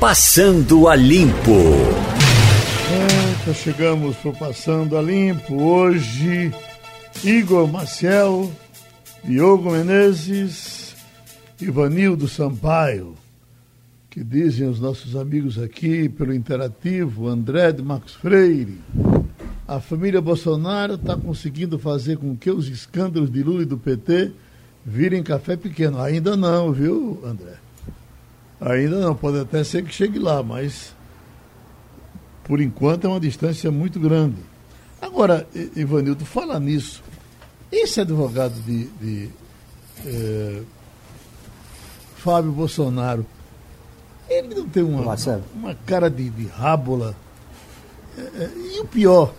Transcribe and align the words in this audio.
Passando 0.00 0.86
a 0.86 0.94
Limpo. 0.94 1.50
É, 3.48 3.52
chegamos 3.52 4.16
para 4.18 4.30
Passando 4.30 4.96
a 4.96 5.02
Limpo. 5.02 5.60
Hoje, 5.60 6.52
Igor 7.24 7.66
Maciel, 7.66 8.48
Diogo 9.24 9.72
Menezes, 9.72 10.94
Ivanildo 11.60 12.28
Sampaio, 12.28 13.16
que 14.08 14.22
dizem 14.22 14.68
os 14.68 14.78
nossos 14.78 15.16
amigos 15.16 15.58
aqui 15.58 16.08
pelo 16.08 16.32
Interativo, 16.32 17.26
André 17.26 17.72
de 17.72 17.82
Marcos 17.82 18.14
Freire. 18.14 18.78
A 19.66 19.80
família 19.80 20.20
Bolsonaro 20.20 20.94
está 20.94 21.16
conseguindo 21.16 21.76
fazer 21.76 22.18
com 22.18 22.36
que 22.36 22.52
os 22.52 22.68
escândalos 22.68 23.32
de 23.32 23.42
Lula 23.42 23.62
e 23.62 23.66
do 23.66 23.76
PT 23.76 24.30
virem 24.86 25.24
café 25.24 25.56
pequeno. 25.56 26.00
Ainda 26.00 26.36
não, 26.36 26.72
viu, 26.72 27.20
André? 27.24 27.67
Ainda 28.60 29.00
não, 29.00 29.14
pode 29.14 29.38
até 29.38 29.62
ser 29.62 29.84
que 29.84 29.94
chegue 29.94 30.18
lá, 30.18 30.42
mas 30.42 30.94
por 32.44 32.60
enquanto 32.60 33.06
é 33.06 33.08
uma 33.08 33.20
distância 33.20 33.70
muito 33.70 34.00
grande. 34.00 34.38
Agora, 35.00 35.46
Ivanildo, 35.76 36.24
fala 36.24 36.58
nisso. 36.58 37.02
Esse 37.70 38.00
advogado 38.00 38.54
de, 38.62 38.86
de 38.86 39.30
é, 40.06 40.62
Fábio 42.16 42.50
Bolsonaro, 42.50 43.24
ele 44.28 44.54
não 44.54 44.68
tem 44.68 44.82
uma, 44.82 45.14
uma 45.54 45.74
cara 45.86 46.10
de, 46.10 46.30
de 46.30 46.46
rábula. 46.46 47.14
É, 48.16 48.20
é, 48.20 48.50
e 48.74 48.80
o 48.80 48.86
pior, 48.86 49.32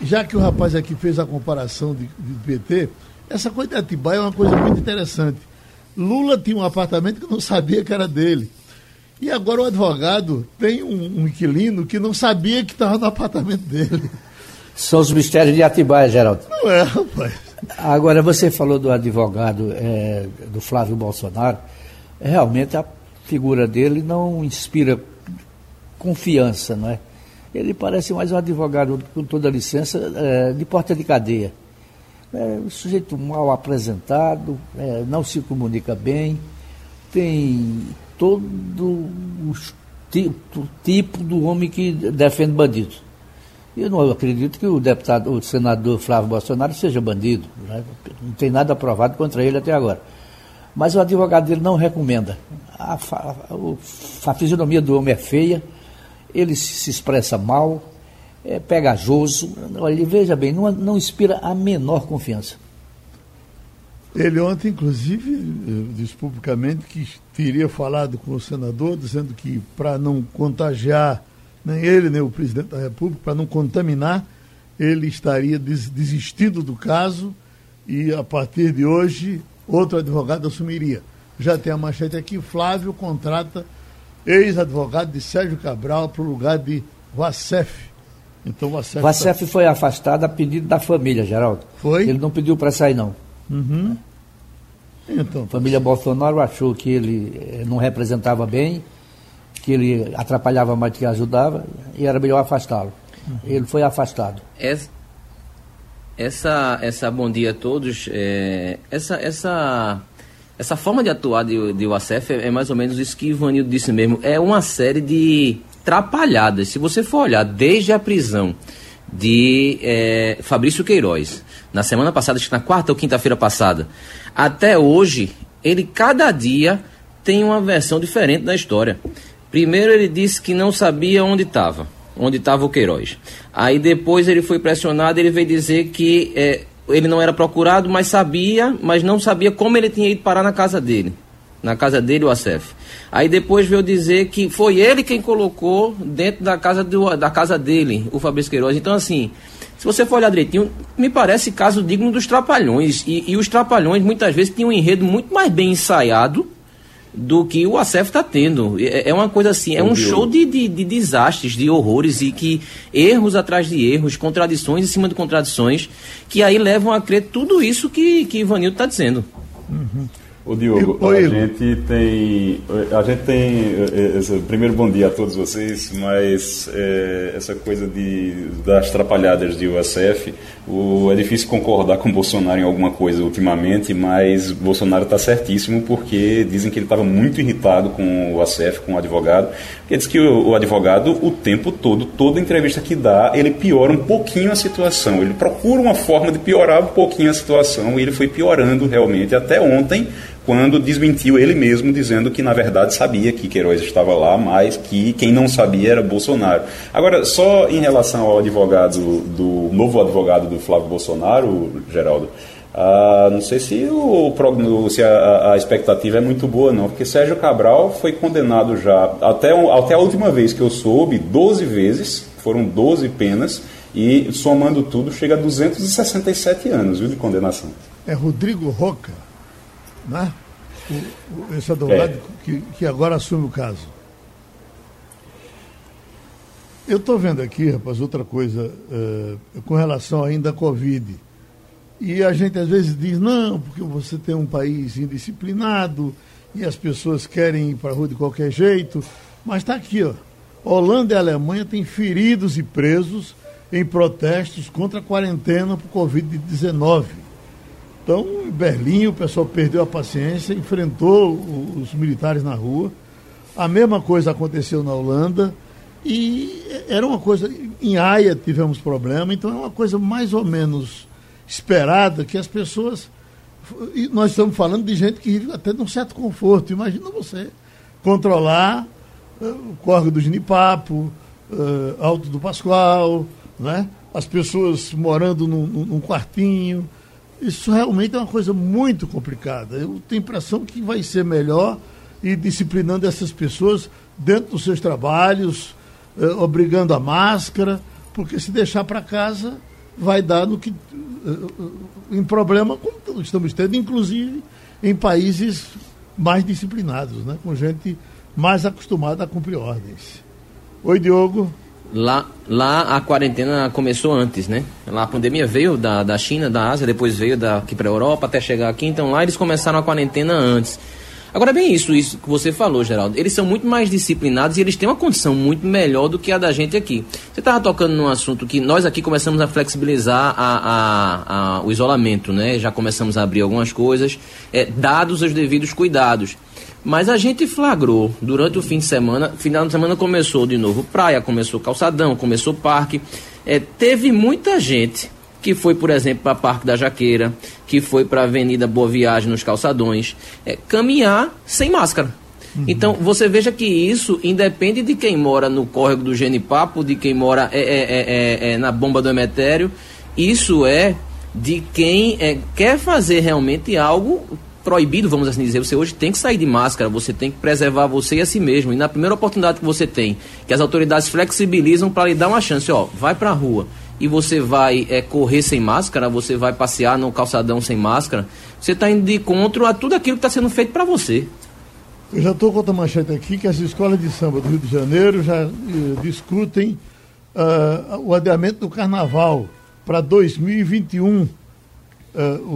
já 0.00 0.24
que 0.24 0.36
o 0.36 0.40
rapaz 0.40 0.74
aqui 0.74 0.94
fez 0.94 1.18
a 1.18 1.26
comparação 1.26 1.94
de, 1.94 2.06
de 2.06 2.34
PT, 2.44 2.88
essa 3.28 3.50
coisa 3.50 3.70
de 3.70 3.76
Atibaia 3.76 4.18
é 4.18 4.20
uma 4.20 4.32
coisa 4.32 4.56
muito 4.56 4.78
interessante. 4.78 5.38
Lula 5.96 6.36
tinha 6.38 6.56
um 6.56 6.62
apartamento 6.62 7.20
que 7.20 7.30
não 7.30 7.40
sabia 7.40 7.84
que 7.84 7.92
era 7.92 8.08
dele. 8.08 8.50
E 9.20 9.30
agora 9.30 9.62
o 9.62 9.64
advogado 9.64 10.46
tem 10.58 10.82
um, 10.82 11.22
um 11.22 11.28
inquilino 11.28 11.86
que 11.86 11.98
não 11.98 12.12
sabia 12.12 12.64
que 12.64 12.72
estava 12.72 12.98
no 12.98 13.06
apartamento 13.06 13.62
dele. 13.62 14.10
São 14.74 15.00
os 15.00 15.12
mistérios 15.12 15.54
de 15.54 15.62
Atibaia, 15.62 16.08
Geraldo. 16.08 16.42
Não 16.50 16.70
é, 16.70 16.82
rapaz. 16.82 17.32
Agora, 17.78 18.20
você 18.22 18.50
falou 18.50 18.78
do 18.78 18.90
advogado 18.90 19.72
é, 19.72 20.26
do 20.52 20.60
Flávio 20.60 20.96
Bolsonaro. 20.96 21.58
Realmente 22.20 22.76
a 22.76 22.84
figura 23.24 23.66
dele 23.66 24.02
não 24.02 24.44
inspira 24.44 25.00
confiança, 25.98 26.76
não 26.76 26.90
é? 26.90 26.98
Ele 27.54 27.72
parece 27.72 28.12
mais 28.12 28.32
um 28.32 28.36
advogado, 28.36 29.00
com 29.14 29.24
toda 29.24 29.48
licença, 29.48 30.12
é, 30.16 30.52
de 30.52 30.64
porta 30.64 30.94
de 30.94 31.04
cadeia. 31.04 31.52
É 32.34 32.58
um 32.66 32.70
sujeito 32.70 33.16
mal 33.16 33.52
apresentado, 33.52 34.58
é, 34.76 35.04
não 35.06 35.22
se 35.22 35.40
comunica 35.40 35.94
bem, 35.94 36.38
tem 37.12 37.86
todo 38.18 38.84
o 38.84 39.52
tipo, 40.82 41.18
do 41.18 41.44
homem 41.44 41.70
que 41.70 41.92
defende 41.92 42.52
bandidos. 42.52 43.02
Eu 43.76 43.90
não 43.90 44.10
acredito 44.10 44.58
que 44.58 44.66
o 44.66 44.78
deputado, 44.78 45.32
o 45.32 45.42
senador 45.42 45.98
Flávio 45.98 46.28
Bolsonaro 46.28 46.72
seja 46.74 47.00
bandido. 47.00 47.44
Né? 47.68 47.82
Não 48.22 48.32
tem 48.32 48.50
nada 48.50 48.72
aprovado 48.72 49.16
contra 49.16 49.42
ele 49.42 49.58
até 49.58 49.72
agora. 49.72 50.00
Mas 50.74 50.94
o 50.94 51.00
advogado 51.00 51.46
dele 51.46 51.60
não 51.60 51.76
recomenda. 51.76 52.38
A, 52.78 52.94
a, 52.94 53.34
a 54.26 54.34
fisionomia 54.34 54.80
do 54.80 54.96
homem 54.96 55.14
é 55.14 55.16
feia, 55.16 55.62
ele 56.32 56.54
se 56.54 56.90
expressa 56.90 57.36
mal, 57.36 57.82
é 58.44 58.58
pegajoso. 58.58 59.52
Olha, 59.76 60.04
veja 60.04 60.36
bem, 60.36 60.52
não, 60.52 60.70
não 60.70 60.96
inspira 60.96 61.38
a 61.38 61.54
menor 61.54 62.06
confiança. 62.06 62.56
Ele 64.14 64.38
ontem, 64.38 64.68
inclusive, 64.68 65.32
eh, 65.32 65.92
disse 65.96 66.14
publicamente 66.14 66.84
que 66.86 67.08
teria 67.34 67.68
falado 67.68 68.16
com 68.16 68.32
o 68.32 68.40
senador, 68.40 68.96
dizendo 68.96 69.34
que 69.34 69.60
para 69.76 69.98
não 69.98 70.22
contagiar 70.22 71.24
nem 71.64 71.78
ele, 71.84 72.10
nem 72.10 72.20
o 72.20 72.30
presidente 72.30 72.68
da 72.68 72.78
República, 72.78 73.22
para 73.24 73.34
não 73.34 73.46
contaminar, 73.46 74.24
ele 74.78 75.08
estaria 75.08 75.58
des 75.58 75.88
desistindo 75.88 76.62
do 76.62 76.76
caso 76.76 77.34
e, 77.88 78.12
a 78.12 78.22
partir 78.22 78.72
de 78.72 78.84
hoje, 78.84 79.40
outro 79.66 79.98
advogado 79.98 80.46
assumiria. 80.46 81.02
Já 81.38 81.58
tem 81.58 81.72
a 81.72 81.76
manchete 81.76 82.16
aqui: 82.16 82.40
Flávio 82.40 82.92
contrata 82.92 83.66
ex-advogado 84.26 85.10
de 85.10 85.20
Sérgio 85.20 85.56
Cabral 85.56 86.08
para 86.08 86.22
o 86.22 86.24
lugar 86.24 86.58
de 86.58 86.82
Vacef. 87.16 87.93
Então 88.46 88.70
Vacef. 88.70 89.00
Vacef 89.00 89.40
tá... 89.40 89.46
foi 89.46 89.66
afastado 89.66 90.24
a 90.24 90.28
pedido 90.28 90.66
da 90.66 90.78
família, 90.78 91.24
Geraldo. 91.24 91.60
Foi? 91.78 92.02
Ele 92.02 92.18
não 92.18 92.30
pediu 92.30 92.56
para 92.56 92.70
sair, 92.70 92.94
não. 92.94 93.14
Uhum. 93.50 93.96
Então, 95.08 95.44
a 95.44 95.46
família 95.46 95.78
Bolsonaro 95.78 96.40
achou 96.40 96.74
que 96.74 96.90
ele 96.90 97.32
eh, 97.36 97.64
não 97.66 97.76
representava 97.76 98.46
bem, 98.46 98.82
que 99.62 99.72
ele 99.72 100.14
atrapalhava 100.14 100.74
mais 100.74 100.92
do 100.92 100.98
que 100.98 101.04
ajudava, 101.04 101.64
e 101.94 102.06
era 102.06 102.18
melhor 102.18 102.38
afastá-lo. 102.38 102.92
Uhum. 103.28 103.38
Ele 103.44 103.66
foi 103.66 103.82
afastado. 103.82 104.40
Essa, 104.58 104.88
essa, 106.16 106.78
essa 106.80 107.10
bom 107.10 107.30
dia 107.30 107.50
a 107.50 107.54
todos. 107.54 108.08
É, 108.10 108.78
essa, 108.90 109.16
essa 109.16 110.02
essa 110.58 110.76
forma 110.76 111.02
de 111.02 111.10
atuar 111.10 111.44
de, 111.44 111.72
de 111.72 111.86
UACF 111.86 112.32
é, 112.32 112.46
é, 112.46 112.50
mais 112.50 112.70
ou 112.70 112.76
menos 112.76 112.98
isso 112.98 113.16
que 113.16 113.28
Ivanildo 113.28 113.68
disse 113.68 113.92
mesmo. 113.92 114.20
É 114.22 114.38
uma 114.38 114.62
série 114.62 115.00
de 115.00 115.58
trapalhadas. 115.84 116.68
Se 116.68 116.78
você 116.78 117.02
for 117.02 117.24
olhar 117.24 117.44
desde 117.44 117.92
a 117.92 117.98
prisão 117.98 118.54
de 119.12 119.78
é, 119.82 120.38
Fabrício 120.40 120.82
Queiroz, 120.82 121.44
na 121.72 121.82
semana 121.82 122.10
passada, 122.10 122.38
acho 122.38 122.48
que 122.48 122.54
na 122.54 122.60
quarta 122.60 122.92
ou 122.92 122.96
quinta-feira 122.96 123.36
passada, 123.36 123.88
até 124.34 124.78
hoje, 124.78 125.32
ele 125.62 125.84
cada 125.84 126.30
dia 126.30 126.80
tem 127.22 127.44
uma 127.44 127.60
versão 127.60 128.00
diferente 128.00 128.44
da 128.44 128.54
história. 128.54 128.98
Primeiro 129.50 129.92
ele 129.92 130.08
disse 130.08 130.40
que 130.42 130.52
não 130.52 130.72
sabia 130.72 131.24
onde 131.24 131.44
estava, 131.44 131.86
onde 132.16 132.38
estava 132.38 132.64
o 132.64 132.68
Queiroz. 132.68 133.16
Aí 133.52 133.78
depois 133.78 134.26
ele 134.28 134.42
foi 134.42 134.58
pressionado, 134.58 135.20
ele 135.20 135.30
veio 135.30 135.46
dizer 135.46 135.88
que 135.88 136.32
é, 136.34 136.62
ele 136.88 137.08
não 137.08 137.22
era 137.22 137.32
procurado, 137.32 137.88
mas 137.88 138.08
sabia, 138.08 138.76
mas 138.82 139.02
não 139.02 139.18
sabia 139.18 139.50
como 139.50 139.76
ele 139.76 139.88
tinha 139.88 140.08
ido 140.08 140.22
parar 140.22 140.42
na 140.42 140.52
casa 140.52 140.80
dele. 140.80 141.12
Na 141.64 141.74
casa 141.74 141.98
dele, 141.98 142.26
o 142.26 142.30
Acef. 142.30 142.74
Aí 143.10 143.26
depois 143.26 143.66
veio 143.66 143.82
dizer 143.82 144.26
que 144.28 144.50
foi 144.50 144.80
ele 144.80 145.02
quem 145.02 145.22
colocou 145.22 145.96
dentro 145.98 146.44
da 146.44 146.58
casa, 146.58 146.84
do, 146.84 147.16
da 147.16 147.30
casa 147.30 147.58
dele, 147.58 148.06
o 148.12 148.18
Fabrício 148.18 148.50
Queiroz. 148.50 148.76
Então, 148.76 148.92
assim, 148.92 149.30
se 149.78 149.86
você 149.86 150.04
for 150.04 150.16
olhar 150.16 150.28
direitinho, 150.28 150.70
me 150.96 151.08
parece 151.08 151.50
caso 151.50 151.82
digno 151.82 152.12
dos 152.12 152.26
Trapalhões. 152.26 153.02
E, 153.06 153.24
e 153.26 153.36
os 153.38 153.48
Trapalhões, 153.48 154.02
muitas 154.02 154.34
vezes, 154.34 154.54
tinham 154.54 154.68
um 154.68 154.72
enredo 154.72 155.06
muito 155.06 155.32
mais 155.32 155.50
bem 155.50 155.70
ensaiado 155.70 156.46
do 157.14 157.46
que 157.46 157.66
o 157.66 157.78
ACEF 157.78 158.10
está 158.10 158.22
tendo. 158.22 158.76
É, 158.78 159.08
é, 159.08 159.14
uma 159.14 159.30
coisa 159.30 159.48
assim, 159.48 159.74
é 159.74 159.82
um 159.82 159.96
show 159.96 160.26
de, 160.26 160.44
de, 160.44 160.68
de, 160.68 160.84
desastres, 160.84 161.52
de 161.52 161.70
horrores 161.70 162.20
e 162.20 162.30
que 162.30 162.60
erros 162.92 163.34
atrás 163.34 163.68
de 163.68 163.90
erros, 163.90 164.16
contradições 164.16 164.84
em 164.84 164.88
cima 164.88 165.08
de 165.08 165.14
contradições, 165.14 165.88
que 166.28 166.42
aí 166.42 166.58
levam 166.58 166.92
a 166.92 167.00
crer 167.00 167.28
tudo 167.32 167.62
isso 167.62 167.88
que, 167.88 168.26
que 168.26 168.40
Ivanildo 168.40 168.74
está 168.74 168.84
dizendo. 168.84 169.24
Uhum. 169.70 170.08
O 170.46 170.54
Diogo, 170.54 170.98
a 171.08 171.22
gente 171.22 171.76
tem, 171.88 172.60
a 172.92 173.02
gente 173.02 173.22
tem, 173.22 173.76
eh, 173.94 174.18
esse, 174.18 174.38
primeiro 174.40 174.74
bom 174.74 174.90
dia 174.90 175.06
a 175.06 175.10
todos 175.10 175.34
vocês, 175.34 175.90
mas 175.94 176.68
é, 176.74 177.32
essa 177.34 177.54
coisa 177.54 177.86
de, 177.86 178.48
das 178.62 178.90
trapalhadas 178.90 179.56
de 179.56 179.66
USF, 179.66 180.34
o, 180.68 181.10
é 181.10 181.14
difícil 181.14 181.48
concordar 181.48 181.96
com 181.96 182.12
Bolsonaro 182.12 182.60
em 182.60 182.62
alguma 182.62 182.90
coisa 182.90 183.22
ultimamente, 183.22 183.94
mas 183.94 184.52
Bolsonaro 184.52 185.04
está 185.04 185.16
certíssimo 185.16 185.80
porque 185.80 186.44
dizem 186.44 186.70
que 186.70 186.78
ele 186.78 186.84
estava 186.84 187.02
muito 187.02 187.40
irritado 187.40 187.88
com 187.90 188.34
o 188.34 188.42
ACF, 188.42 188.80
com 188.80 188.92
o 188.94 188.98
advogado, 188.98 189.48
porque 189.78 189.96
diz 189.96 190.06
que 190.06 190.20
o, 190.20 190.48
o 190.48 190.54
advogado, 190.54 191.26
o 191.26 191.30
tempo 191.30 191.72
todo, 191.72 192.04
toda 192.04 192.38
entrevista 192.38 192.82
que 192.82 192.94
dá, 192.94 193.32
ele 193.34 193.50
piora 193.50 193.92
um 193.94 194.04
pouquinho 194.04 194.52
a 194.52 194.56
situação, 194.56 195.22
ele 195.22 195.32
procura 195.32 195.80
uma 195.80 195.94
forma 195.94 196.30
de 196.30 196.38
piorar 196.38 196.82
um 196.82 196.88
pouquinho 196.88 197.30
a 197.30 197.34
situação 197.34 197.98
e 197.98 198.02
ele 198.02 198.12
foi 198.12 198.28
piorando 198.28 198.86
realmente 198.86 199.34
até 199.34 199.58
ontem, 199.58 200.06
quando 200.46 200.78
desmentiu 200.78 201.38
ele 201.38 201.54
mesmo, 201.54 201.92
dizendo 201.92 202.30
que 202.30 202.42
na 202.42 202.52
verdade 202.52 202.94
sabia 202.94 203.32
que 203.32 203.48
Queiroz 203.48 203.80
estava 203.80 204.14
lá, 204.14 204.36
mas 204.36 204.76
que 204.76 205.12
quem 205.14 205.32
não 205.32 205.48
sabia 205.48 205.92
era 205.92 206.02
Bolsonaro. 206.02 206.64
Agora, 206.92 207.24
só 207.24 207.68
em 207.68 207.80
relação 207.80 208.26
ao 208.26 208.38
advogado, 208.38 209.20
do 209.20 209.70
novo 209.72 210.00
advogado 210.00 210.48
do 210.48 210.58
Flávio 210.58 210.88
Bolsonaro, 210.88 211.82
Geraldo, 211.90 212.28
ah, 212.74 213.28
não 213.30 213.40
sei 213.40 213.60
se, 213.60 213.88
o, 213.90 214.34
se 214.90 215.02
a, 215.02 215.52
a, 215.52 215.56
expectativa 215.56 216.18
é 216.18 216.20
muito 216.20 216.48
boa, 216.48 216.72
não, 216.72 216.88
porque 216.88 217.04
Sérgio 217.04 217.36
Cabral 217.36 217.96
foi 218.00 218.12
condenado 218.12 218.76
já, 218.76 219.04
até, 219.20 219.52
até 219.52 219.94
a 219.94 219.98
última 219.98 220.30
vez 220.30 220.52
que 220.52 220.60
eu 220.60 220.68
soube, 220.68 221.16
12 221.16 221.64
vezes, 221.64 222.26
foram 222.38 222.64
12 222.64 223.08
penas, 223.10 223.62
e 223.94 224.28
somando 224.32 224.82
tudo 224.82 225.12
chega 225.12 225.34
a 225.34 225.36
267 225.36 226.68
anos 226.68 226.98
viu, 226.98 227.08
de 227.08 227.14
condenação. 227.14 227.70
É 228.06 228.12
Rodrigo 228.12 228.68
Roca 228.70 229.12
né? 230.08 230.32
O, 230.90 230.94
o, 230.94 231.56
esse 231.56 231.72
advogado 231.72 232.12
é. 232.12 232.20
que, 232.44 232.60
que 232.78 232.86
agora 232.86 233.16
assume 233.16 233.46
o 233.46 233.50
caso. 233.50 233.88
Eu 236.86 236.98
estou 236.98 237.18
vendo 237.18 237.40
aqui, 237.40 237.70
rapaz, 237.70 238.00
outra 238.00 238.24
coisa, 238.24 238.70
uh, 238.90 239.62
com 239.62 239.74
relação 239.74 240.22
ainda 240.22 240.50
à 240.50 240.52
Covid. 240.52 241.16
E 241.98 242.22
a 242.22 242.32
gente 242.34 242.58
às 242.58 242.68
vezes 242.68 242.98
diz, 242.98 243.18
não, 243.18 243.58
porque 243.58 243.80
você 243.80 244.18
tem 244.18 244.34
um 244.34 244.44
país 244.44 244.98
indisciplinado 244.98 246.14
e 246.54 246.64
as 246.64 246.76
pessoas 246.76 247.26
querem 247.26 247.70
ir 247.70 247.76
para 247.76 247.90
a 247.90 247.94
rua 247.94 248.06
de 248.06 248.14
qualquer 248.14 248.50
jeito. 248.50 249.02
Mas 249.44 249.58
está 249.58 249.74
aqui, 249.74 250.02
ó. 250.02 250.12
Holanda 250.62 251.14
e 251.14 251.16
Alemanha 251.16 251.64
têm 251.64 251.84
feridos 251.84 252.58
e 252.58 252.62
presos 252.62 253.34
em 253.72 253.84
protestos 253.84 254.68
contra 254.68 255.00
a 255.00 255.02
quarentena 255.02 255.76
por 255.76 256.08
Covid-19. 256.08 257.04
Então, 258.04 258.26
em 258.46 258.50
Berlim, 258.50 259.06
o 259.06 259.14
pessoal 259.14 259.46
perdeu 259.46 259.82
a 259.82 259.86
paciência, 259.86 260.52
enfrentou 260.52 261.32
os 261.80 261.94
militares 261.94 262.44
na 262.44 262.54
rua. 262.54 262.92
A 263.56 263.66
mesma 263.66 263.98
coisa 263.98 264.30
aconteceu 264.30 264.84
na 264.84 264.92
Holanda. 264.92 265.54
E 266.04 266.62
era 266.86 267.06
uma 267.06 267.18
coisa. 267.18 267.50
Em 267.80 267.96
Haia 267.96 268.36
tivemos 268.36 268.78
problema, 268.78 269.32
então 269.32 269.50
é 269.50 269.54
uma 269.54 269.70
coisa 269.70 269.98
mais 269.98 270.34
ou 270.34 270.44
menos 270.44 271.08
esperada 271.46 272.26
que 272.26 272.36
as 272.36 272.46
pessoas. 272.46 273.08
Nós 274.12 274.32
estamos 274.32 274.54
falando 274.54 274.84
de 274.84 274.94
gente 274.94 275.18
que 275.18 275.38
vive 275.38 275.52
até 275.52 275.72
num 275.72 275.88
certo 275.88 276.14
conforto. 276.14 276.74
Imagina 276.74 277.08
você 277.08 277.48
controlar 278.02 278.86
uh, 279.40 279.46
o 279.46 279.78
córrego 279.82 280.10
do 280.10 280.20
Ginipapo, 280.20 281.10
uh, 281.50 281.96
Alto 281.98 282.28
do 282.28 282.38
Pascoal, 282.38 283.24
né? 283.58 283.88
as 284.12 284.26
pessoas 284.26 284.92
morando 284.92 285.48
num, 285.48 285.66
num 285.66 286.00
quartinho. 286.02 286.86
Isso 287.40 287.72
realmente 287.72 288.14
é 288.14 288.18
uma 288.18 288.26
coisa 288.26 288.52
muito 288.52 289.06
complicada. 289.06 289.76
Eu 289.76 290.00
tenho 290.08 290.20
a 290.20 290.24
impressão 290.24 290.64
que 290.64 290.80
vai 290.80 291.02
ser 291.02 291.24
melhor 291.24 291.78
ir 292.22 292.36
disciplinando 292.36 293.06
essas 293.06 293.30
pessoas 293.32 293.90
dentro 294.16 294.52
dos 294.52 294.64
seus 294.64 294.80
trabalhos, 294.80 295.74
uh, 296.16 296.42
obrigando 296.42 296.94
a 296.94 297.00
máscara, 297.00 297.80
porque 298.12 298.38
se 298.40 298.50
deixar 298.50 298.84
para 298.84 299.02
casa 299.02 299.58
vai 299.96 300.22
dar 300.22 300.46
no 300.46 300.58
que 300.58 300.70
uh, 300.70 301.72
em 302.10 302.24
problema 302.24 302.76
como 302.76 303.20
estamos 303.20 303.52
tendo, 303.52 303.76
inclusive 303.76 304.42
em 304.82 304.94
países 304.94 305.66
mais 306.16 306.44
disciplinados, 306.44 307.24
né? 307.24 307.38
com 307.42 307.54
gente 307.54 307.96
mais 308.36 308.64
acostumada 308.64 309.24
a 309.24 309.26
cumprir 309.26 309.56
ordens. 309.56 310.22
Oi, 310.82 310.98
Diogo. 310.98 311.52
Lá, 311.94 312.26
lá 312.48 312.96
a 312.96 313.00
quarentena 313.00 313.70
começou 313.72 314.12
antes, 314.12 314.48
né? 314.48 314.64
Lá 314.84 315.04
a 315.04 315.06
pandemia 315.06 315.46
veio 315.46 315.76
da, 315.76 316.02
da 316.02 316.18
China, 316.18 316.50
da 316.50 316.70
Ásia, 316.70 316.88
depois 316.88 317.16
veio 317.16 317.36
daqui 317.36 317.76
para 317.76 317.88
a 317.88 317.92
Europa 317.92 318.26
até 318.26 318.40
chegar 318.40 318.68
aqui. 318.68 318.86
Então 318.86 319.12
lá 319.12 319.22
eles 319.22 319.36
começaram 319.36 319.78
a 319.78 319.82
quarentena 319.82 320.34
antes. 320.34 320.76
Agora, 321.32 321.52
bem 321.52 321.72
isso, 321.72 321.92
isso 321.92 322.18
que 322.18 322.28
você 322.28 322.52
falou, 322.52 322.84
Geraldo. 322.84 323.18
Eles 323.18 323.32
são 323.32 323.44
muito 323.44 323.66
mais 323.66 323.90
disciplinados 323.90 324.56
e 324.56 324.60
eles 324.60 324.76
têm 324.76 324.88
uma 324.88 324.94
condição 324.94 325.34
muito 325.34 325.66
melhor 325.66 326.06
do 326.06 326.16
que 326.16 326.30
a 326.30 326.38
da 326.38 326.52
gente 326.52 326.76
aqui. 326.76 327.04
Você 327.32 327.40
estava 327.40 327.60
tocando 327.60 327.92
num 327.92 328.06
assunto 328.06 328.46
que 328.46 328.60
nós 328.60 328.86
aqui 328.86 329.02
começamos 329.02 329.40
a 329.40 329.48
flexibilizar 329.48 330.32
a, 330.36 330.56
a, 330.64 331.56
a, 331.58 331.62
o 331.62 331.72
isolamento, 331.72 332.32
né? 332.32 332.56
Já 332.58 332.70
começamos 332.70 333.18
a 333.18 333.22
abrir 333.22 333.40
algumas 333.40 333.72
coisas, 333.72 334.16
é, 334.52 334.64
dados 334.64 335.22
os 335.22 335.32
devidos 335.32 335.72
cuidados. 335.72 336.36
Mas 336.84 337.08
a 337.08 337.16
gente 337.16 337.46
flagrou 337.46 338.14
durante 338.20 338.58
o 338.58 338.62
fim 338.62 338.78
de 338.78 338.84
semana, 338.84 339.30
final 339.30 339.64
de 339.64 339.72
semana 339.72 339.96
começou 339.96 340.46
de 340.46 340.58
novo 340.58 340.84
praia, 340.84 341.20
começou 341.20 341.58
calçadão, 341.58 342.14
começou 342.14 342.52
parque. 342.52 343.00
É, 343.46 343.58
teve 343.58 344.12
muita 344.12 344.60
gente 344.60 345.10
que 345.40 345.54
foi, 345.54 345.74
por 345.74 345.90
exemplo, 345.90 346.22
para 346.22 346.34
Parque 346.34 346.66
da 346.66 346.76
Jaqueira, 346.76 347.32
que 347.66 347.80
foi 347.80 348.04
para 348.04 348.22
a 348.22 348.24
Avenida 348.24 348.66
Boa 348.66 348.88
Viagem 348.88 349.30
nos 349.30 349.42
calçadões, 349.42 350.16
é, 350.44 350.58
caminhar 350.68 351.34
sem 351.44 351.70
máscara. 351.70 352.14
Uhum. 352.56 352.64
Então, 352.66 352.94
você 352.94 353.28
veja 353.28 353.52
que 353.52 353.66
isso 353.66 354.18
independe 354.22 354.80
de 354.80 354.94
quem 354.94 355.16
mora 355.16 355.48
no 355.48 355.66
córrego 355.66 356.02
do 356.02 356.14
Genipapo, 356.14 356.84
de 356.84 356.94
quem 356.94 357.12
mora 357.12 357.50
é, 357.52 357.60
é, 357.60 358.48
é, 358.48 358.52
é, 358.52 358.58
na 358.58 358.72
bomba 358.72 359.02
do 359.02 359.08
Emetério. 359.08 359.70
Isso 360.16 360.64
é 360.64 360.94
de 361.34 361.62
quem 361.74 362.16
quer 362.54 362.78
fazer 362.78 363.20
realmente 363.20 363.76
algo 363.76 364.38
proibido, 364.64 365.08
vamos 365.08 365.28
assim 365.28 365.44
dizer. 365.44 365.58
Você 365.58 365.76
hoje 365.76 365.94
tem 365.94 366.10
que 366.10 366.18
sair 366.18 366.38
de 366.38 366.46
máscara, 366.46 366.88
você 366.88 367.12
tem 367.12 367.30
que 367.30 367.38
preservar 367.38 367.86
você 367.86 368.16
e 368.16 368.20
a 368.22 368.26
si 368.26 368.40
mesmo. 368.40 368.72
E 368.72 368.76
na 368.76 368.88
primeira 368.88 369.14
oportunidade 369.14 369.58
que 369.58 369.64
você 369.64 369.86
tem, 369.86 370.16
que 370.46 370.54
as 370.54 370.60
autoridades 370.60 371.08
flexibilizam 371.08 371.90
para 371.90 372.08
lhe 372.08 372.14
dar 372.14 372.28
uma 372.28 372.40
chance, 372.40 372.72
ó, 372.72 372.88
vai 372.98 373.14
para 373.14 373.30
a 373.30 373.34
rua 373.34 373.66
e 374.00 374.08
você 374.08 374.40
vai 374.40 374.86
é, 374.90 375.00
correr 375.00 375.42
sem 375.42 375.60
máscara, 375.60 376.08
você 376.08 376.36
vai 376.36 376.52
passear 376.52 376.98
no 376.98 377.12
calçadão 377.12 377.60
sem 377.60 377.76
máscara, 377.76 378.26
você 378.60 378.72
está 378.72 378.90
indo 378.90 379.04
de 379.04 379.14
encontro 379.14 379.66
a 379.66 379.74
tudo 379.74 379.94
aquilo 379.94 380.16
que 380.16 380.26
está 380.26 380.30
sendo 380.30 380.50
feito 380.50 380.72
para 380.72 380.84
você. 380.84 381.26
Eu 382.12 382.22
já 382.22 382.30
estou 382.32 382.50
com 382.50 382.58
outra 382.58 382.72
manchete 382.72 383.12
aqui, 383.12 383.38
que 383.38 383.46
as 383.46 383.58
escolas 383.58 384.00
de 384.00 384.08
samba 384.08 384.40
do 384.40 384.48
Rio 384.48 384.58
de 384.58 384.68
Janeiro 384.68 385.22
já 385.22 385.42
eh, 385.42 385.50
discutem 386.02 386.78
uh, 387.34 387.98
o 387.98 388.14
adiamento 388.14 388.60
do 388.60 388.68
carnaval 388.68 389.48
para 389.84 390.00
2021. 390.00 391.28
Uh, 392.14 392.20
o, 392.44 392.54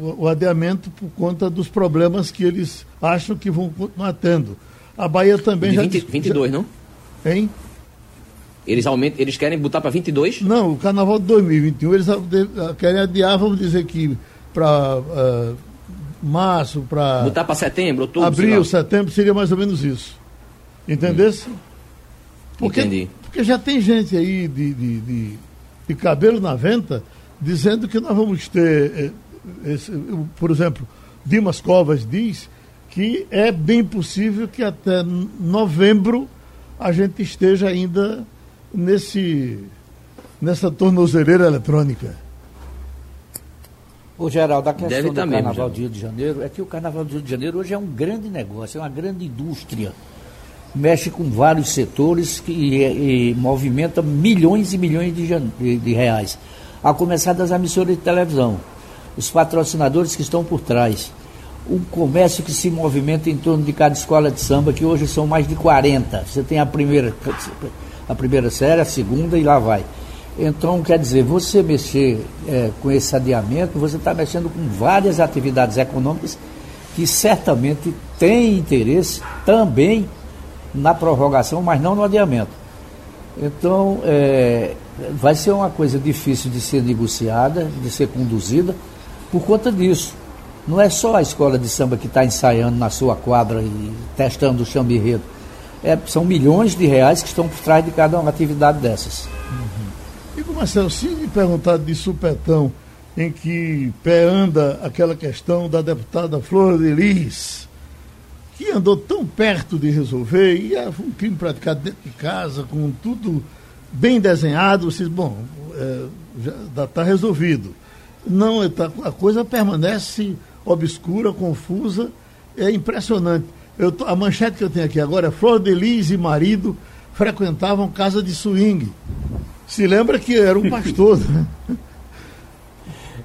o, 0.00 0.16
o, 0.22 0.28
adiamento 0.28 0.90
por 0.90 1.08
conta 1.10 1.48
dos 1.48 1.68
problemas 1.68 2.32
que 2.32 2.42
eles 2.42 2.84
acham 3.00 3.36
que 3.36 3.48
vão 3.48 3.70
continuar 3.70 4.12
tendo. 4.14 4.56
A 4.98 5.06
Bahia 5.06 5.38
também 5.38 5.70
de 5.70 5.76
já. 5.76 5.82
20, 5.82 6.06
22, 6.06 6.50
já, 6.50 6.58
não? 6.58 6.66
Hein? 7.24 7.48
Eles, 8.66 8.84
aumentam, 8.84 9.20
eles 9.20 9.36
querem 9.36 9.58
botar 9.58 9.80
para 9.80 9.90
22? 9.90 10.40
Não, 10.42 10.72
o 10.72 10.76
carnaval 10.76 11.20
de 11.20 11.26
2021 11.26 11.94
eles 11.94 12.06
querem 12.78 13.00
adiar, 13.00 13.38
vamos 13.38 13.58
dizer 13.58 13.84
que 13.84 14.16
para 14.52 14.98
uh, 14.98 15.04
eh, 15.16 15.54
março, 16.22 16.86
para. 16.88 17.22
Botar 17.24 17.44
para 17.44 17.54
setembro, 17.54 18.02
outubro? 18.02 18.26
Abril, 18.26 18.64
setembro, 18.64 19.12
seria 19.12 19.34
mais 19.34 19.52
ou 19.52 19.58
menos 19.58 19.84
isso. 19.84 20.16
Entendesse? 20.88 21.48
Hum. 21.48 21.54
Porque, 22.56 22.80
Entendi. 22.80 23.08
Porque 23.22 23.42
já 23.42 23.58
tem 23.58 23.80
gente 23.80 24.16
aí 24.16 24.46
de, 24.46 24.72
de, 24.72 25.00
de, 25.00 25.38
de 25.88 25.94
cabelo 25.94 26.40
na 26.40 26.54
venta 26.54 27.02
dizendo 27.40 27.88
que 27.88 28.00
nós 28.00 28.16
vamos 28.16 28.48
ter, 28.48 29.12
eh, 29.64 29.72
esse, 29.72 29.90
por 30.36 30.50
exemplo, 30.50 30.86
Dimas 31.24 31.60
Covas 31.60 32.06
diz 32.08 32.48
que 32.90 33.26
é 33.30 33.50
bem 33.50 33.84
possível 33.84 34.46
que 34.46 34.62
até 34.62 35.02
novembro 35.02 36.28
a 36.78 36.92
gente 36.92 37.22
esteja 37.22 37.68
ainda 37.68 38.24
nesse, 38.72 39.58
nessa 40.40 40.70
tornozeleira 40.70 41.46
eletrônica? 41.46 42.16
O 44.16 44.30
Geraldo, 44.30 44.68
a 44.68 44.72
questão 44.72 44.88
Deve 44.88 45.08
do 45.10 45.14
Carnaval 45.14 45.70
do 45.70 45.76
Rio 45.76 45.88
de 45.88 46.00
Janeiro 46.00 46.42
é 46.42 46.48
que 46.48 46.62
o 46.62 46.66
Carnaval 46.66 47.04
do 47.04 47.12
Rio 47.14 47.22
de 47.22 47.30
Janeiro 47.30 47.58
hoje 47.58 47.74
é 47.74 47.78
um 47.78 47.86
grande 47.86 48.28
negócio, 48.28 48.78
é 48.78 48.80
uma 48.80 48.88
grande 48.88 49.24
indústria. 49.24 49.92
Mexe 50.72 51.10
com 51.10 51.24
vários 51.24 51.70
setores 51.70 52.38
que, 52.38 52.52
e, 52.52 53.30
e 53.30 53.34
movimenta 53.34 54.02
milhões 54.02 54.72
e 54.72 54.78
milhões 54.78 55.14
de, 55.14 55.26
de, 55.26 55.78
de 55.78 55.92
reais. 55.94 56.38
A 56.84 56.92
começar 56.92 57.32
das 57.32 57.50
emissoras 57.50 57.96
de 57.96 58.02
televisão, 58.02 58.58
os 59.16 59.30
patrocinadores 59.30 60.14
que 60.14 60.20
estão 60.20 60.44
por 60.44 60.60
trás, 60.60 61.10
o 61.66 61.80
comércio 61.90 62.44
que 62.44 62.52
se 62.52 62.70
movimenta 62.70 63.30
em 63.30 63.38
torno 63.38 63.64
de 63.64 63.72
cada 63.72 63.94
escola 63.94 64.30
de 64.30 64.38
samba, 64.38 64.70
que 64.70 64.84
hoje 64.84 65.06
são 65.06 65.26
mais 65.26 65.48
de 65.48 65.54
40. 65.54 66.24
Você 66.26 66.42
tem 66.42 66.58
a 66.58 66.66
primeira 66.66 67.14
a 68.06 68.14
primeira 68.14 68.50
série, 68.50 68.82
a 68.82 68.84
segunda 68.84 69.38
e 69.38 69.42
lá 69.42 69.58
vai. 69.58 69.82
Então, 70.38 70.82
quer 70.82 70.98
dizer, 70.98 71.22
você 71.22 71.62
mexer 71.62 72.22
é, 72.46 72.70
com 72.82 72.90
esse 72.90 73.16
adiamento, 73.16 73.78
você 73.78 73.96
está 73.96 74.12
mexendo 74.12 74.50
com 74.52 74.68
várias 74.68 75.20
atividades 75.20 75.78
econômicas 75.78 76.36
que 76.94 77.06
certamente 77.06 77.94
têm 78.18 78.58
interesse 78.58 79.22
também 79.46 80.06
na 80.74 80.92
prorrogação, 80.92 81.62
mas 81.62 81.80
não 81.80 81.94
no 81.94 82.02
adiamento. 82.02 82.50
Então, 83.40 84.00
é, 84.04 84.74
vai 85.12 85.34
ser 85.34 85.52
uma 85.52 85.70
coisa 85.70 85.98
difícil 85.98 86.50
de 86.50 86.60
ser 86.60 86.82
negociada, 86.82 87.68
de 87.82 87.90
ser 87.90 88.08
conduzida, 88.08 88.74
por 89.30 89.42
conta 89.42 89.70
disso. 89.70 90.14
Não 90.66 90.80
é 90.80 90.88
só 90.88 91.16
a 91.16 91.22
escola 91.22 91.58
de 91.58 91.68
samba 91.68 91.96
que 91.96 92.06
está 92.06 92.24
ensaiando 92.24 92.76
na 92.76 92.88
sua 92.88 93.14
quadra 93.14 93.62
e 93.62 93.92
testando 94.16 94.62
o 94.62 94.66
chambirredo 94.66 95.22
é, 95.84 95.98
são 96.06 96.24
milhões 96.24 96.74
de 96.74 96.86
reais 96.86 97.22
que 97.22 97.28
estão 97.28 97.46
por 97.46 97.58
trás 97.58 97.84
de 97.84 97.90
cada 97.90 98.18
uma 98.18 98.30
atividade 98.30 98.78
dessas. 98.78 99.28
Uhum. 99.50 100.40
E 100.40 100.52
Marcelo, 100.54 100.90
se 100.90 101.08
me 101.08 101.28
perguntar 101.28 101.76
de 101.76 101.94
supetão, 101.94 102.72
em 103.16 103.30
que 103.30 103.92
pé 104.02 104.24
anda 104.24 104.80
aquela 104.82 105.14
questão 105.14 105.68
da 105.68 105.82
deputada 105.82 106.40
Flor 106.40 106.78
de 106.78 106.92
Lis, 106.94 107.68
que 108.56 108.70
andou 108.70 108.96
tão 108.96 109.26
perto 109.26 109.78
de 109.78 109.90
resolver, 109.90 110.56
e 110.56 110.74
é 110.74 110.88
um 110.88 111.10
crime 111.10 111.36
praticado 111.36 111.80
dentro 111.80 112.00
de 112.02 112.10
casa, 112.10 112.64
com 112.64 112.90
tudo 113.02 113.44
bem 113.94 114.20
desenhado, 114.20 114.90
vocês, 114.90 115.08
bom, 115.08 115.38
é, 115.76 116.04
já 116.76 116.84
está 116.84 117.02
resolvido. 117.02 117.74
Não, 118.26 118.68
tá, 118.68 118.90
a 119.04 119.12
coisa 119.12 119.44
permanece 119.44 120.36
obscura, 120.64 121.32
confusa, 121.32 122.10
é 122.56 122.70
impressionante. 122.70 123.46
Eu, 123.78 123.94
a 124.06 124.14
manchete 124.14 124.58
que 124.58 124.64
eu 124.64 124.70
tenho 124.70 124.86
aqui 124.86 125.00
agora 125.00 125.28
é 125.28 125.30
Flor 125.30 125.58
de 125.58 125.74
Lis 125.74 126.10
e 126.10 126.16
marido 126.16 126.76
frequentavam 127.12 127.88
casa 127.88 128.22
de 128.22 128.34
swing. 128.34 128.90
Se 129.66 129.86
lembra 129.86 130.18
que 130.18 130.36
era 130.38 130.58
um 130.58 130.68
pastor, 130.68 131.18
né? 131.18 131.46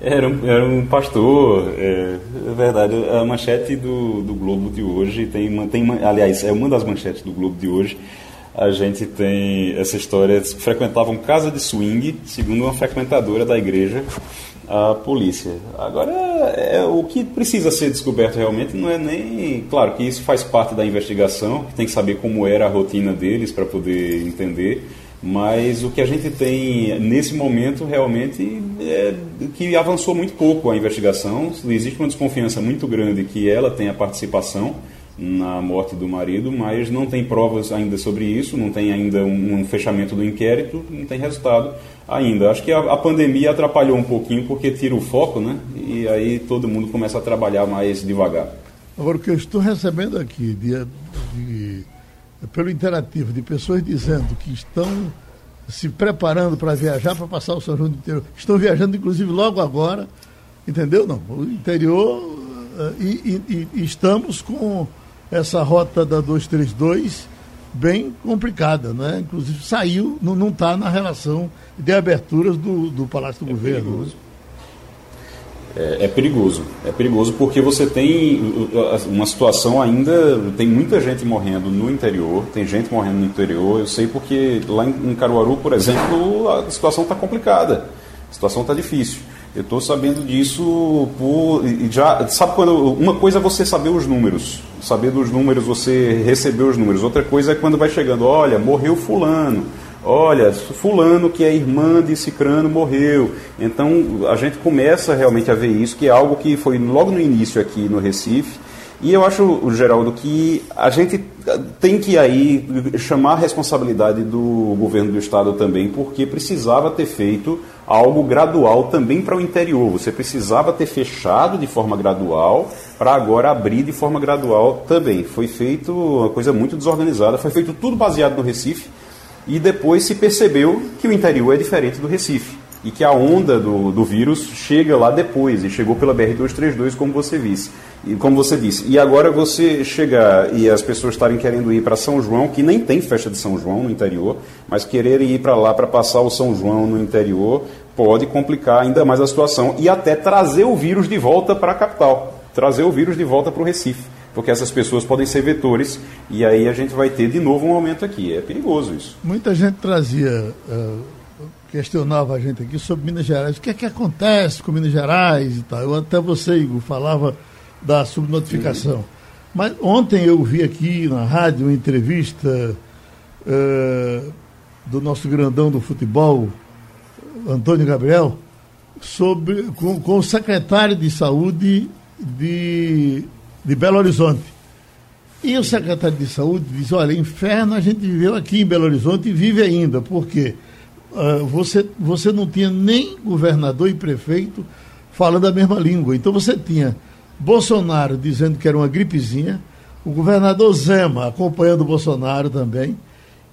Era 0.02 0.30
um, 0.30 0.48
era 0.48 0.66
um 0.66 0.86
pastor, 0.86 1.74
é, 1.78 2.18
é, 2.48 2.54
verdade. 2.56 2.96
A 3.10 3.26
manchete 3.26 3.76
do, 3.76 4.22
do 4.22 4.34
Globo 4.34 4.70
de 4.70 4.82
hoje 4.82 5.26
tem, 5.26 5.68
tem, 5.68 5.92
aliás, 6.04 6.42
é 6.44 6.52
uma 6.54 6.70
das 6.70 6.86
manchetes 6.86 7.22
do 7.22 7.34
Globo 7.34 7.58
de 7.60 7.68
hoje. 7.68 7.98
A 8.56 8.72
gente 8.72 9.06
tem 9.06 9.78
essa 9.78 9.96
história, 9.96 10.42
frequentavam 10.44 11.18
casa 11.18 11.52
de 11.52 11.60
swing, 11.60 12.16
segundo 12.26 12.64
uma 12.64 12.74
frequentadora 12.74 13.46
da 13.46 13.58
igreja 13.58 14.04
a 14.70 14.94
polícia. 14.94 15.52
Agora, 15.78 16.12
é, 16.12 16.84
o 16.84 17.04
que 17.04 17.24
precisa 17.24 17.72
ser 17.72 17.90
descoberto 17.90 18.36
realmente 18.36 18.78
não 18.78 18.90
é 18.90 19.00
nem. 19.00 19.62
Claro 19.68 19.96
que 19.96 20.04
isso 20.04 20.22
faz 20.22 20.44
parte 20.44 20.76
da 20.76 20.86
investigação, 20.86 21.64
que 21.66 21.74
tem 21.74 21.86
que 21.88 21.92
saber 21.92 22.18
como 22.18 22.46
era 22.46 22.68
a 22.68 22.70
rotina 22.70 23.12
deles 23.12 23.52
para 23.52 23.66
poder 23.66 24.22
entender. 24.26 24.88
Mas 25.22 25.84
o 25.84 25.90
que 25.90 26.00
a 26.00 26.06
gente 26.06 26.30
tem 26.30 26.98
nesse 27.00 27.34
momento 27.34 27.84
realmente 27.84 28.62
é 28.80 29.14
que 29.56 29.76
avançou 29.76 30.14
muito 30.14 30.34
pouco 30.34 30.70
a 30.70 30.78
investigação. 30.78 31.52
Existe 31.68 32.00
uma 32.00 32.08
desconfiança 32.08 32.62
muito 32.62 32.88
grande 32.88 33.24
que 33.24 33.50
ela 33.50 33.72
tenha 33.72 33.94
participação 33.94 34.76
na 35.20 35.62
morte 35.62 35.96
do 35.96 36.08
marido, 36.08 36.52
mas 36.52 36.90
não 36.90 37.06
tem 37.06 37.26
provas 37.26 37.72
ainda 37.72 37.98
sobre 37.98 38.24
isso, 38.24 38.56
não 38.56 38.72
tem 38.72 38.94
ainda 38.94 39.24
um, 39.26 39.66
fechamento 39.66 40.16
do 40.16 40.24
inquérito, 40.24 40.84
não 40.90 41.06
tem 41.06 41.20
resultado 41.20 41.74
ainda. 42.08 42.50
Acho 42.50 42.64
que 42.64 42.72
a, 42.72 42.80
a, 42.80 42.98
pandemia 42.98 43.52
atrapalhou 43.52 43.98
um 43.98 44.04
pouquinho 44.04 44.46
porque 44.48 44.72
tira 44.72 44.96
o 44.96 45.02
foco, 45.02 45.42
né? 45.42 45.60
E 45.76 46.08
aí 46.08 46.40
todo 46.40 46.68
mundo 46.68 46.88
começa 46.88 47.18
a 47.18 47.22
trabalhar 47.22 47.66
mais 47.66 48.06
devagar. 48.06 48.48
Agora, 48.98 49.18
o 49.18 49.20
que 49.20 49.30
eu 49.30 49.36
estou 49.36 49.60
recebendo 49.60 50.18
aqui, 50.18 50.54
de, 50.54 50.86
de, 51.36 51.84
pelo 52.54 52.70
interativo, 52.70 53.34
de 53.34 53.42
pessoas 53.42 53.84
dizendo 53.84 54.36
que 54.38 54.54
estão 54.54 55.12
se 55.68 55.90
preparando 55.90 56.56
para 56.56 56.76
viajar, 56.76 57.16
para 57.16 57.28
passar 57.28 57.54
o 57.56 57.62
São 57.62 57.78
João 57.78 57.90
do 57.90 57.98
interior, 57.98 58.24
estão 58.38 58.58
viajando 58.58 58.96
inclusive 58.96 59.30
logo 59.30 59.62
agora, 59.62 60.08
entendeu? 60.68 61.06
Não, 61.06 61.22
o 61.30 61.44
interior, 61.44 62.40
eh, 62.80 62.94
e, 63.00 63.42
e, 63.48 63.68
e 63.76 63.84
estamos 63.84 64.42
com 64.42 64.88
essa 65.32 65.62
rota 65.64 66.06
da 66.06 66.22
232 66.22 67.28
bem 67.74 68.16
complicada, 68.24 68.94
né? 68.94 69.20
Inclusive 69.20 69.64
saiu, 69.64 70.18
não 70.22 70.50
está 70.50 70.76
na 70.76 70.90
relação 70.90 71.50
de 71.78 71.92
aberturas 71.92 72.58
do, 72.58 72.90
do 72.90 73.06
Palácio 73.06 73.46
do 73.46 73.52
é 73.52 73.54
Governo. 73.54 73.78
Né? 73.78 73.84
Perigoso. 73.84 74.16
É, 75.76 76.06
é, 76.06 76.08
perigoso. 76.08 76.64
É 76.84 76.92
perigoso 76.92 77.34
porque 77.34 77.62
você 77.62 77.86
tem 77.86 78.42
uma 79.06 79.26
situação 79.26 79.82
ainda. 79.82 80.40
Tem 80.58 80.68
muita 80.68 81.00
gente 81.00 81.24
morrendo 81.24 81.70
no 81.70 81.92
interior, 81.92 82.44
tem 82.54 82.66
gente 82.66 82.92
morrendo 82.92 83.20
no 83.20 83.26
interior. 83.26 83.80
Eu 83.80 83.88
sei 83.88 84.08
porque 84.08 84.62
lá 84.68 84.86
em 84.86 85.16
Caruaru, 85.16 85.58
por 85.58 85.74
exemplo, 85.74 86.50
a 86.50 86.70
situação 86.72 87.04
está 87.04 87.14
complicada. 87.14 87.86
A 88.30 88.34
situação 88.34 88.64
está 88.64 88.74
difícil. 88.74 89.20
Eu 89.56 89.62
estou 89.62 89.82
sabendo 89.82 90.26
disso 90.26 91.08
por. 91.18 91.64
Já, 91.90 92.28
sabe 92.28 92.54
quando. 92.56 92.94
Uma 92.94 93.16
coisa 93.16 93.40
é 93.40 93.42
você 93.42 93.66
saber 93.66 93.90
os 93.90 94.06
números. 94.06 94.62
Saber 94.82 95.12
dos 95.12 95.32
números, 95.32 95.64
você 95.64 96.22
receber 96.24 96.64
os 96.64 96.78
números. 96.78 97.04
Outra 97.04 97.24
coisa 97.24 97.54
é 97.54 97.56
quando 97.56 97.78
vai 97.78 97.90
chegando, 97.90 98.26
olha, 98.26 98.60
morreu 98.60 98.96
fulano. 98.96 99.66
Olha, 100.04 100.54
fulano 100.54 101.30
que 101.30 101.44
é 101.44 101.54
irmã 101.54 102.02
de 102.02 102.16
Cicrano 102.16 102.70
morreu. 102.70 103.32
Então 103.60 104.28
a 104.30 104.36
gente 104.36 104.58
começa 104.58 105.14
realmente 105.14 105.52
a 105.52 105.56
ver 105.56 105.68
isso, 105.68 105.98
que 105.98 106.08
é 106.08 106.10
algo 106.10 106.38
que 106.38 106.56
foi 106.56 106.78
logo 106.78 107.12
no 107.12 107.20
início 107.20 107.60
aqui 107.60 107.82
no 107.82 108.00
Recife 108.00 108.60
e 109.02 109.14
eu 109.14 109.26
acho, 109.26 109.62
Geraldo, 109.72 110.12
que 110.12 110.62
a 110.76 110.90
gente 110.90 111.24
tem 111.80 112.00
que 112.00 112.18
aí 112.18 112.68
chamar 112.98 113.34
a 113.34 113.38
responsabilidade 113.38 114.24
do 114.24 114.76
governo 114.78 115.14
do 115.14 115.18
estado 115.18 115.54
também, 115.54 115.88
porque 115.88 116.26
precisava 116.26 116.92
ter 116.92 117.06
feito 117.06 117.60
algo 117.88 118.22
gradual 118.24 118.90
também 118.90 119.22
para 119.22 119.38
o 119.38 119.42
interior. 119.42 119.90
Você 119.92 120.12
precisava 120.12 120.74
ter 120.74 120.86
fechado 120.86 121.58
de 121.58 121.66
forma 121.66 121.96
gradual 121.96 122.70
para 122.98 123.16
agora 123.16 123.52
abrir 123.52 123.84
de 123.84 123.94
forma 123.94 124.20
gradual 124.20 124.84
também. 124.86 125.24
Foi 125.24 125.48
feito 125.48 125.94
uma 125.94 126.30
coisa 126.30 126.52
muito 126.52 126.76
desorganizada, 126.76 127.38
foi 127.38 127.52
feito 127.52 127.74
tudo 127.74 127.96
baseado 127.96 128.36
no 128.36 128.44
Recife 128.44 128.90
e 129.48 129.60
depois 129.60 130.04
se 130.04 130.16
percebeu 130.16 130.82
que 131.00 131.08
o 131.08 131.14
interior 131.14 131.54
é 131.54 131.58
diferente 131.58 132.00
do 132.00 132.08
Recife 132.08 132.59
e 132.84 132.92
que 132.92 133.04
a 133.04 133.12
onda 133.12 133.60
do, 133.60 133.92
do 133.92 134.04
vírus 134.06 134.50
chega 134.54 134.96
lá 134.96 135.12
depois, 135.12 135.64
e 135.64 135.70
chegou 135.70 135.96
pela 135.96 136.16
BR-232, 136.16 136.96
como 136.96 137.12
você 137.12 137.38
disse. 137.38 137.72
E 138.06 138.16
como 138.16 138.36
você 138.36 138.56
disse, 138.56 138.86
e 138.88 138.98
agora 138.98 139.30
você 139.30 139.84
chegar 139.84 140.54
e 140.54 140.70
as 140.70 140.82
pessoas 140.82 141.16
estarem 141.16 141.38
querendo 141.38 141.74
ir 141.74 141.82
para 141.82 141.98
São 141.98 142.22
João, 142.22 142.48
que 142.48 142.64
nem 142.64 142.80
tem 142.80 143.02
festa 143.02 143.30
de 143.30 143.38
São 143.38 143.60
João 143.60 143.84
no 143.84 143.92
interior, 143.92 144.38
mas 144.70 144.86
quererem 144.86 145.32
ir 145.32 145.40
para 145.40 145.54
lá 145.56 145.74
para 145.74 145.86
passar 145.86 146.22
o 146.22 146.30
São 146.30 146.56
João 146.56 146.88
no 146.88 147.02
interior, 147.02 147.64
pode 147.98 148.26
complicar 148.26 148.84
ainda 148.84 149.04
mais 149.04 149.20
a 149.20 149.28
situação 149.28 149.76
e 149.78 149.90
até 149.90 150.16
trazer 150.16 150.64
o 150.64 150.78
vírus 150.78 151.10
de 151.10 151.18
volta 151.18 151.54
para 151.54 151.74
a 151.74 151.76
capital, 151.76 152.42
trazer 152.54 152.84
o 152.84 152.92
vírus 152.92 153.18
de 153.18 153.26
volta 153.26 153.52
para 153.52 153.62
o 153.62 153.66
Recife, 153.66 154.04
porque 154.34 154.50
essas 154.50 154.72
pessoas 154.72 155.04
podem 155.04 155.26
ser 155.26 155.42
vetores 155.42 156.00
e 156.30 156.46
aí 156.46 156.70
a 156.70 156.74
gente 156.74 156.94
vai 156.94 157.10
ter 157.10 157.30
de 157.30 157.42
novo 157.42 157.68
um 157.68 157.74
aumento 157.74 158.06
aqui. 158.06 158.34
É 158.34 158.40
perigoso 158.40 158.94
isso. 158.94 159.18
Muita 159.22 159.54
gente 159.54 159.76
trazia. 159.76 160.54
Uh 160.70 161.19
questionava 161.72 162.34
a 162.34 162.40
gente 162.40 162.64
aqui 162.64 162.80
sobre 162.80 163.06
Minas 163.06 163.26
Gerais. 163.26 163.58
O 163.58 163.62
que 163.62 163.70
é 163.70 163.74
que 163.74 163.86
acontece 163.86 164.62
com 164.62 164.72
Minas 164.72 164.92
Gerais 164.92 165.58
e 165.58 165.64
tal? 165.64 165.82
Eu 165.82 165.96
até 165.96 166.20
você, 166.20 166.58
Igor, 166.58 166.82
falava 166.82 167.36
da 167.82 168.04
subnotificação. 168.06 168.98
Uhum. 168.98 169.04
Mas 169.54 169.74
ontem 169.82 170.24
eu 170.26 170.44
vi 170.44 170.64
aqui 170.64 171.08
na 171.08 171.24
rádio 171.24 171.68
uma 171.68 171.74
entrevista 171.74 172.76
uh, 173.46 174.34
do 174.86 175.02
nosso 175.02 175.28
grandão 175.28 175.72
do 175.72 175.80
futebol, 175.80 176.50
Antônio 177.48 177.86
Gabriel, 177.86 178.38
sobre, 179.02 179.64
com, 179.76 180.00
com 180.00 180.18
o 180.18 180.24
secretário 180.24 180.96
de 180.96 181.10
saúde 181.10 181.90
de, 182.20 183.24
de 183.64 183.76
Belo 183.76 183.98
Horizonte. 183.98 184.44
E 185.44 185.58
o 185.58 185.64
secretário 185.64 186.18
de 186.18 186.28
saúde 186.28 186.66
diz, 186.70 186.92
olha, 186.92 187.14
inferno 187.14 187.74
a 187.74 187.80
gente 187.80 188.00
viveu 188.00 188.36
aqui 188.36 188.62
em 188.62 188.66
Belo 188.66 188.86
Horizonte 188.86 189.30
e 189.30 189.34
vive 189.34 189.62
ainda. 189.62 190.02
Por 190.02 190.28
quê? 190.28 190.54
Porque 190.54 190.69
uh, 191.12 191.46
você, 191.46 191.86
você 191.98 192.32
não 192.32 192.48
tinha 192.48 192.70
nem 192.70 193.18
governador 193.20 193.90
e 193.90 193.94
prefeito 193.94 194.66
falando 195.12 195.48
a 195.48 195.52
mesma 195.52 195.80
língua. 195.80 196.16
Então 196.16 196.32
você 196.32 196.58
tinha 196.58 196.96
Bolsonaro 197.40 198.18
dizendo 198.18 198.58
que 198.58 198.68
era 198.68 198.78
uma 198.78 198.88
gripezinha, 198.88 199.62
o 200.06 200.12
governador 200.12 200.74
Zema 200.74 201.28
acompanhando 201.28 201.82
o 201.82 201.86
Bolsonaro 201.86 202.50
também, 202.50 202.98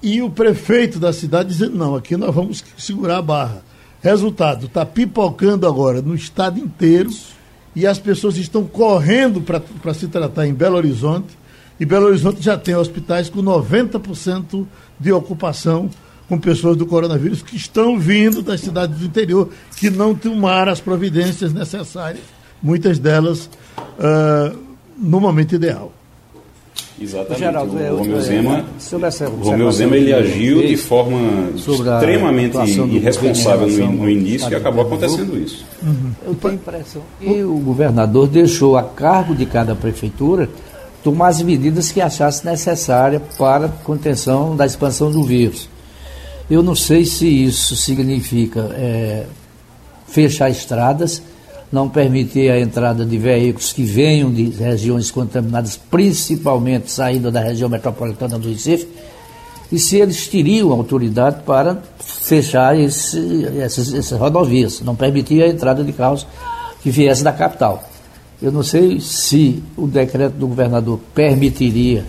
e 0.03 0.23
o 0.23 0.31
prefeito 0.31 0.99
da 0.99 1.13
cidade 1.13 1.49
dizendo, 1.49 1.77
não, 1.77 1.95
aqui 1.95 2.17
nós 2.17 2.35
vamos 2.35 2.65
segurar 2.77 3.19
a 3.19 3.23
barra. 3.23 3.63
Resultado, 4.03 4.67
está 4.67 4.85
pipocando 4.85 5.67
agora 5.67 6.01
no 6.01 6.15
estado 6.15 6.61
inteiro 6.61 7.11
e 7.75 7.87
as 7.87 7.99
pessoas 7.99 8.37
estão 8.37 8.65
correndo 8.65 9.41
para 9.41 9.95
se 9.95 10.07
tratar 10.07 10.47
em 10.47 10.55
Belo 10.55 10.77
Horizonte. 10.77 11.37
E 11.79 11.85
Belo 11.85 12.07
Horizonte 12.07 12.41
já 12.41 12.57
tem 12.57 12.75
hospitais 12.75 13.29
com 13.29 13.43
90% 13.43 14.67
de 14.99 15.13
ocupação 15.13 15.91
com 16.29 16.39
pessoas 16.39 16.77
do 16.77 16.87
coronavírus 16.87 17.43
que 17.43 17.57
estão 17.57 17.99
vindo 17.99 18.43
das 18.43 18.61
cidades 18.61 18.99
do 18.99 19.05
interior, 19.05 19.49
que 19.77 19.91
não 19.91 20.15
tomaram 20.15 20.73
as 20.73 20.81
providências 20.81 21.53
necessárias, 21.53 22.23
muitas 22.63 22.99
delas 22.99 23.49
uh, 23.79 24.57
no 24.99 25.21
momento 25.21 25.55
ideal. 25.55 25.93
Exatamente. 27.01 27.39
Geraldo, 27.41 27.77
o 27.77 27.97
Romeu 27.99 28.21
Zema, 28.23 28.65
é, 29.21 29.27
o 29.27 29.45
Romeu 29.45 29.71
Zema 29.71 29.97
ele 29.97 30.15
agiu 30.15 30.67
de 30.67 30.77
forma 30.79 31.51
extremamente 31.55 32.57
irresponsável 32.57 33.69
no, 33.69 33.93
no 33.93 34.11
início 34.11 34.51
e 34.51 34.55
acabou 34.55 34.87
acontecendo 34.87 35.39
isso. 35.39 35.65
Uhum. 35.83 36.13
Eu 36.27 36.35
tenho 36.35 36.55
a 36.55 36.57
impressão 36.57 37.03
que 37.21 37.43
o 37.43 37.59
governador 37.59 38.27
deixou 38.29 38.79
a 38.79 38.83
cargo 38.83 39.35
de 39.35 39.45
cada 39.45 39.75
prefeitura 39.75 40.49
tomar 41.05 41.29
as 41.29 41.43
medidas 41.43 41.93
que 41.93 42.01
achasse 42.01 42.45
necessárias 42.47 43.23
para 43.37 43.67
a 43.67 43.69
contenção 43.69 44.57
da 44.57 44.65
expansão 44.65 45.13
do 45.13 45.23
vírus. 45.23 45.69
Eu 46.49 46.63
não 46.63 46.77
sei 46.77 47.05
se 47.05 47.27
isso 47.27 47.75
significa 47.75 48.61
é, 48.75 49.27
fechar 50.07 50.49
estradas, 50.49 51.21
não 51.73 51.89
permitir 51.89 52.51
a 52.51 52.61
entrada 52.61 53.05
de 53.05 53.19
veículos 53.19 53.73
que 53.73 53.83
venham 53.83 54.33
de 54.33 54.51
regiões 54.51 55.11
contaminadas, 55.11 55.77
principalmente 55.77 56.91
saindo 56.91 57.33
da 57.33 57.41
região 57.41 57.69
metropolitana 57.69 58.39
do 58.39 58.49
Recife, 58.49 58.87
e 59.73 59.79
se 59.81 59.97
eles 59.97 60.29
teriam 60.29 60.71
autoridade 60.71 61.43
para 61.43 61.83
fechar 61.99 62.79
esse, 62.79 63.45
essas, 63.59 63.93
essas 63.93 64.19
rodovias, 64.19 64.81
não 64.81 64.95
permitir 64.95 65.43
a 65.43 65.49
entrada 65.49 65.83
de 65.83 65.93
carros 65.93 66.25
que 66.81 66.91
viessem 66.91 67.25
da 67.25 67.33
capital. 67.33 67.83
Eu 68.41 68.53
não 68.53 68.63
sei 68.63 69.01
se 69.01 69.61
o 69.77 69.89
decreto 69.89 70.35
do 70.35 70.47
governador 70.47 71.01
permitiria 71.13 72.05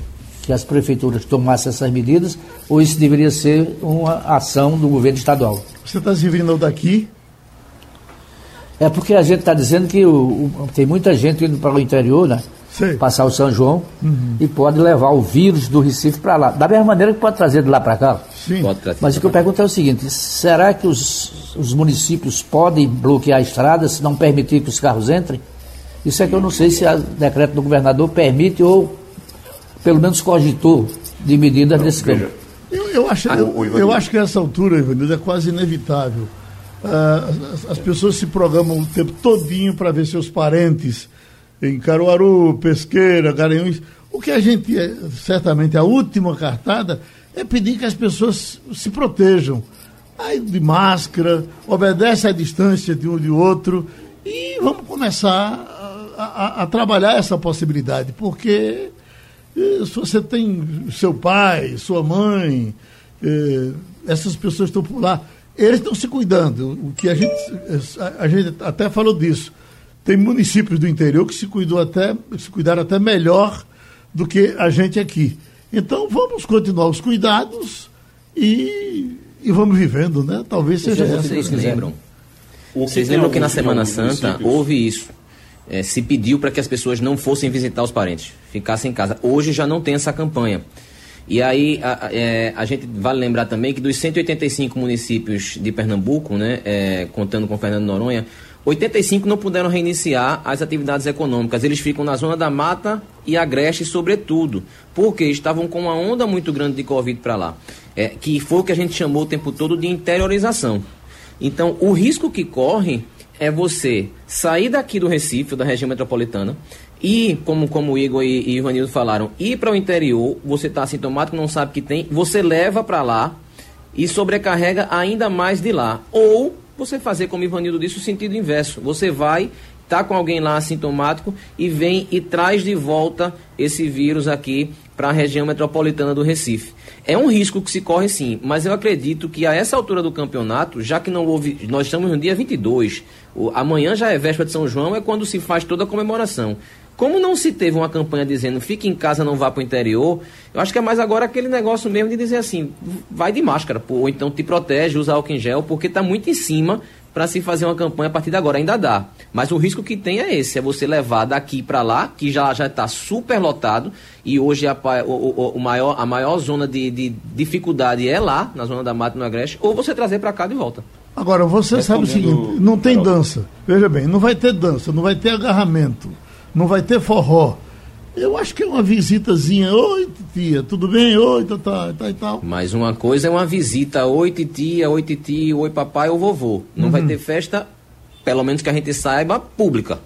que 0.47 0.53
as 0.53 0.63
prefeituras 0.63 1.25
tomassem 1.25 1.69
essas 1.69 1.91
medidas 1.91 2.39
ou 2.69 2.81
isso 2.81 2.97
deveria 2.97 3.29
ser 3.29 3.77
uma 3.81 4.19
ação 4.19 4.77
do 4.77 4.87
governo 4.87 5.17
estadual? 5.17 5.61
Você 5.83 5.97
está 5.97 6.15
se 6.15 6.29
vindo 6.29 6.57
daqui? 6.57 7.09
É 8.79 8.87
porque 8.87 9.13
a 9.13 9.21
gente 9.21 9.39
está 9.39 9.53
dizendo 9.53 9.89
que 9.89 10.05
o, 10.05 10.13
o, 10.13 10.69
tem 10.73 10.85
muita 10.85 11.13
gente 11.13 11.43
indo 11.43 11.57
para 11.57 11.73
o 11.73 11.79
interior, 11.81 12.29
né? 12.29 12.41
Sei. 12.71 12.93
Passar 12.93 13.25
o 13.25 13.31
São 13.31 13.51
João 13.51 13.81
uhum. 14.01 14.37
e 14.39 14.47
pode 14.47 14.79
levar 14.79 15.09
o 15.09 15.21
vírus 15.21 15.67
do 15.67 15.81
Recife 15.81 16.19
para 16.19 16.37
lá. 16.37 16.51
Da 16.51 16.65
mesma 16.65 16.85
maneira 16.85 17.13
que 17.13 17.19
pode 17.19 17.35
trazer 17.35 17.61
de 17.61 17.67
lá 17.69 17.81
para 17.81 17.97
cá. 17.97 18.21
Sim. 18.33 18.61
Mas 19.01 19.17
o 19.17 19.19
que 19.19 19.25
eu 19.25 19.31
pergunto 19.31 19.61
é 19.61 19.65
o 19.65 19.69
seguinte: 19.69 20.09
será 20.09 20.73
que 20.73 20.87
os, 20.87 21.55
os 21.57 21.73
municípios 21.73 22.41
podem 22.41 22.87
bloquear 22.87 23.41
estradas 23.41 23.93
se 23.93 24.03
não 24.03 24.15
permitir 24.15 24.61
que 24.61 24.69
os 24.69 24.79
carros 24.79 25.09
entrem? 25.09 25.41
Isso 26.05 26.23
é 26.23 26.27
que 26.27 26.33
eu 26.33 26.39
não 26.39 26.51
sei 26.51 26.69
se 26.69 26.85
o 26.85 26.99
decreto 26.99 27.53
do 27.53 27.61
governador 27.61 28.07
permite 28.07 28.63
ou 28.63 29.06
pelo 29.83 29.99
menos 29.99 30.21
cogitou 30.21 30.87
de 31.19 31.37
medidas 31.37 31.81
desse 31.81 32.03
campo. 32.03 32.27
Eu, 32.71 32.89
eu, 32.89 33.09
acho, 33.09 33.29
eu, 33.29 33.77
eu, 33.77 33.91
acho 33.91 34.09
que 34.09 34.17
essa 34.17 34.39
altura, 34.39 34.79
Ivanildo, 34.79 35.13
é 35.13 35.17
quase 35.17 35.49
inevitável. 35.49 36.27
uh, 36.83 37.71
as 37.71 37.77
pessoas 37.77 38.15
se 38.15 38.25
programam 38.25 38.79
o 38.79 38.85
tempo 38.85 39.13
todinho 39.21 39.73
para 39.73 39.91
ver 39.91 40.05
seus 40.05 40.29
parentes 40.29 41.07
em 41.61 41.79
Caruaru, 41.79 42.57
Pesqueira, 42.59 43.31
Garanhuns. 43.31 43.81
O 44.11 44.19
que 44.19 44.31
a 44.31 44.39
gente, 44.39 44.77
é, 44.77 44.93
certamente, 45.11 45.77
a 45.77 45.83
última 45.83 46.35
cartada 46.35 47.01
é 47.35 47.43
pedir 47.43 47.77
que 47.77 47.85
as 47.85 47.93
pessoas 47.93 48.59
se 48.73 48.89
protejam. 48.89 49.63
Aí 50.19 50.39
de 50.39 50.59
máscara, 50.59 51.45
obedece 51.67 52.27
à 52.27 52.31
distância 52.31 52.95
de 52.95 53.07
um 53.07 53.17
de 53.17 53.29
outro 53.29 53.87
e 54.25 54.59
vamos 54.59 54.85
começar 54.87 56.15
a, 56.17 56.23
a, 56.23 56.63
a 56.63 56.67
trabalhar 56.67 57.17
essa 57.17 57.37
possibilidade, 57.37 58.13
porque 58.17 58.89
se 59.85 59.95
você 59.95 60.21
tem 60.21 60.87
seu 60.91 61.13
pai, 61.13 61.77
sua 61.77 62.03
mãe, 62.03 62.73
essas 64.07 64.35
pessoas 64.35 64.69
estão 64.69 64.83
por 64.83 64.99
lá, 64.99 65.21
eles 65.57 65.79
estão 65.79 65.95
se 65.95 66.07
cuidando. 66.07 66.73
O 66.73 66.93
que 66.95 67.09
a 67.09 67.15
gente, 67.15 67.33
a 68.19 68.27
gente 68.27 68.55
até 68.61 68.89
falou 68.89 69.17
disso. 69.17 69.51
Tem 70.05 70.15
municípios 70.15 70.79
do 70.79 70.87
interior 70.87 71.25
que 71.25 71.33
se 71.33 71.47
cuidou 71.47 71.79
até, 71.79 72.15
se 72.37 72.49
cuidaram 72.49 72.83
até 72.83 72.99
melhor 72.99 73.65
do 74.13 74.27
que 74.27 74.55
a 74.57 74.69
gente 74.69 74.99
aqui. 74.99 75.37
Então 75.73 76.07
vamos 76.07 76.45
continuar 76.45 76.87
os 76.87 77.01
cuidados 77.01 77.89
e, 78.35 79.17
e 79.43 79.51
vamos 79.51 79.77
vivendo, 79.77 80.23
né? 80.23 80.45
Talvez 80.47 80.81
seja 80.81 81.05
Vocês 81.05 81.49
lembram? 81.51 81.93
Vocês 82.73 83.09
lembram 83.09 83.29
que 83.29 83.39
na 83.39 83.49
Semana 83.49 83.83
Santa 83.83 84.39
houve 84.41 84.87
isso? 84.87 85.09
É, 85.69 85.83
se 85.83 86.01
pediu 86.01 86.39
para 86.39 86.49
que 86.49 86.59
as 86.59 86.67
pessoas 86.67 87.01
não 87.01 87.17
fossem 87.17 87.49
visitar 87.49 87.83
os 87.83 87.91
parentes, 87.91 88.33
ficassem 88.51 88.91
em 88.91 88.93
casa. 88.93 89.17
Hoje 89.21 89.51
já 89.51 89.67
não 89.67 89.81
tem 89.81 89.95
essa 89.95 90.13
campanha. 90.13 90.61
E 91.27 91.41
aí 91.41 91.81
a, 91.83 92.61
a 92.61 92.65
gente 92.65 92.87
vale 92.87 93.19
lembrar 93.19 93.45
também 93.45 93.73
que 93.73 93.81
dos 93.81 93.97
185 93.97 94.79
municípios 94.79 95.57
de 95.61 95.71
Pernambuco, 95.73 96.37
né, 96.37 96.61
é, 96.63 97.07
contando 97.11 97.47
com 97.47 97.57
Fernando 97.57 97.83
Noronha, 97.83 98.25
85 98.63 99.27
não 99.27 99.37
puderam 99.37 99.69
reiniciar 99.69 100.41
as 100.43 100.61
atividades 100.61 101.05
econômicas. 101.05 101.63
Eles 101.63 101.79
ficam 101.79 102.03
na 102.03 102.15
zona 102.17 102.35
da 102.35 102.49
mata 102.49 103.01
e 103.25 103.37
agreste, 103.37 103.85
sobretudo, 103.85 104.63
porque 104.93 105.23
estavam 105.25 105.67
com 105.67 105.81
uma 105.81 105.93
onda 105.93 106.27
muito 106.27 106.51
grande 106.51 106.75
de 106.75 106.83
Covid 106.83 107.19
para 107.21 107.35
lá, 107.37 107.57
que 108.19 108.41
foi 108.41 108.59
o 108.59 108.63
que 108.65 108.73
a 108.73 108.75
gente 108.75 108.93
chamou 108.93 109.23
o 109.23 109.25
tempo 109.25 109.53
todo 109.53 109.77
de 109.77 109.87
interiorização. 109.87 110.83
Então, 111.39 111.77
o 111.79 111.91
risco 111.91 112.29
que 112.31 112.43
corre 112.43 113.03
é 113.39 113.51
você 113.51 114.09
sair 114.25 114.69
daqui 114.69 114.99
do 114.99 115.07
Recife, 115.07 115.55
da 115.55 115.63
região 115.63 115.87
metropolitana, 115.87 116.57
e, 117.01 117.37
como, 117.45 117.67
como 117.67 117.93
o 117.93 117.97
Igor 117.97 118.23
e, 118.23 118.41
e 118.41 118.57
Ivanildo 118.57 118.91
falaram, 118.91 119.31
ir 119.39 119.57
para 119.57 119.71
o 119.71 119.75
interior, 119.75 120.37
você 120.43 120.67
está 120.67 120.83
assintomático, 120.83 121.37
não 121.37 121.47
sabe 121.47 121.73
que 121.73 121.81
tem, 121.81 122.07
você 122.09 122.41
leva 122.41 122.83
para 122.83 123.01
lá 123.03 123.35
e 123.93 124.07
sobrecarrega 124.07 124.87
ainda 124.89 125.29
mais 125.29 125.61
de 125.61 125.71
lá. 125.71 126.01
Ou 126.11 126.55
você 126.77 126.99
fazer, 126.99 127.27
como 127.27 127.43
Ivanildo 127.43 127.79
disse, 127.79 127.97
o 127.97 128.01
sentido 128.01 128.35
inverso. 128.35 128.81
Você 128.81 129.11
vai, 129.11 129.51
tá 129.87 130.03
com 130.03 130.15
alguém 130.15 130.39
lá 130.39 130.57
assintomático 130.57 131.33
e 131.57 131.69
vem 131.69 132.07
e 132.11 132.19
traz 132.19 132.63
de 132.63 132.75
volta 132.75 133.33
esse 133.57 133.87
vírus 133.87 134.27
aqui 134.27 134.71
para 134.97 135.09
a 135.09 135.11
região 135.11 135.45
metropolitana 135.45 136.15
do 136.15 136.23
Recife. 136.23 136.73
É 137.05 137.15
um 137.15 137.29
risco 137.29 137.61
que 137.61 137.69
se 137.69 137.79
corre 137.79 138.09
sim, 138.09 138.39
mas 138.43 138.65
eu 138.65 138.73
acredito 138.73 139.29
que 139.29 139.45
a 139.45 139.53
essa 139.53 139.75
altura 139.75 140.01
do 140.01 140.11
campeonato, 140.11 140.81
já 140.81 140.99
que 140.99 141.11
não 141.11 141.25
houve. 141.25 141.67
Nós 141.69 141.85
estamos 141.85 142.09
no 142.09 142.17
dia 142.17 142.33
22, 142.33 143.03
o, 143.35 143.51
amanhã 143.51 143.95
já 143.95 144.11
é 144.11 144.17
véspera 144.17 144.47
de 144.47 144.51
São 144.51 144.67
João, 144.67 144.95
é 144.95 144.99
quando 144.99 145.23
se 145.23 145.39
faz 145.39 145.63
toda 145.63 145.83
a 145.83 145.87
comemoração. 145.87 146.57
Como 146.97 147.19
não 147.19 147.35
se 147.35 147.51
teve 147.51 147.77
uma 147.77 147.87
campanha 147.87 148.25
dizendo 148.25 148.59
fique 148.59 148.87
em 148.87 148.95
casa, 148.95 149.23
não 149.23 149.35
vá 149.35 149.51
para 149.51 149.59
o 149.59 149.63
interior, 149.63 150.19
eu 150.51 150.59
acho 150.59 150.73
que 150.73 150.79
é 150.79 150.81
mais 150.81 150.97
agora 150.97 151.25
aquele 151.25 151.47
negócio 151.47 151.91
mesmo 151.91 152.09
de 152.09 152.17
dizer 152.17 152.37
assim, 152.37 152.73
vai 153.09 153.31
de 153.31 153.39
máscara, 153.39 153.83
ou 153.87 154.09
então 154.09 154.31
te 154.31 154.41
protege, 154.41 154.97
usa 154.97 155.13
álcool 155.13 155.33
em 155.33 155.37
gel, 155.37 155.61
porque 155.61 155.85
está 155.85 156.01
muito 156.01 156.27
em 156.27 156.33
cima 156.33 156.81
para 157.17 157.25
se 157.25 157.41
fazer 157.41 157.65
uma 157.65 157.73
campanha 157.73 158.09
a 158.09 158.11
partir 158.11 158.29
de 158.29 158.35
agora. 158.35 158.59
Ainda 158.59 158.77
dá. 158.77 159.05
Mas 159.33 159.49
o 159.49 159.57
risco 159.57 159.81
que 159.81 159.97
tem 159.97 160.19
é 160.19 160.35
esse, 160.35 160.59
é 160.59 160.61
você 160.61 160.85
levar 160.85 161.25
daqui 161.25 161.63
para 161.63 161.81
lá, 161.81 162.13
que 162.15 162.31
já 162.31 162.53
já 162.53 162.67
está 162.67 162.87
super 162.87 163.39
lotado, 163.39 163.91
e 164.23 164.39
hoje 164.39 164.67
a, 164.67 164.77
o, 165.03 165.11
o, 165.11 165.49
o, 165.55 165.59
maior, 165.59 165.95
a 165.97 166.05
maior 166.05 166.37
zona 166.37 166.67
de, 166.67 166.91
de 166.91 167.15
dificuldade 167.33 168.07
é 168.07 168.19
lá, 168.19 168.51
na 168.53 168.65
zona 168.65 168.83
da 168.83 168.93
Mata 168.93 169.17
no 169.17 169.25
Agreste, 169.25 169.57
ou 169.61 169.73
você 169.73 169.95
trazer 169.95 170.19
para 170.19 170.31
cá 170.31 170.45
de 170.45 170.53
volta. 170.53 170.83
Agora, 171.15 171.43
você 171.47 171.81
sabe 171.81 172.03
o 172.03 172.07
seguinte, 172.07 172.59
não 172.59 172.77
tem 172.77 173.01
dança. 173.01 173.47
Veja 173.67 173.89
bem, 173.89 174.05
não 174.05 174.19
vai 174.19 174.35
ter 174.35 174.53
dança, 174.53 174.91
não 174.91 175.01
vai 175.01 175.15
ter 175.15 175.31
agarramento 175.31 176.07
não 176.57 176.65
vai 176.65 176.81
ter 176.81 176.99
forró. 176.99 177.55
Eu 178.17 178.35
acho 178.35 178.55
que 178.55 178.63
é 178.63 178.65
uma 178.65 178.81
visitazinha. 178.81 179.71
Oi, 179.71 180.09
tia, 180.33 180.63
tudo 180.63 180.87
bem? 180.87 181.15
Oi, 181.15 181.45
tá, 181.45 181.55
tá, 181.55 181.93
tá 181.93 182.09
e 182.09 182.13
tal. 182.15 182.41
Mas 182.43 182.73
uma 182.73 182.91
coisa 182.91 183.27
é 183.27 183.29
uma 183.29 183.45
visita. 183.45 184.07
Oi, 184.07 184.31
titia, 184.31 184.89
oi, 184.89 185.03
titi, 185.03 185.53
oi, 185.53 185.69
papai 185.69 186.09
ou 186.09 186.17
vovô. 186.17 186.63
Não 186.75 186.85
uhum. 186.85 186.91
vai 186.91 187.03
ter 187.03 187.19
festa, 187.19 187.67
pelo 188.25 188.43
menos 188.43 188.63
que 188.63 188.69
a 188.69 188.73
gente 188.73 188.91
saiba, 188.91 189.39
pública. 189.39 189.99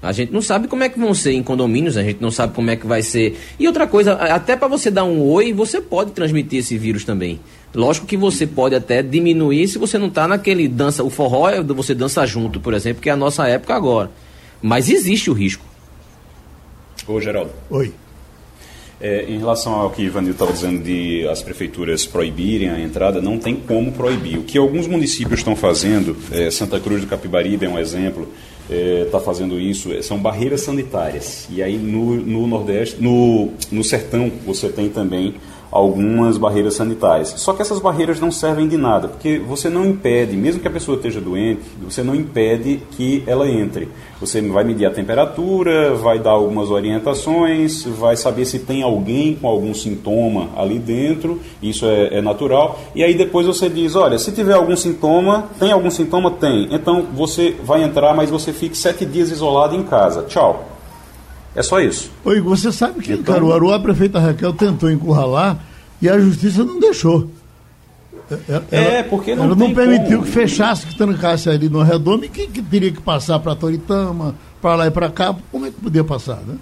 A 0.00 0.12
gente 0.12 0.32
não 0.32 0.40
sabe 0.40 0.68
como 0.68 0.84
é 0.84 0.88
que 0.88 0.96
vão 0.96 1.12
ser 1.12 1.32
em 1.32 1.42
condomínios, 1.42 1.96
a 1.96 2.04
gente 2.04 2.22
não 2.22 2.30
sabe 2.30 2.54
como 2.54 2.70
é 2.70 2.76
que 2.76 2.86
vai 2.86 3.02
ser. 3.02 3.36
E 3.58 3.66
outra 3.66 3.88
coisa, 3.88 4.12
até 4.12 4.54
para 4.54 4.68
você 4.68 4.88
dar 4.88 5.02
um 5.02 5.20
oi, 5.20 5.52
você 5.52 5.80
pode 5.80 6.12
transmitir 6.12 6.60
esse 6.60 6.78
vírus 6.78 7.02
também. 7.02 7.40
Lógico 7.74 8.06
que 8.06 8.16
você 8.16 8.46
pode 8.46 8.76
até 8.76 9.02
diminuir 9.02 9.66
se 9.66 9.76
você 9.76 9.98
não 9.98 10.06
está 10.06 10.28
naquele 10.28 10.68
dança. 10.68 11.02
O 11.02 11.10
forró 11.10 11.48
é 11.48 11.60
você 11.60 11.96
dança 11.96 12.24
junto, 12.26 12.60
por 12.60 12.74
exemplo, 12.74 13.02
que 13.02 13.10
é 13.10 13.12
a 13.12 13.16
nossa 13.16 13.48
época 13.48 13.74
agora. 13.74 14.08
Mas 14.62 14.88
existe 14.88 15.28
o 15.28 15.32
risco. 15.32 15.64
Ô, 17.08 17.20
Geraldo. 17.20 17.50
Oi. 17.70 17.92
É, 19.00 19.26
em 19.28 19.38
relação 19.38 19.74
ao 19.74 19.90
que 19.90 20.02
Ivanil 20.02 20.32
estava 20.32 20.52
dizendo 20.52 20.82
de 20.82 21.28
as 21.28 21.42
prefeituras 21.42 22.06
proibirem 22.06 22.70
a 22.70 22.80
entrada, 22.80 23.20
não 23.20 23.38
tem 23.38 23.54
como 23.54 23.92
proibir. 23.92 24.38
O 24.38 24.42
que 24.42 24.58
alguns 24.58 24.86
municípios 24.88 25.40
estão 25.40 25.54
fazendo, 25.54 26.16
é, 26.32 26.50
Santa 26.50 26.80
Cruz 26.80 27.02
do 27.02 27.06
Capibaribe 27.06 27.66
é 27.66 27.68
um 27.68 27.78
exemplo, 27.78 28.26
está 28.68 29.18
é, 29.18 29.20
fazendo 29.20 29.60
isso, 29.60 29.92
é, 29.92 30.02
são 30.02 30.18
barreiras 30.18 30.62
sanitárias. 30.62 31.46
E 31.50 31.62
aí 31.62 31.76
no, 31.76 32.16
no 32.16 32.46
Nordeste, 32.46 33.00
no, 33.00 33.52
no 33.70 33.84
Sertão, 33.84 34.32
você 34.44 34.68
tem 34.70 34.88
também 34.88 35.34
algumas 35.70 36.38
barreiras 36.38 36.74
sanitárias. 36.74 37.34
Só 37.36 37.52
que 37.52 37.62
essas 37.62 37.78
barreiras 37.78 38.20
não 38.20 38.30
servem 38.30 38.68
de 38.68 38.76
nada, 38.76 39.08
porque 39.08 39.38
você 39.38 39.68
não 39.68 39.84
impede, 39.84 40.36
mesmo 40.36 40.60
que 40.60 40.68
a 40.68 40.70
pessoa 40.70 40.96
esteja 40.96 41.20
doente, 41.20 41.62
você 41.82 42.02
não 42.02 42.14
impede 42.14 42.80
que 42.92 43.22
ela 43.26 43.48
entre. 43.48 43.88
Você 44.20 44.40
vai 44.40 44.64
medir 44.64 44.86
a 44.86 44.90
temperatura, 44.90 45.94
vai 45.94 46.18
dar 46.18 46.30
algumas 46.30 46.70
orientações, 46.70 47.84
vai 47.84 48.16
saber 48.16 48.46
se 48.46 48.60
tem 48.60 48.82
alguém 48.82 49.34
com 49.34 49.46
algum 49.46 49.74
sintoma 49.74 50.48
ali 50.56 50.78
dentro, 50.78 51.40
isso 51.62 51.86
é, 51.86 52.18
é 52.18 52.22
natural. 52.22 52.78
E 52.94 53.02
aí 53.02 53.14
depois 53.14 53.46
você 53.46 53.68
diz, 53.68 53.94
olha, 53.94 54.18
se 54.18 54.32
tiver 54.32 54.54
algum 54.54 54.76
sintoma, 54.76 55.48
tem 55.58 55.72
algum 55.72 55.90
sintoma? 55.90 56.30
Tem. 56.30 56.68
Então 56.70 57.06
você 57.14 57.54
vai 57.62 57.82
entrar, 57.82 58.14
mas 58.14 58.30
você 58.30 58.52
fique 58.52 58.76
sete 58.76 59.04
dias 59.04 59.30
isolado 59.30 59.74
em 59.74 59.82
casa. 59.82 60.22
Tchau. 60.22 60.75
É 61.56 61.62
só 61.62 61.80
isso. 61.80 62.10
Oi, 62.22 62.38
você 62.40 62.70
sabe 62.70 63.00
que 63.00 63.14
então... 63.14 63.34
em 63.34 63.38
Caruaru 63.38 63.72
a 63.72 63.80
prefeita 63.80 64.20
Raquel 64.20 64.52
tentou 64.52 64.90
encurralar 64.90 65.58
e 66.02 66.08
a 66.08 66.18
justiça 66.18 66.62
não 66.62 66.78
deixou. 66.78 67.30
Ela, 68.46 68.64
é, 68.70 69.02
porque 69.02 69.34
não 69.34 69.44
Ela 69.44 69.54
não 69.54 69.72
permitiu 69.72 70.18
como. 70.18 70.24
que 70.24 70.30
fechasse, 70.32 70.86
que 70.86 70.96
trancasse 70.96 71.48
ali 71.48 71.68
no 71.68 71.82
redondo 71.82 72.26
e 72.26 72.28
que, 72.28 72.46
que 72.48 72.60
teria 72.60 72.92
que 72.92 73.00
passar 73.00 73.38
para 73.38 73.54
Toritama, 73.54 74.34
para 74.60 74.74
lá 74.74 74.86
e 74.86 74.90
para 74.90 75.08
cá. 75.08 75.34
Como 75.50 75.64
é 75.64 75.70
que 75.70 75.80
podia 75.80 76.04
passar, 76.04 76.40
né? 76.46 76.56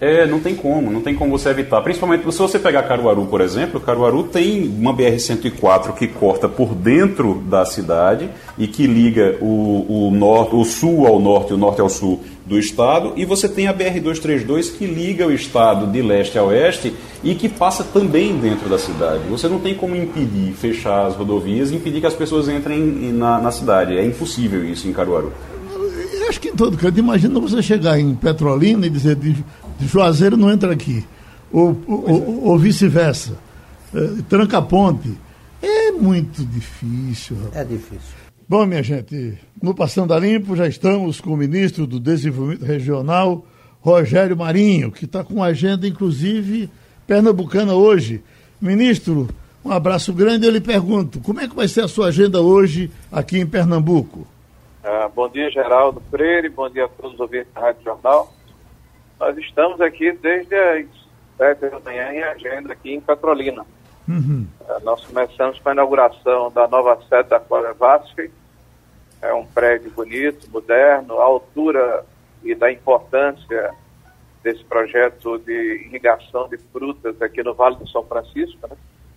É, 0.00 0.26
não 0.26 0.40
tem 0.40 0.54
como, 0.54 0.90
não 0.90 1.02
tem 1.02 1.14
como 1.14 1.38
você 1.38 1.50
evitar. 1.50 1.82
Principalmente 1.82 2.22
se 2.32 2.38
você 2.38 2.58
pegar 2.58 2.84
Caruaru, 2.84 3.26
por 3.26 3.42
exemplo, 3.42 3.78
Caruaru 3.78 4.22
tem 4.24 4.66
uma 4.66 4.96
BR-104 4.96 5.92
que 5.92 6.08
corta 6.08 6.48
por 6.48 6.74
dentro 6.74 7.34
da 7.34 7.66
cidade 7.66 8.30
e 8.56 8.66
que 8.66 8.86
liga 8.86 9.36
o, 9.42 10.06
o, 10.06 10.10
norte, 10.10 10.56
o 10.56 10.64
sul 10.64 11.06
ao 11.06 11.20
norte 11.20 11.50
e 11.50 11.54
o 11.54 11.58
norte 11.58 11.82
ao 11.82 11.90
sul 11.90 12.24
do 12.50 12.58
estado, 12.58 13.12
e 13.14 13.24
você 13.24 13.48
tem 13.48 13.68
a 13.68 13.72
BR-232 13.72 14.76
que 14.76 14.84
liga 14.84 15.24
o 15.24 15.30
estado 15.30 15.86
de 15.86 16.02
leste 16.02 16.36
a 16.36 16.42
oeste 16.42 16.92
e 17.22 17.32
que 17.36 17.48
passa 17.48 17.84
também 17.84 18.36
dentro 18.38 18.68
da 18.68 18.76
cidade. 18.76 19.22
Você 19.30 19.46
não 19.46 19.60
tem 19.60 19.72
como 19.72 19.94
impedir, 19.94 20.52
fechar 20.54 21.06
as 21.06 21.14
rodovias 21.14 21.70
e 21.70 21.76
impedir 21.76 22.00
que 22.00 22.08
as 22.08 22.14
pessoas 22.14 22.48
entrem 22.48 23.12
na, 23.12 23.40
na 23.40 23.52
cidade. 23.52 23.96
É 23.96 24.04
impossível 24.04 24.64
isso 24.64 24.88
em 24.88 24.92
Caruaru. 24.92 25.32
Eu 26.12 26.28
acho 26.28 26.40
que 26.40 26.48
em 26.48 26.56
todo 26.56 26.76
canto, 26.76 26.98
imagina 26.98 27.38
você 27.38 27.62
chegar 27.62 28.00
em 28.00 28.16
Petrolina 28.16 28.84
e 28.84 28.90
dizer 28.90 29.14
de, 29.14 29.32
de 29.32 29.86
Juazeiro 29.86 30.36
não 30.36 30.50
entra 30.50 30.72
aqui, 30.72 31.04
ou, 31.52 31.80
ou, 31.86 32.08
é. 32.08 32.48
ou 32.48 32.58
vice-versa, 32.58 33.38
é, 33.94 34.08
tranca 34.28 34.58
a 34.58 34.62
ponte. 34.62 35.16
É 35.62 35.92
muito 35.92 36.44
difícil. 36.44 37.36
Rapaz. 37.36 37.56
É 37.56 37.64
difícil. 37.64 38.20
Bom, 38.48 38.66
minha 38.66 38.82
gente, 38.82 39.38
no 39.62 39.74
Passando 39.74 40.14
a 40.14 40.18
Limpo 40.18 40.56
já 40.56 40.66
estamos 40.66 41.20
com 41.20 41.30
o 41.30 41.36
ministro 41.36 41.86
do 41.86 42.00
Desenvolvimento 42.00 42.64
Regional, 42.64 43.44
Rogério 43.80 44.36
Marinho, 44.36 44.90
que 44.90 45.04
está 45.04 45.22
com 45.22 45.42
agenda, 45.42 45.86
inclusive, 45.86 46.70
pernambucana 47.06 47.74
hoje. 47.74 48.22
Ministro, 48.60 49.28
um 49.64 49.70
abraço 49.70 50.12
grande. 50.12 50.46
Eu 50.46 50.52
lhe 50.52 50.60
pergunto, 50.60 51.20
como 51.20 51.40
é 51.40 51.48
que 51.48 51.54
vai 51.54 51.68
ser 51.68 51.82
a 51.82 51.88
sua 51.88 52.08
agenda 52.08 52.40
hoje 52.40 52.90
aqui 53.12 53.38
em 53.38 53.46
Pernambuco? 53.46 54.26
Ah, 54.82 55.10
bom 55.14 55.28
dia, 55.28 55.50
Geraldo 55.50 56.02
Freire. 56.10 56.48
Bom 56.48 56.68
dia 56.70 56.86
a 56.86 56.88
todos 56.88 57.14
os 57.14 57.20
ouvintes 57.20 57.52
da 57.54 57.60
Rádio 57.60 57.82
Jornal. 57.84 58.32
Nós 59.18 59.36
estamos 59.36 59.80
aqui 59.80 60.12
desde 60.12 60.54
as 60.54 60.86
sete 61.36 61.68
da 61.68 61.80
manhã 61.80 62.12
em 62.12 62.22
agenda 62.22 62.72
aqui 62.72 62.94
em 62.94 63.00
Petrolina. 63.00 63.64
Uhum. 64.08 64.46
Ah, 64.68 64.78
nós 64.82 65.04
começamos 65.04 65.58
com 65.58 65.68
a 65.68 65.72
inauguração 65.72 66.50
da 66.50 66.66
nova 66.66 66.98
sede 67.08 67.28
da 67.28 67.38
Quadra 67.38 67.74
Vasque, 67.74 68.30
É 69.22 69.34
um 69.34 69.44
prédio 69.44 69.90
bonito, 69.90 70.50
moderno, 70.50 71.18
a 71.18 71.24
altura 71.24 72.04
e 72.42 72.54
da 72.54 72.72
importância 72.72 73.74
desse 74.42 74.64
projeto 74.64 75.38
de 75.38 75.84
irrigação 75.86 76.48
de 76.48 76.56
frutas 76.56 77.20
aqui 77.20 77.42
no 77.42 77.54
Vale 77.54 77.76
do 77.76 77.88
São 77.88 78.02
Francisco, 78.04 78.66
né? 78.68 78.76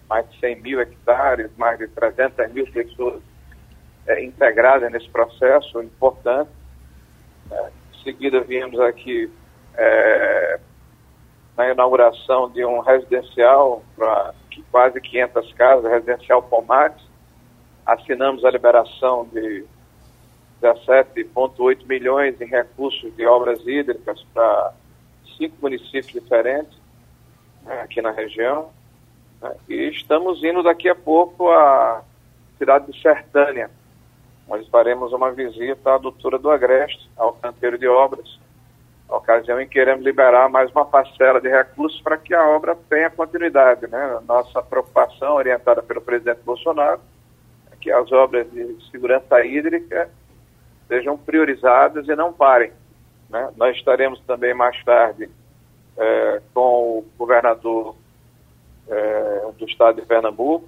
mais 0.09 0.29
de 0.29 0.39
100 0.39 0.61
mil 0.61 0.81
hectares, 0.81 1.49
mais 1.57 1.79
de 1.79 1.87
300 1.87 2.51
mil 2.51 2.69
pessoas 2.71 3.21
é, 4.05 4.23
integradas 4.23 4.91
nesse 4.91 5.09
processo 5.09 5.81
importante. 5.81 6.51
É, 7.49 7.69
em 7.93 8.03
seguida, 8.03 8.41
viemos 8.41 8.79
aqui 8.81 9.31
é, 9.75 10.59
na 11.55 11.69
inauguração 11.71 12.49
de 12.49 12.65
um 12.65 12.79
residencial 12.79 13.81
para 13.95 14.33
quase 14.71 14.99
500 14.99 15.53
casas, 15.53 15.91
residencial 15.91 16.43
Pomares. 16.43 17.01
Assinamos 17.85 18.43
a 18.43 18.51
liberação 18.51 19.27
de 19.31 19.65
17,8 20.63 21.85
milhões 21.85 22.39
em 22.39 22.45
recursos 22.45 23.13
de 23.15 23.25
obras 23.25 23.59
hídricas 23.67 24.25
para 24.33 24.73
cinco 25.37 25.57
municípios 25.61 26.13
diferentes 26.13 26.77
né, 27.63 27.81
aqui 27.81 28.01
na 28.01 28.11
região. 28.11 28.69
Né, 29.41 29.53
e 29.67 29.89
estamos 29.89 30.41
indo 30.41 30.63
daqui 30.63 30.87
a 30.87 30.95
pouco 30.95 31.51
à 31.51 32.01
cidade 32.57 32.89
de 32.89 33.01
Sertânia, 33.01 33.69
onde 34.47 34.69
faremos 34.69 35.11
uma 35.11 35.31
visita 35.31 35.95
à 35.95 35.97
doutora 35.97 36.39
do 36.39 36.49
Agreste, 36.49 37.09
ao 37.17 37.33
canteiro 37.33 37.77
de 37.77 37.87
obras, 37.87 38.39
ocasião 39.09 39.59
em 39.59 39.67
que 39.67 39.73
queremos 39.73 40.03
liberar 40.03 40.49
mais 40.49 40.71
uma 40.71 40.85
parcela 40.85 41.39
de 41.39 41.49
recursos 41.49 41.99
para 42.01 42.17
que 42.17 42.33
a 42.33 42.47
obra 42.49 42.75
tenha 42.89 43.09
continuidade. 43.09 43.85
Né? 43.87 44.19
Nossa 44.25 44.61
preocupação, 44.61 45.35
orientada 45.35 45.83
pelo 45.83 46.01
presidente 46.01 46.41
Bolsonaro, 46.43 47.01
é 47.71 47.75
que 47.79 47.91
as 47.91 48.11
obras 48.11 48.49
de 48.51 48.77
segurança 48.91 49.45
hídrica 49.45 50.09
sejam 50.87 51.17
priorizadas 51.17 52.07
e 52.07 52.15
não 52.15 52.33
parem. 52.33 52.71
Né? 53.29 53.51
Nós 53.57 53.75
estaremos 53.75 54.19
também 54.21 54.53
mais 54.53 54.81
tarde 54.83 55.29
é, 55.97 56.41
com 56.53 56.99
o 56.99 57.05
governador 57.17 57.95
é, 58.87 59.47
do 59.57 59.65
estado 59.65 60.01
de 60.01 60.07
Pernambuco, 60.07 60.67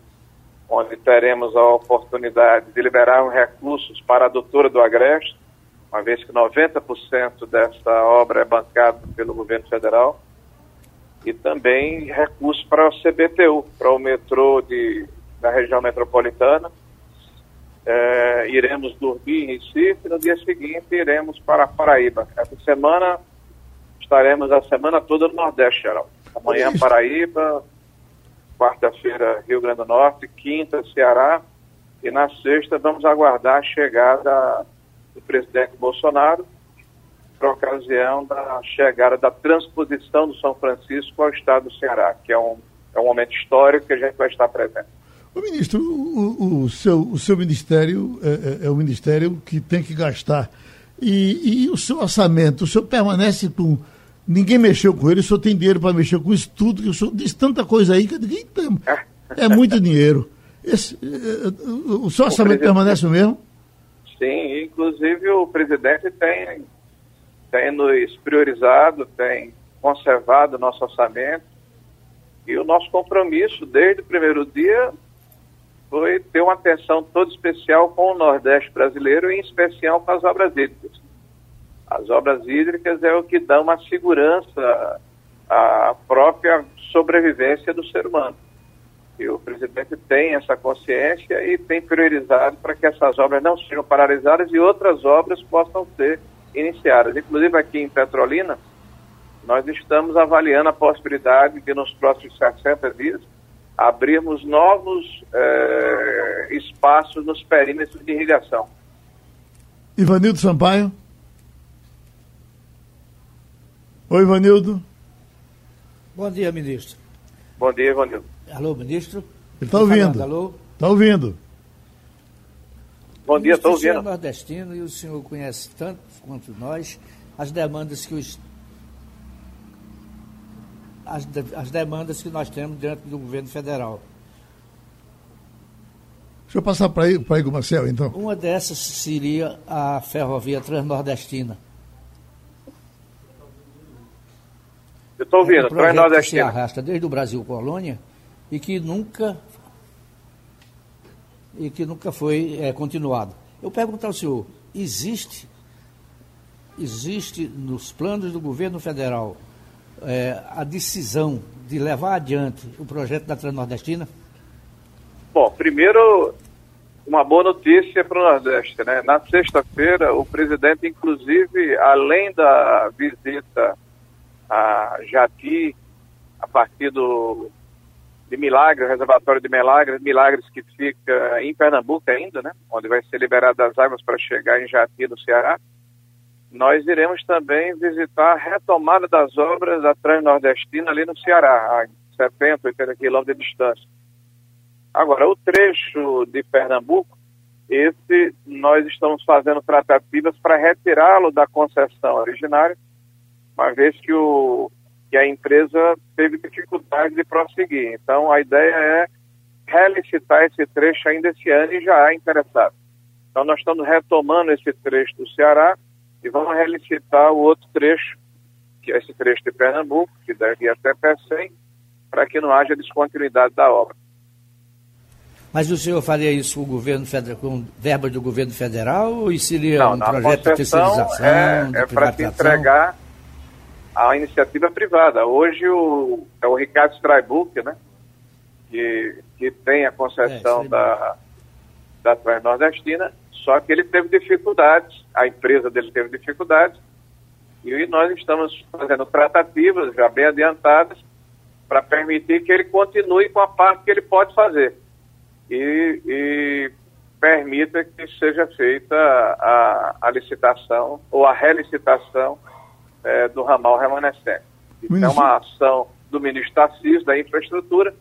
onde 0.70 0.98
teremos 0.98 1.56
a 1.56 1.64
oportunidade 1.64 2.72
de 2.72 2.82
liberar 2.82 3.28
recursos 3.30 4.02
para 4.02 4.26
a 4.26 4.30
doutora 4.30 4.70
do 4.70 4.82
Agreste, 4.82 5.38
uma 5.92 6.02
vez 6.02 6.24
que 6.24 6.34
90% 6.34 7.46
dessa 7.48 8.04
obra 8.04 8.42
é 8.42 8.46
bancada 8.46 9.00
pelo 9.16 9.34
governo 9.34 9.68
federal, 9.68 10.20
e 11.26 11.34
também 11.34 12.06
recursos 12.06 12.64
para 12.66 12.88
o 12.88 12.92
CBTU, 13.02 13.66
para 13.78 13.92
o 13.92 14.00
metrô 14.00 14.62
de, 14.62 15.08
da 15.40 15.50
região 15.50 15.82
metropolitana. 15.82 16.72
É, 17.86 18.50
iremos 18.50 18.96
dormir 18.96 19.44
em 19.44 19.58
Recife, 19.58 20.10
no 20.10 20.18
dia 20.18 20.36
seguinte 20.38 20.88
iremos 20.92 21.40
para 21.40 21.68
Paraíba. 21.68 22.28
Essa 22.36 22.56
semana 22.62 23.20
estaremos 24.02 24.52
a 24.52 24.62
semana 24.64 25.00
toda 25.00 25.28
no 25.28 25.36
Nordeste, 25.36 25.84
geral. 25.84 26.10
Amanhã 26.36 26.72
Paraíba, 26.78 27.64
quarta-feira 28.58 29.44
Rio 29.48 29.62
Grande 29.62 29.78
do 29.78 29.86
Norte, 29.86 30.28
quinta 30.28 30.84
Ceará 30.94 31.42
e 32.04 32.12
na 32.12 32.30
sexta 32.30 32.78
vamos 32.78 33.06
aguardar 33.06 33.58
a 33.58 33.64
chegada 33.64 34.66
do 35.14 35.22
presidente 35.22 35.76
Bolsonaro 35.78 36.46
para 37.40 37.52
ocasião 37.52 38.26
da 38.26 38.62
chegada 38.64 39.18
da 39.18 39.30
transposição 39.30 40.28
do 40.28 40.36
São 40.36 40.56
Francisco 40.56 41.22
ao 41.22 41.30
estado 41.30 41.66
do 41.66 41.74
Ceará, 41.74 42.16
que 42.24 42.32
é 42.32 42.38
um, 42.38 42.58
é 42.94 43.00
um 43.00 43.06
momento 43.06 43.34
histórico 43.34 43.88
que 43.88 43.94
a 43.94 43.98
gente 43.98 44.16
vai 44.16 44.28
estar 44.28 44.48
presente. 44.48 44.88
O 45.36 45.42
ministro, 45.42 45.82
o, 45.82 46.64
o, 46.64 46.70
seu, 46.70 47.02
o 47.02 47.20
seu 47.20 47.36
ministério 47.36 48.18
é, 48.24 48.64
é, 48.64 48.68
é 48.68 48.70
o 48.70 48.76
ministério 48.76 49.42
que 49.46 49.60
tem 49.60 49.84
que 49.84 49.94
gastar. 49.94 50.50
E, 51.02 51.66
e 51.66 51.70
o 51.70 51.76
seu 51.76 52.00
orçamento, 52.00 52.64
o 52.64 52.68
senhor 52.68 52.86
permanece 52.86 53.50
com. 53.50 53.78
Ninguém 54.26 54.58
mexeu 54.58 54.94
com 54.94 55.12
ele, 55.12 55.20
o 55.20 55.24
senhor 55.24 55.40
tem 55.40 55.56
dinheiro 55.56 55.80
para 55.80 55.94
mexer 55.94 56.20
com 56.20 56.34
isso 56.34 56.50
tudo, 56.56 56.82
que 56.82 56.90
o 56.90 56.94
senhor 56.94 57.14
diz 57.14 57.34
tanta 57.34 57.66
coisa 57.66 57.94
aí 57.94 58.08
que 58.08 58.18
ninguém 58.18 58.46
tem. 58.46 58.70
É 59.38 59.50
muito 59.50 59.80
dinheiro. 59.80 60.30
Esse, 60.64 60.98
é, 61.04 61.48
é, 61.48 61.70
o 61.70 62.10
seu 62.10 62.26
orçamento 62.26 62.62
o 62.62 62.64
permanece 62.64 63.06
o 63.06 63.10
mesmo? 63.10 63.40
Sim, 64.18 64.64
inclusive 64.64 65.30
o 65.30 65.46
presidente 65.48 66.10
tem, 66.12 66.64
tem 67.52 67.72
nos 67.72 68.16
priorizado, 68.24 69.06
tem 69.18 69.54
conservado 69.82 70.56
o 70.56 70.60
nosso 70.60 70.82
orçamento. 70.84 71.44
E 72.48 72.58
o 72.58 72.64
nosso 72.64 72.90
compromisso 72.90 73.66
desde 73.66 74.02
o 74.02 74.06
primeiro 74.06 74.46
dia 74.46 74.94
foi 75.90 76.20
ter 76.20 76.42
uma 76.42 76.54
atenção 76.54 77.04
toda 77.04 77.32
especial 77.32 77.90
com 77.90 78.14
o 78.14 78.18
Nordeste 78.18 78.72
brasileiro, 78.72 79.32
em 79.32 79.40
especial 79.40 80.02
com 80.02 80.12
as 80.12 80.24
obras 80.24 80.52
hídricas. 80.52 81.02
As 81.88 82.10
obras 82.10 82.46
hídricas 82.48 83.02
é 83.04 83.14
o 83.14 83.24
que 83.24 83.40
dá 83.40 83.62
uma 83.62 83.78
segurança 83.84 85.00
à 85.50 85.96
própria 86.08 86.66
sobrevivência 86.92 87.74
do 87.74 87.86
ser 87.86 88.08
humano. 88.08 88.36
E 89.18 89.30
o 89.30 89.40
presidente 89.40 89.96
tem 89.96 90.36
essa 90.36 90.58
consciência 90.58 91.42
e 91.46 91.58
tem 91.58 91.82
priorizado 91.82 92.58
para 92.58 92.76
que 92.76 92.86
essas 92.86 93.18
obras 93.18 93.42
não 93.42 93.58
sejam 93.58 93.84
paralisadas 93.84 94.52
e 94.52 94.60
outras 94.60 95.06
obras 95.06 95.42
possam 95.44 95.88
ser 95.96 96.20
iniciadas. 96.54 97.16
Inclusive 97.16 97.58
aqui 97.58 97.80
em 97.80 97.88
Petrolina, 97.88 98.58
nós 99.46 99.66
estamos 99.68 100.18
avaliando 100.18 100.70
a 100.70 100.74
possibilidade 100.74 101.62
de 101.62 101.74
nos 101.74 101.94
próximos 101.94 102.38
60 102.38 102.90
dias 102.92 103.22
abrirmos 103.78 104.44
novos 104.46 105.06
eh, 105.34 106.48
espaços 106.52 107.26
nos 107.26 107.44
perímetros 107.44 108.04
de 108.06 108.12
irrigação. 108.14 108.68
Ivanildo 109.98 110.40
Sampaio. 110.40 110.92
Oi, 114.10 114.22
Ivanildo. 114.22 114.82
Bom 116.16 116.32
dia, 116.32 116.52
ministro. 116.52 116.98
Bom 117.58 117.74
dia, 117.74 117.92
Ivanildo. 117.92 118.26
Alô, 118.52 118.76
ministro? 118.76 119.24
Ele 119.60 119.68
está 119.68 119.80
ouvindo. 119.80 120.22
Alô? 120.22 120.54
Está 120.74 120.88
ouvindo. 120.88 121.38
Bom 123.26 123.40
dia, 123.40 123.56
estou 123.56 123.72
ouvindo. 123.72 123.90
O 123.90 123.94
senhor 123.94 124.02
é 124.02 124.10
nordestino 124.10 124.76
e 124.76 124.82
o 124.82 124.90
senhor 124.90 125.22
conhece 125.24 125.70
tanto 125.76 126.00
quanto 126.22 126.54
nós 126.60 127.00
as 127.38 127.52
demandas 127.52 128.06
que 128.06 128.14
os 128.14 128.40
as, 131.06 131.28
as 131.56 131.72
demandas 131.72 132.22
que 132.22 132.30
nós 132.30 132.50
temos 132.50 132.80
diante 132.80 133.02
do 133.06 133.18
governo 133.18 133.48
federal. 133.48 134.02
Deixa 136.46 136.58
eu 136.60 136.62
passar 136.62 136.90
para 136.90 137.10
Igor 137.10 137.52
Marcel, 137.52 137.88
então. 137.88 138.08
Uma 138.10 138.36
dessas 138.36 138.78
seria 138.78 139.60
a 139.68 140.00
ferrovia 140.02 140.62
transnordestina. 140.62 141.58
Eu 145.18 145.24
estou 145.24 145.42
ouvindo, 145.42 145.64
é 145.64 145.66
um 145.66 145.70
transnordestina. 145.70 146.22
Que 146.22 146.52
se 146.52 146.58
arrasta 146.58 146.82
desde 146.82 147.06
o 147.06 147.10
Brasil 147.10 147.44
Colônia 147.44 148.00
e 148.52 148.60
que 148.60 148.80
nunca 148.80 149.38
e 151.58 151.70
que 151.70 151.86
nunca 151.86 152.12
foi 152.12 152.58
é, 152.60 152.74
continuado. 152.74 153.34
Eu 153.64 153.72
pergunto 153.72 154.06
ao 154.06 154.14
senhor, 154.14 154.46
existe 154.74 155.48
existe 156.78 157.48
nos 157.48 157.92
planos 157.92 158.34
do 158.34 158.40
governo 158.40 158.80
federal 158.80 159.38
é, 160.02 160.42
a 160.50 160.64
decisão 160.64 161.42
de 161.68 161.80
levar 161.80 162.16
adiante 162.16 162.68
o 162.80 162.86
projeto 162.86 163.26
da 163.26 163.36
Transnordestina? 163.36 164.08
Bom, 165.34 165.52
primeiro, 165.52 166.34
uma 167.06 167.24
boa 167.24 167.44
notícia 167.44 168.04
para 168.04 168.20
o 168.20 168.24
Nordeste. 168.24 168.84
Né? 168.86 169.02
Na 169.04 169.20
sexta-feira, 169.20 170.14
o 170.14 170.26
presidente, 170.26 170.88
inclusive, 170.88 171.78
além 171.78 172.34
da 172.34 172.90
visita 172.98 173.78
a 174.50 175.00
Jati, 175.10 175.76
a 176.40 176.48
partir 176.48 176.92
do, 176.92 177.50
de 178.30 178.38
Milagres, 178.38 178.90
reservatório 178.90 179.42
de 179.42 179.50
Milagres, 179.50 180.02
Milagres 180.02 180.48
que 180.50 180.64
fica 180.78 181.42
em 181.42 181.54
Pernambuco 181.54 182.10
ainda, 182.10 182.42
né? 182.42 182.52
onde 182.72 182.88
vai 182.88 183.02
ser 183.04 183.18
liberado 183.20 183.62
as 183.64 183.78
águas 183.78 184.02
para 184.04 184.18
chegar 184.18 184.62
em 184.62 184.68
Jati, 184.68 185.08
no 185.08 185.20
Ceará, 185.20 185.60
nós 186.56 186.88
iremos 186.88 187.22
também 187.26 187.78
visitar 187.78 188.32
a 188.32 188.38
retomada 188.38 189.08
das 189.10 189.38
obras 189.38 189.84
da 189.84 189.94
Transnordestina 189.94 190.90
ali 190.90 191.06
no 191.06 191.18
Ceará, 191.18 191.84
a 191.84 191.88
70, 192.16 192.70
80 192.70 192.96
quilômetros 192.96 193.38
de 193.38 193.44
distância. 193.44 193.86
Agora, 194.94 195.28
o 195.28 195.36
trecho 195.36 196.26
de 196.28 196.42
Pernambuco, 196.44 197.18
esse 197.70 198.34
nós 198.46 198.88
estamos 198.88 199.22
fazendo 199.26 199.62
tratativas 199.62 200.38
para 200.40 200.56
retirá-lo 200.56 201.30
da 201.30 201.46
concessão 201.46 202.16
originária, 202.16 202.78
uma 203.58 203.74
vez 203.74 204.00
que, 204.00 204.14
o, 204.14 204.72
que 205.10 205.18
a 205.18 205.28
empresa 205.28 205.98
teve 206.16 206.38
dificuldade 206.38 207.16
de 207.16 207.26
prosseguir. 207.26 208.00
Então, 208.02 208.32
a 208.32 208.40
ideia 208.40 208.76
é 208.76 209.08
relicitar 209.68 210.44
esse 210.44 210.66
trecho 210.68 211.10
ainda 211.10 211.30
esse 211.30 211.50
ano 211.50 211.74
e 211.74 211.82
já 211.82 212.06
há 212.06 212.14
interessado. 212.14 212.74
Então, 213.30 213.44
nós 213.44 213.60
estamos 213.60 213.86
retomando 213.86 214.54
esse 214.54 214.72
trecho 214.72 215.14
do 215.18 215.28
Ceará, 215.32 215.78
e 216.26 216.30
vamos 216.30 216.56
relicitar 216.56 217.32
o 217.32 217.38
outro 217.38 217.68
trecho, 217.72 218.18
que 218.82 218.92
é 218.92 218.98
esse 218.98 219.14
trecho 219.14 219.44
de 219.44 219.52
Pernambuco, 219.52 220.12
que 220.26 220.34
deve 220.34 220.66
ir 220.66 220.70
até 220.70 220.92
Pecém, 220.96 221.52
para 222.10 222.26
que 222.26 222.42
não 222.42 222.52
haja 222.52 222.76
descontinuidade 222.76 223.54
da 223.54 223.72
obra. 223.72 223.96
Mas 225.54 225.70
o 225.70 225.78
senhor 225.78 226.02
faria 226.02 226.32
isso 226.32 226.56
com 226.60 226.66
o 226.66 226.66
governo 226.66 227.06
federal, 227.06 227.38
com 227.38 227.64
verbas 227.78 228.12
do 228.12 228.20
governo 228.20 228.52
federal 228.52 229.14
ou 229.14 229.38
seria 229.38 229.80
não, 229.80 229.94
um 229.94 230.00
projeto 230.00 230.38
de 230.38 230.56
terceirização? 230.56 231.26
É, 231.26 231.70
é 231.76 231.86
para 231.86 232.12
se 232.12 232.24
entregar 232.24 232.98
à 233.96 234.18
iniciativa 234.18 234.72
privada. 234.72 235.26
Hoje 235.26 235.70
o, 235.70 236.26
é 236.42 236.48
o 236.48 236.56
Ricardo 236.56 236.96
Straibuck, 236.96 237.64
né? 237.64 237.76
Que, 238.70 239.22
que 239.38 239.52
tem 239.52 239.86
a 239.86 239.92
concessão 239.92 240.64
é, 240.64 240.68
da, 240.68 241.16
da 242.04 242.16
Transnordestina, 242.16 243.14
só 243.46 243.60
que 243.60 243.72
ele 243.72 243.84
teve 243.84 244.20
dificuldades, 244.20 245.06
a 245.14 245.28
empresa 245.28 245.70
dele 245.70 245.92
teve 245.92 246.18
dificuldades, 246.18 246.82
e 247.64 247.86
nós 247.86 248.12
estamos 248.18 248.66
fazendo 248.72 249.06
tratativas 249.06 249.94
já 249.96 250.10
bem 250.10 250.26
adiantadas 250.26 250.98
para 251.70 251.82
permitir 251.82 252.44
que 252.44 252.52
ele 252.52 252.66
continue 252.66 253.30
com 253.30 253.40
a 253.40 253.48
parte 253.48 253.84
que 253.84 253.92
ele 253.92 254.02
pode 254.02 254.34
fazer 254.34 254.76
e, 255.50 256.02
e 256.06 256.72
permita 257.20 257.84
que 257.84 258.08
seja 258.20 258.48
feita 258.48 258.96
a, 258.96 259.96
a, 260.02 260.12
licitação 260.12 261.00
ou 261.12 261.26
a 261.26 261.34
relicitação 261.34 262.38
é, 263.04 263.28
do 263.30 263.44
ramal 263.44 263.80
remanescente. 263.80 264.44
Isso 264.82 265.04
é 265.04 265.08
uma 265.08 265.38
ação 265.38 265.88
do 266.12 266.20
ministro 266.20 266.54
Tarcísio, 266.54 267.04
da 267.04 267.18
Infraestrutura, 267.18 267.94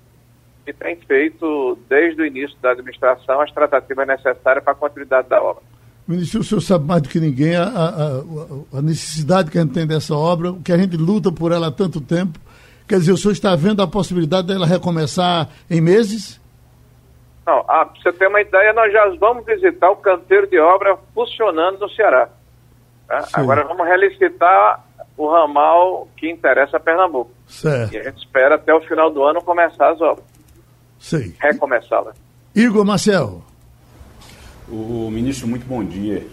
que 0.65 0.73
tem 0.73 0.97
feito, 0.97 1.79
desde 1.89 2.23
o 2.23 2.27
início 2.27 2.57
da 2.61 2.71
administração, 2.71 3.41
as 3.41 3.53
tratativas 3.53 4.07
necessárias 4.07 4.65
para 4.65 4.73
a 4.73 4.77
continuidade 4.77 5.29
da 5.29 5.43
obra. 5.43 5.63
Ministro, 6.07 6.41
o 6.41 6.45
senhor 6.45 6.61
sabe 6.61 6.87
mais 6.87 7.03
do 7.03 7.09
que 7.09 7.19
ninguém 7.19 7.57
a, 7.57 7.65
a, 7.65 8.79
a, 8.79 8.83
necessidade 8.83 9.51
que 9.51 9.59
a 9.59 9.63
gente 9.63 9.73
tem 9.73 9.87
dessa 9.87 10.15
obra, 10.15 10.53
que 10.65 10.73
a 10.73 10.77
gente 10.77 10.97
luta 10.97 11.33
por 11.33 11.51
ela 11.51 11.69
há 11.69 11.73
tanto 11.73 12.01
tempo. 12.01 12.39
Quer 12.87 12.99
dizer, 12.99 13.13
o 13.13 13.17
senhor 13.17 13.33
está 13.33 13.57
vendo 13.57 13.83
a 13.83 13.87
possibilidade 13.87 14.49
dela 14.49 14.67
recomeçar 14.67 15.49
em 15.71 15.81
meses? 15.81 16.41
Não, 17.47 17.65
ah, 17.69 17.87
para 17.87 18.03
você 18.03 18.13
ter 18.13 18.29
uma 18.29 18.41
ideia, 18.41 18.73
nós 18.75 18.93
já 18.93 19.07
vamos 19.19 19.47
visitar 19.47 19.91
o 19.91 19.97
canteiro 19.97 20.47
de 20.47 20.59
obra 20.59 20.97
funcionando 21.15 21.79
no 21.81 21.91
Ceará. 21.91 22.29
Tá? 23.09 23.27
Agora 23.35 23.65
vamos 23.65 23.87
relicitar 23.87 24.85
o 25.17 25.31
ramal 25.31 26.09
que 26.17 26.31
interessa 26.31 26.77
a 26.77 26.81
Pernambuco. 26.81 27.31
Certo. 27.47 27.95
E 27.95 27.99
a 27.99 28.03
gente 28.05 28.19
espera 28.19 28.57
até 28.57 28.75
o 28.75 28.81
final 28.83 29.11
do 29.11 29.23
ano 29.23 29.43
começar 29.43 29.91
as 29.91 30.01
obras. 30.01 30.25
Sei. 31.05 31.35
Recomeçá-las. 31.39 32.17
Igor 32.57 32.83
Marcel. 32.83 33.43
O 34.67 35.11
ministro, 35.11 35.47
muito 35.47 35.67
bom 35.67 35.85
dia. 35.85 36.27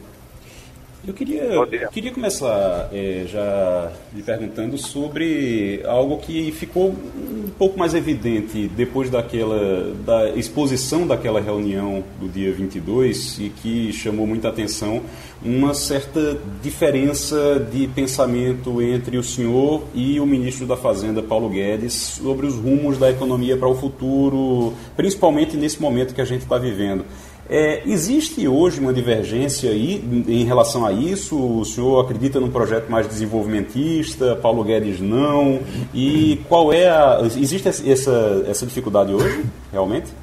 Eu 1.06 1.16
queria, 1.16 1.90
queria 1.92 2.12
começar 2.12 2.90
é, 2.94 3.26
já 3.28 3.92
lhe 4.14 4.22
perguntando 4.22 4.78
sobre 4.78 5.82
algo 5.84 6.20
que 6.20 6.52
ficou 6.52 6.90
um 6.90 7.50
pouco 7.58 7.80
mais 7.80 7.96
evidente 7.96 8.68
depois 8.68 9.10
daquela 9.10 9.96
da 10.06 10.30
exposição 10.30 11.08
daquela 11.08 11.42
reunião 11.42 12.04
do 12.20 12.30
dia 12.30 12.54
22 12.54 13.40
e 13.40 13.50
que 13.50 13.92
chamou 13.92 14.28
muita 14.28 14.50
atenção 14.50 15.02
uma 15.44 15.74
certa 15.74 16.38
diferença 16.62 17.60
de 17.72 17.88
pensamento 17.88 18.80
entre 18.80 19.18
o 19.18 19.24
senhor 19.24 19.84
e 19.96 20.20
o 20.20 20.26
ministro 20.26 20.68
da 20.68 20.78
Fazenda 20.78 21.24
Paulo 21.24 21.50
Guedes 21.50 21.94
sobre 21.94 22.46
os 22.46 22.54
rumos 22.54 23.00
da 23.00 23.10
economia 23.10 23.58
para 23.58 23.68
o 23.68 23.74
futuro, 23.74 24.74
principalmente 24.96 25.58
nesse 25.58 25.82
momento 25.82 26.14
que 26.14 26.22
a 26.22 26.26
gente 26.26 26.42
está 26.42 26.60
vivendo. 26.60 27.04
É, 27.50 27.82
existe 27.86 28.48
hoje 28.48 28.80
uma 28.80 28.94
divergência 28.94 29.72
aí 29.72 29.96
em 30.28 30.46
relação 30.46 30.86
a 30.86 30.92
isso? 30.94 31.60
O 31.60 31.66
senhor 31.66 32.04
acredita 32.04 32.40
num 32.40 32.52
projeto 32.52 32.90
mais 32.90 33.08
desenvolvimentista? 33.08 34.36
Paulo 34.36 34.64
Guedes 34.64 35.02
não? 35.02 35.60
E 35.94 36.42
qual 36.48 36.72
é 36.72 36.90
a. 36.90 37.20
Existe 37.22 37.68
essa, 37.68 38.46
essa 38.48 38.66
dificuldade 38.66 39.14
hoje, 39.14 39.44
realmente? 39.72 40.14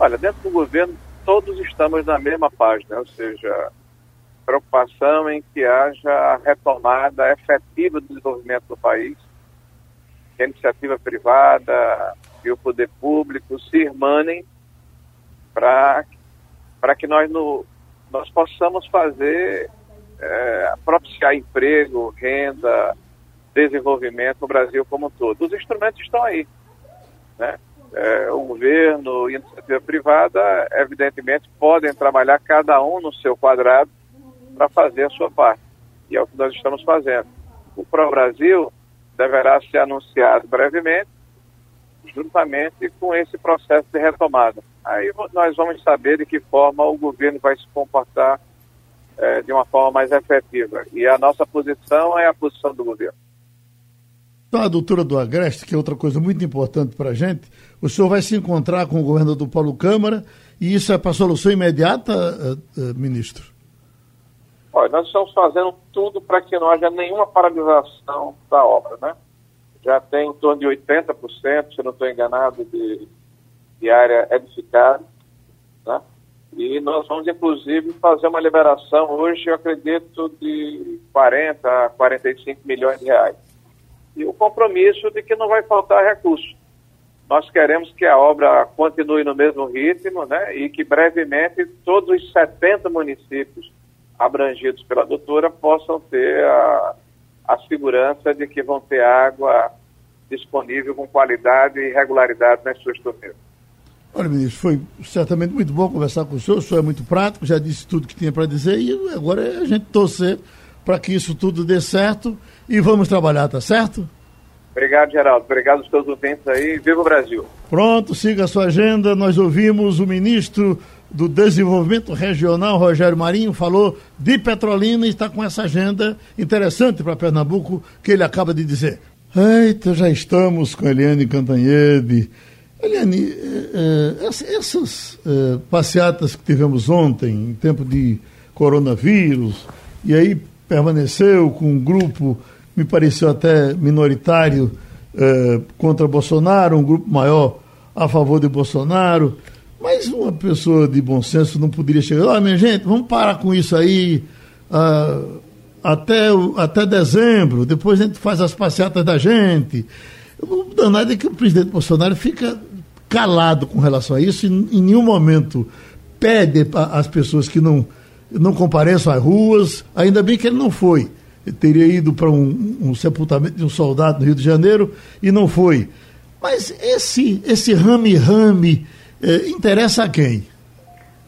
Olha, 0.00 0.18
dentro 0.18 0.42
do 0.42 0.50
governo, 0.50 0.94
todos 1.24 1.58
estamos 1.60 2.04
na 2.06 2.18
mesma 2.18 2.50
página, 2.50 2.98
ou 2.98 3.06
seja, 3.06 3.70
preocupação 4.46 5.28
em 5.28 5.42
que 5.52 5.64
haja 5.64 6.40
retomada 6.44 7.32
efetiva 7.32 8.00
do 8.00 8.08
desenvolvimento 8.08 8.64
do 8.68 8.76
país, 8.76 9.16
que 10.36 10.42
a 10.42 10.46
iniciativa 10.46 10.98
privada 10.98 12.14
e 12.44 12.50
o 12.50 12.56
poder 12.56 12.88
público 13.00 13.60
se 13.60 13.76
irmanem 13.76 14.44
para 15.52 16.04
para 16.80 16.94
que 16.94 17.06
nós, 17.06 17.30
no, 17.30 17.64
nós 18.10 18.28
possamos 18.30 18.86
fazer, 18.86 19.70
é, 20.20 20.74
propiciar 20.84 21.34
emprego, 21.34 22.14
renda, 22.16 22.96
desenvolvimento 23.54 24.38
no 24.40 24.48
Brasil 24.48 24.84
como 24.84 25.06
um 25.06 25.10
todo. 25.10 25.44
Os 25.44 25.52
instrumentos 25.52 26.00
estão 26.00 26.22
aí. 26.22 26.46
Né? 27.38 27.58
É, 27.92 28.30
o 28.30 28.40
governo 28.40 29.30
e 29.30 29.36
a 29.36 29.38
iniciativa 29.38 29.80
privada, 29.80 30.68
evidentemente, 30.72 31.48
podem 31.58 31.92
trabalhar 31.94 32.38
cada 32.38 32.82
um 32.82 33.00
no 33.00 33.12
seu 33.14 33.36
quadrado 33.36 33.90
para 34.56 34.68
fazer 34.68 35.04
a 35.04 35.10
sua 35.10 35.30
parte. 35.30 35.62
E 36.10 36.16
é 36.16 36.22
o 36.22 36.26
que 36.26 36.36
nós 36.36 36.54
estamos 36.54 36.82
fazendo. 36.82 37.26
O 37.76 37.84
Pro 37.84 38.10
Brasil 38.10 38.72
deverá 39.16 39.60
ser 39.62 39.78
anunciado 39.78 40.46
brevemente 40.46 41.08
juntamente 42.14 42.90
com 43.00 43.14
esse 43.14 43.36
processo 43.38 43.86
de 43.92 43.98
retomada. 43.98 44.62
Aí 44.84 45.12
nós 45.32 45.56
vamos 45.56 45.82
saber 45.82 46.18
de 46.18 46.26
que 46.26 46.40
forma 46.40 46.84
o 46.84 46.96
governo 46.96 47.38
vai 47.40 47.56
se 47.56 47.66
comportar 47.74 48.40
é, 49.18 49.42
de 49.42 49.52
uma 49.52 49.64
forma 49.64 49.90
mais 49.90 50.12
efetiva. 50.12 50.84
E 50.92 51.06
a 51.06 51.18
nossa 51.18 51.46
posição 51.46 52.18
é 52.18 52.26
a 52.26 52.34
posição 52.34 52.74
do 52.74 52.84
governo. 52.84 53.18
Então, 54.48 54.62
a 54.62 54.68
doutora 54.68 55.04
do 55.04 55.18
Agreste, 55.18 55.66
que 55.66 55.74
é 55.74 55.76
outra 55.76 55.94
coisa 55.94 56.18
muito 56.18 56.42
importante 56.42 56.96
para 56.96 57.10
a 57.10 57.14
gente, 57.14 57.50
o 57.82 57.88
senhor 57.88 58.08
vai 58.08 58.22
se 58.22 58.34
encontrar 58.34 58.86
com 58.86 58.98
o 58.98 59.04
governador 59.04 59.46
Paulo 59.46 59.76
Câmara 59.76 60.24
e 60.58 60.74
isso 60.74 60.90
é 60.90 60.96
para 60.96 61.12
solução 61.12 61.52
imediata, 61.52 62.12
uh, 62.14 62.80
uh, 62.80 62.94
ministro? 62.98 63.44
Olha, 64.72 64.88
nós 64.88 65.06
estamos 65.06 65.32
fazendo 65.34 65.74
tudo 65.92 66.20
para 66.20 66.40
que 66.40 66.58
não 66.58 66.70
haja 66.70 66.88
nenhuma 66.88 67.26
paralisação 67.26 68.34
da 68.50 68.64
obra, 68.64 68.96
né? 69.02 69.14
Já 69.84 70.00
tem 70.00 70.28
em 70.28 70.34
torno 70.34 70.60
de 70.60 70.66
80%, 70.66 71.74
se 71.74 71.82
não 71.82 71.92
estou 71.92 72.08
enganado, 72.08 72.64
de, 72.64 73.08
de 73.80 73.90
área 73.90 74.28
edificada. 74.30 75.04
Né? 75.86 76.00
E 76.56 76.80
nós 76.80 77.06
vamos, 77.06 77.26
inclusive, 77.26 77.92
fazer 77.94 78.26
uma 78.26 78.40
liberação 78.40 79.10
hoje, 79.12 79.46
eu 79.46 79.54
acredito, 79.54 80.28
de 80.40 81.00
40 81.12 81.86
a 81.86 81.88
45 81.90 82.60
milhões 82.64 82.98
de 82.98 83.06
reais. 83.06 83.36
E 84.16 84.24
o 84.24 84.32
compromisso 84.32 85.10
de 85.10 85.22
que 85.22 85.36
não 85.36 85.48
vai 85.48 85.62
faltar 85.62 86.04
recurso. 86.04 86.56
Nós 87.28 87.48
queremos 87.50 87.92
que 87.92 88.06
a 88.06 88.16
obra 88.18 88.66
continue 88.74 89.22
no 89.22 89.34
mesmo 89.34 89.66
ritmo 89.66 90.24
né? 90.24 90.56
e 90.56 90.70
que 90.70 90.82
brevemente 90.82 91.64
todos 91.84 92.22
os 92.22 92.32
70 92.32 92.88
municípios 92.88 93.70
abrangidos 94.18 94.82
pela 94.82 95.04
doutora 95.04 95.50
possam 95.50 96.00
ter 96.00 96.42
a, 96.42 96.96
a 97.48 97.56
segurança 97.66 98.34
de 98.34 98.46
que 98.46 98.62
vão 98.62 98.78
ter 98.78 99.02
água 99.02 99.72
disponível 100.30 100.94
com 100.94 101.08
qualidade 101.08 101.80
e 101.80 101.92
regularidade 101.92 102.60
nas 102.64 102.78
suas 102.78 102.98
torneiras. 103.00 103.36
Olha, 104.14 104.28
ministro, 104.28 104.60
foi 104.60 104.80
certamente 105.04 105.52
muito 105.52 105.72
bom 105.72 105.88
conversar 105.88 106.24
com 106.24 106.36
o 106.36 106.40
senhor. 106.40 106.58
O 106.58 106.62
senhor 106.62 106.80
é 106.80 106.82
muito 106.82 107.02
prático, 107.04 107.46
já 107.46 107.58
disse 107.58 107.86
tudo 107.86 108.06
que 108.06 108.14
tinha 108.14 108.30
para 108.32 108.46
dizer 108.46 108.78
e 108.78 109.14
agora 109.14 109.42
é 109.42 109.58
a 109.58 109.64
gente 109.64 109.86
torcer 109.86 110.38
para 110.84 110.98
que 110.98 111.14
isso 111.14 111.34
tudo 111.34 111.64
dê 111.64 111.80
certo 111.80 112.36
e 112.68 112.80
vamos 112.80 113.08
trabalhar, 113.08 113.48
tá 113.48 113.60
certo? 113.60 114.08
Obrigado, 114.72 115.10
Geraldo. 115.10 115.44
Obrigado 115.44 115.78
aos 115.78 115.90
seus 115.90 116.06
ouvintes 116.06 116.46
aí. 116.46 116.78
Viva 116.78 117.00
o 117.00 117.04
Brasil. 117.04 117.44
Pronto, 117.68 118.14
siga 118.14 118.44
a 118.44 118.46
sua 118.46 118.66
agenda. 118.66 119.16
Nós 119.16 119.36
ouvimos 119.36 119.98
o 119.98 120.06
ministro 120.06 120.78
do 121.10 121.28
Desenvolvimento 121.28 122.12
Regional, 122.12 122.78
Rogério 122.78 123.16
Marinho, 123.16 123.52
falou 123.52 123.98
de 124.18 124.38
Petrolina 124.38 125.06
e 125.06 125.10
está 125.10 125.28
com 125.28 125.42
essa 125.42 125.62
agenda 125.62 126.16
interessante 126.38 127.02
para 127.02 127.16
Pernambuco 127.16 127.82
que 128.02 128.12
ele 128.12 128.22
acaba 128.22 128.52
de 128.52 128.64
dizer. 128.64 129.00
Eita, 129.34 129.94
já 129.94 130.08
estamos 130.08 130.74
com 130.74 130.86
Eliane 130.86 131.26
Cantanhede. 131.26 132.30
Eliane, 132.82 133.32
é, 133.32 134.14
é, 134.22 134.56
essas 134.56 135.18
é, 135.26 135.58
passeatas 135.70 136.36
que 136.36 136.44
tivemos 136.44 136.88
ontem, 136.88 137.50
em 137.50 137.54
tempo 137.54 137.84
de 137.84 138.18
coronavírus, 138.54 139.66
e 140.04 140.14
aí 140.14 140.40
permaneceu 140.68 141.50
com 141.50 141.72
um 141.72 141.78
grupo, 141.78 142.38
me 142.76 142.84
pareceu 142.84 143.28
até 143.28 143.72
minoritário, 143.74 144.70
contra 145.76 146.06
Bolsonaro, 146.06 146.78
um 146.78 146.82
grupo 146.82 147.10
maior 147.10 147.58
a 147.96 148.06
favor 148.06 148.38
de 148.38 148.48
Bolsonaro. 148.48 149.36
Mas 149.80 150.08
uma 150.08 150.32
pessoa 150.32 150.88
de 150.88 151.00
bom 151.00 151.22
senso 151.22 151.58
não 151.58 151.70
poderia 151.70 152.02
chegar, 152.02 152.26
olha, 152.26 152.40
minha 152.40 152.58
gente, 152.58 152.84
vamos 152.84 153.06
parar 153.06 153.36
com 153.36 153.54
isso 153.54 153.76
aí. 153.76 154.24
Ah, 154.70 155.22
até, 155.82 156.28
até 156.56 156.84
dezembro, 156.84 157.64
depois 157.64 158.00
a 158.00 158.04
gente 158.04 158.18
faz 158.18 158.40
as 158.40 158.52
passeatas 158.52 159.04
da 159.04 159.16
gente. 159.16 159.86
O 160.40 160.64
danado 160.74 161.12
é 161.12 161.16
que 161.16 161.26
o 161.26 161.30
presidente 161.30 161.70
Bolsonaro 161.70 162.16
fica 162.16 162.58
calado 163.08 163.66
com 163.66 163.78
relação 163.78 164.16
a 164.16 164.20
isso 164.20 164.46
e 164.46 164.48
em 164.48 164.82
nenhum 164.82 165.02
momento 165.02 165.66
pede 166.20 166.66
às 166.74 167.06
pessoas 167.06 167.48
que 167.48 167.60
não, 167.60 167.86
não 168.30 168.52
compareçam 168.52 169.12
às 169.12 169.22
ruas, 169.22 169.84
ainda 169.94 170.22
bem 170.22 170.36
que 170.36 170.48
ele 170.48 170.56
não 170.56 170.70
foi. 170.70 171.08
Ele 171.46 171.56
teria 171.56 171.86
ido 171.86 172.12
para 172.12 172.30
um, 172.30 172.76
um 172.80 172.94
sepultamento 172.94 173.56
de 173.56 173.64
um 173.64 173.68
soldado 173.68 174.18
no 174.18 174.26
Rio 174.26 174.34
de 174.34 174.42
Janeiro 174.42 174.92
e 175.22 175.32
não 175.32 175.48
foi. 175.48 175.88
Mas 176.42 176.74
esse 176.82 177.40
esse 177.46 177.72
rame-rame 177.72 178.86
é, 179.22 179.48
interessa 179.48 180.04
a 180.04 180.08
quem? 180.08 180.46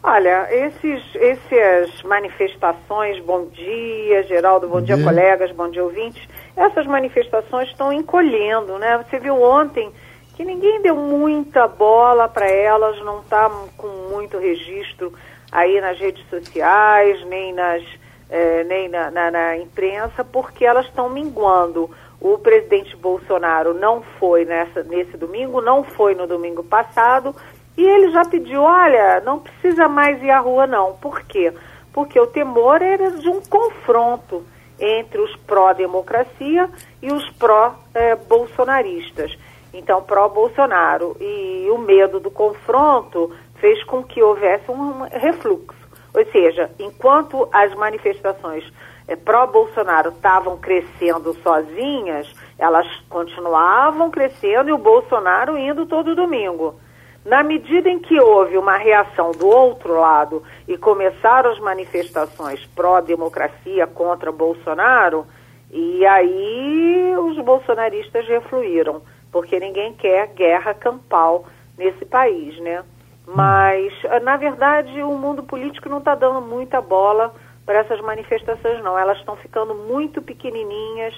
Olha, 0.03 0.47
esses, 0.49 1.03
essas 1.15 2.01
manifestações, 2.01 3.23
bom 3.23 3.45
dia, 3.45 4.23
Geraldo, 4.23 4.67
bom, 4.67 4.75
bom 4.75 4.81
dia, 4.81 4.95
dia, 4.95 5.05
colegas, 5.05 5.51
bom 5.51 5.69
dia, 5.69 5.83
ouvintes, 5.83 6.27
essas 6.55 6.87
manifestações 6.87 7.69
estão 7.69 7.93
encolhendo, 7.93 8.79
né? 8.79 8.97
Você 8.97 9.19
viu 9.19 9.39
ontem 9.39 9.91
que 10.35 10.43
ninguém 10.43 10.81
deu 10.81 10.95
muita 10.95 11.67
bola 11.67 12.27
para 12.27 12.49
elas, 12.49 12.99
não 13.03 13.19
está 13.19 13.47
com 13.77 13.87
muito 14.11 14.39
registro 14.39 15.13
aí 15.51 15.79
nas 15.79 15.99
redes 15.99 16.27
sociais, 16.29 17.23
nem, 17.25 17.53
nas, 17.53 17.83
eh, 18.29 18.63
nem 18.63 18.89
na, 18.89 19.11
na, 19.11 19.29
na 19.29 19.57
imprensa, 19.57 20.23
porque 20.23 20.65
elas 20.65 20.87
estão 20.87 21.09
minguando. 21.09 21.89
O 22.19 22.37
presidente 22.37 22.95
Bolsonaro 22.95 23.73
não 23.73 24.01
foi 24.19 24.45
nessa, 24.45 24.81
nesse 24.83 25.17
domingo, 25.17 25.61
não 25.61 25.83
foi 25.83 26.15
no 26.15 26.25
domingo 26.25 26.63
passado, 26.63 27.35
e 27.77 27.83
ele 27.83 28.11
já 28.11 28.25
pediu, 28.25 28.61
olha, 28.61 29.21
não 29.21 29.39
precisa 29.39 29.87
mais 29.87 30.21
ir 30.21 30.29
à 30.29 30.39
rua 30.39 30.67
não. 30.67 30.91
Por 30.93 31.21
quê? 31.21 31.53
Porque 31.93 32.19
o 32.19 32.27
temor 32.27 32.81
era 32.81 33.11
de 33.11 33.29
um 33.29 33.39
confronto 33.41 34.45
entre 34.79 35.21
os 35.21 35.35
pró-democracia 35.47 36.69
e 37.01 37.11
os 37.11 37.29
pró-bolsonaristas. 37.31 39.37
Então, 39.73 40.01
pró-Bolsonaro. 40.01 41.15
E 41.19 41.67
o 41.71 41.77
medo 41.77 42.19
do 42.19 42.29
confronto 42.29 43.33
fez 43.55 43.81
com 43.85 44.03
que 44.03 44.21
houvesse 44.21 44.69
um 44.69 45.03
refluxo. 45.03 45.79
Ou 46.13 46.25
seja, 46.25 46.69
enquanto 46.77 47.47
as 47.53 47.73
manifestações 47.75 48.69
é, 49.07 49.15
pró-Bolsonaro 49.15 50.09
estavam 50.09 50.57
crescendo 50.57 51.33
sozinhas, 51.41 52.29
elas 52.57 52.85
continuavam 53.07 54.11
crescendo 54.11 54.69
e 54.69 54.73
o 54.73 54.77
Bolsonaro 54.77 55.57
indo 55.57 55.85
todo 55.85 56.15
domingo. 56.15 56.75
Na 57.23 57.43
medida 57.43 57.87
em 57.87 57.99
que 57.99 58.19
houve 58.19 58.57
uma 58.57 58.77
reação 58.77 59.31
do 59.31 59.47
outro 59.47 59.99
lado 59.99 60.41
e 60.67 60.75
começaram 60.75 61.51
as 61.51 61.59
manifestações 61.59 62.65
pró-democracia 62.75 63.85
contra 63.85 64.31
Bolsonaro, 64.31 65.25
e 65.69 66.05
aí 66.05 67.15
os 67.17 67.37
bolsonaristas 67.45 68.27
refluíram, 68.27 69.01
porque 69.31 69.59
ninguém 69.59 69.93
quer 69.93 70.27
guerra 70.33 70.73
campal 70.73 71.45
nesse 71.77 72.03
país, 72.05 72.59
né? 72.59 72.83
Mas, 73.25 73.93
na 74.23 74.35
verdade, 74.35 75.01
o 75.03 75.11
mundo 75.11 75.43
político 75.43 75.87
não 75.87 75.99
está 75.99 76.15
dando 76.15 76.41
muita 76.41 76.81
bola 76.81 77.33
para 77.65 77.79
essas 77.79 78.01
manifestações, 78.01 78.83
não. 78.83 78.97
Elas 78.97 79.19
estão 79.19 79.35
ficando 79.37 79.75
muito 79.75 80.21
pequenininhas, 80.21 81.13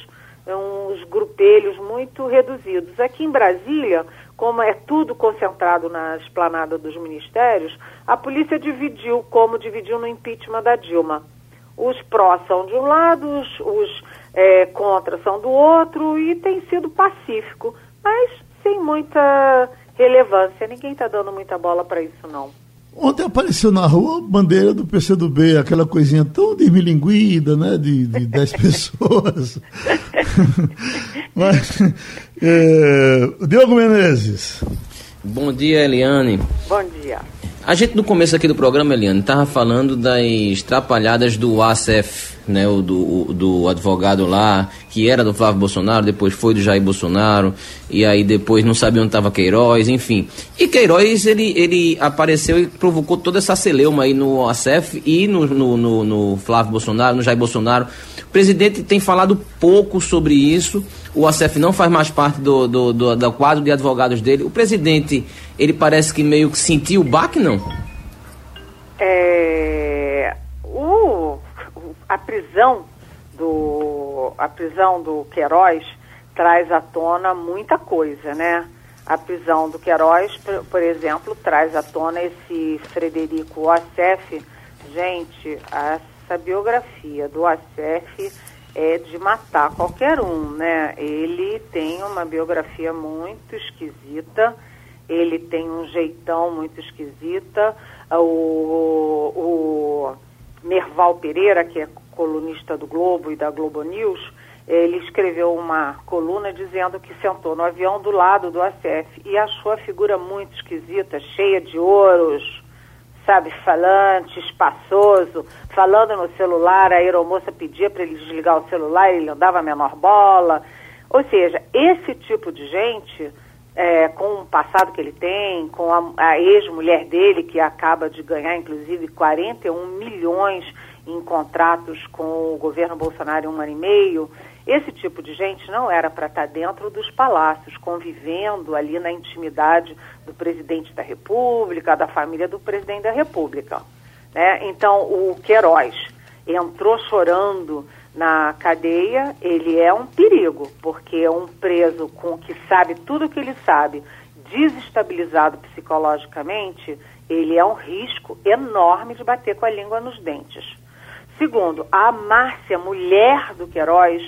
uns 0.46 1.04
grupelhos 1.06 1.78
muito 1.78 2.28
reduzidos. 2.28 3.00
Aqui 3.00 3.24
em 3.24 3.32
Brasília, 3.32 4.06
como 4.44 4.62
é 4.62 4.74
tudo 4.74 5.16
concentrado 5.16 5.88
na 5.88 6.18
esplanada 6.18 6.78
dos 6.78 6.98
ministérios, 6.98 7.80
a 8.06 8.18
polícia 8.18 8.60
dividiu, 8.60 9.24
como 9.30 9.58
dividiu 9.58 9.98
no 9.98 10.06
impeachment 10.06 10.62
da 10.64 10.76
Dilma. 10.76 11.24
Os 11.78 11.96
pró 12.10 12.38
são 12.46 12.66
de 12.66 12.74
um 12.74 12.82
lado, 12.82 13.26
os, 13.26 13.60
os 13.62 14.04
é, 14.34 14.66
contra 14.66 15.18
são 15.24 15.40
do 15.40 15.48
outro, 15.48 16.20
e 16.20 16.36
tem 16.36 16.60
sido 16.68 16.90
pacífico, 16.90 17.74
mas 18.04 18.32
sem 18.62 18.82
muita 18.82 19.70
relevância. 19.96 20.68
Ninguém 20.68 20.92
está 20.92 21.08
dando 21.08 21.32
muita 21.32 21.58
bola 21.58 21.86
para 21.86 22.02
isso, 22.02 22.28
não. 22.30 22.50
Ontem 22.96 23.24
apareceu 23.24 23.72
na 23.72 23.88
rua 23.88 24.20
a 24.20 24.22
bandeira 24.22 24.74
do 24.74 24.86
PCdoB, 24.86 25.58
aquela 25.58 25.86
coisinha 25.86 26.24
tão 26.24 26.56
desmilinguida, 26.56 27.58
né? 27.58 27.78
De, 27.78 28.06
de 28.06 28.26
10 28.28 28.52
pessoas. 28.62 29.60
Mas, 31.34 31.80
é, 32.46 33.30
Diogo 33.48 33.76
Menezes. 33.76 34.62
Bom 35.24 35.54
dia, 35.54 35.86
Eliane. 35.86 36.38
Bom 36.68 36.84
dia. 37.02 37.20
A 37.66 37.74
gente 37.76 37.96
no 37.96 38.04
começo 38.04 38.36
aqui 38.36 38.46
do 38.46 38.54
programa, 38.54 38.94
Eliane, 38.94 39.22
estava 39.22 39.46
falando 39.46 39.96
das 39.96 40.62
trapalhadas 40.64 41.38
do 41.38 41.62
ACF, 41.62 42.36
né, 42.46 42.68
o 42.68 42.82
do, 42.82 43.30
o, 43.30 43.34
do 43.34 43.70
advogado 43.70 44.26
lá, 44.26 44.70
que 44.90 45.10
era 45.10 45.24
do 45.24 45.34
Flávio 45.34 45.62
Bolsonaro, 45.62 46.06
depois 46.06 46.34
foi 46.34 46.54
do 46.54 46.62
Jair 46.62 46.82
Bolsonaro, 46.82 47.54
e 47.90 48.04
aí 48.04 48.22
depois 48.22 48.66
não 48.66 48.74
sabia 48.74 49.02
onde 49.02 49.08
estava 49.08 49.32
Queiroz, 49.32 49.88
enfim. 49.88 50.28
E 50.60 50.68
Queiroz, 50.68 51.26
ele, 51.26 51.54
ele 51.56 51.98
apareceu 52.02 52.60
e 52.60 52.68
provocou 52.68 53.16
toda 53.16 53.38
essa 53.38 53.56
celeuma 53.56 54.04
aí 54.04 54.14
no 54.14 54.50
ACF 54.50 55.02
e 55.06 55.26
no, 55.26 55.48
no, 55.48 55.78
no, 55.78 56.04
no 56.04 56.38
Flávio 56.44 56.74
Bolsonaro, 56.74 57.16
no 57.16 57.24
Jair 57.24 57.38
Bolsonaro. 57.38 57.88
O 58.22 58.28
presidente 58.34 58.84
tem 58.84 59.00
falado 59.00 59.40
pouco 59.58 60.02
sobre 60.02 60.34
isso, 60.34 60.84
o 61.16 61.28
ACF 61.28 61.60
não 61.60 61.72
faz 61.72 61.92
mais 61.92 62.10
parte 62.10 62.42
do, 62.42 62.68
do, 62.68 62.94
do, 62.94 63.16
do 63.16 63.34
quadro 63.34 63.64
de 63.64 63.72
advogados 63.72 64.22
dele. 64.22 64.44
O 64.44 64.50
presidente, 64.50 65.26
ele 65.58 65.74
parece 65.74 66.14
que 66.14 66.24
meio 66.24 66.50
que 66.50 66.58
sentiu 66.58 67.02
o 67.02 67.04
baque, 67.04 67.40
não? 67.40 67.62
É, 69.00 70.36
o, 70.64 71.38
a 72.10 72.18
prisão 72.18 72.86
do 73.34 74.34
a 74.38 74.48
prisão 74.48 75.02
do 75.02 75.28
Queiroz 75.32 75.84
traz 76.36 76.72
à 76.72 76.82
tona 76.82 77.34
muita 77.34 77.78
coisa, 77.78 78.34
né? 78.34 78.68
A 79.06 79.18
prisão 79.18 79.70
do 79.70 79.78
Queiroz, 79.78 80.36
por, 80.38 80.64
por 80.66 80.82
exemplo, 80.82 81.36
traz 81.36 81.76
à 81.76 81.84
tona 81.84 82.22
esse 82.22 82.80
Frederico 82.86 83.70
Assef. 83.70 84.42
Gente, 84.94 85.60
essa 85.72 86.38
biografia 86.38 87.28
do 87.28 87.46
Assef 87.46 88.32
é 88.76 88.98
de 88.98 89.18
matar 89.18 89.76
qualquer 89.76 90.20
um, 90.20 90.52
né? 90.52 90.96
Ele 90.98 91.60
tem 91.72 92.04
uma 92.04 92.26
biografia 92.26 92.92
muito 92.92 93.56
esquisita, 93.56 94.56
ele 95.08 95.38
tem 95.38 95.70
um 95.70 95.86
jeitão 95.88 96.52
muito 96.52 96.80
esquisita. 96.80 97.76
O, 98.12 99.34
o 99.36 100.16
Merval 100.64 101.16
Pereira, 101.16 101.64
que 101.64 101.80
é 101.80 101.88
colunista 102.12 102.78
do 102.78 102.88
Globo 102.88 103.32
e 103.32 103.36
da 103.36 103.50
Globo 103.52 103.84
News, 103.84 104.20
ele 104.68 104.98
escreveu 104.98 105.54
uma 105.54 105.96
coluna 106.06 106.54
dizendo 106.54 107.00
que 107.00 107.14
sentou 107.22 107.56
no 107.56 107.64
avião 107.64 108.02
do 108.02 108.12
lado 108.12 108.50
do 108.50 108.62
ACF 108.62 109.22
e 109.26 109.38
achou 109.38 109.74
a 109.74 109.78
figura 109.78 110.18
muito 110.18 110.56
esquisita, 110.56 111.20
cheia 111.20 111.60
de 111.60 111.78
ouros, 111.78 112.63
sabe, 113.26 113.52
falante, 113.64 114.40
espaçoso, 114.40 115.46
falando 115.70 116.16
no 116.16 116.30
celular, 116.36 116.92
a 116.92 116.98
aeromoça 116.98 117.52
pedia 117.52 117.90
para 117.90 118.04
ele 118.04 118.16
desligar 118.16 118.58
o 118.58 118.70
celular, 118.70 119.14
ele 119.14 119.26
não 119.26 119.38
dava 119.38 119.60
a 119.60 119.64
menor 119.64 119.96
bola. 119.96 120.64
Ou 121.10 121.24
seja, 121.26 121.62
esse 121.74 122.16
tipo 122.16 122.52
de 122.52 122.68
gente, 122.68 123.32
é, 123.76 124.08
com 124.10 124.42
o 124.42 124.46
passado 124.46 124.92
que 124.92 125.00
ele 125.00 125.12
tem, 125.12 125.68
com 125.70 125.92
a, 125.92 126.12
a 126.18 126.40
ex-mulher 126.40 127.06
dele, 127.06 127.44
que 127.44 127.60
acaba 127.60 128.10
de 128.10 128.22
ganhar, 128.24 128.58
inclusive, 128.58 129.08
41 129.08 129.86
milhões 129.98 130.66
em 131.06 131.22
contratos 131.22 132.06
com 132.08 132.54
o 132.54 132.58
governo 132.58 132.96
Bolsonaro 132.96 133.46
em 133.46 133.48
um 133.50 133.62
ano 133.62 133.72
e 133.72 133.76
meio, 133.76 134.32
esse 134.66 134.92
tipo 134.92 135.22
de 135.22 135.34
gente 135.34 135.70
não 135.70 135.92
era 135.92 136.10
para 136.10 136.28
estar 136.28 136.48
tá 136.48 136.54
dentro 136.54 136.90
dos 136.90 137.10
palácios, 137.12 137.76
convivendo 137.78 138.76
ali 138.76 138.98
na 139.00 139.12
intimidade 139.12 139.96
do 140.26 140.34
presidente 140.34 140.94
da 140.94 141.02
República, 141.02 141.96
da 141.96 142.08
família 142.08 142.48
do 142.48 142.60
presidente 142.60 143.04
da 143.04 143.12
República. 143.12 143.82
Né? 144.34 144.68
Então, 144.70 145.02
o 145.02 145.38
Queiroz 145.44 145.96
entrou 146.48 146.98
chorando 147.00 147.88
na 148.16 148.54
cadeia, 148.58 149.36
ele 149.42 149.80
é 149.80 149.94
um 149.94 150.06
perigo, 150.06 150.70
porque 150.82 151.18
é 151.18 151.30
um 151.30 151.48
preso 151.48 152.08
com 152.10 152.38
que 152.38 152.56
sabe 152.68 152.96
tudo 152.96 153.26
o 153.26 153.30
que 153.30 153.40
ele 153.40 153.56
sabe, 153.66 154.04
desestabilizado 154.50 155.58
psicologicamente, 155.58 156.98
ele 157.30 157.58
é 157.58 157.66
um 157.66 157.74
risco 157.74 158.38
enorme 158.46 159.16
de 159.16 159.24
bater 159.24 159.56
com 159.56 159.66
a 159.66 159.70
língua 159.70 160.00
nos 160.00 160.20
dentes. 160.20 160.64
Segundo, 161.38 161.88
a 161.92 162.12
Márcia, 162.12 162.78
mulher 162.78 163.54
do 163.56 163.68
Queiroz, 163.68 164.22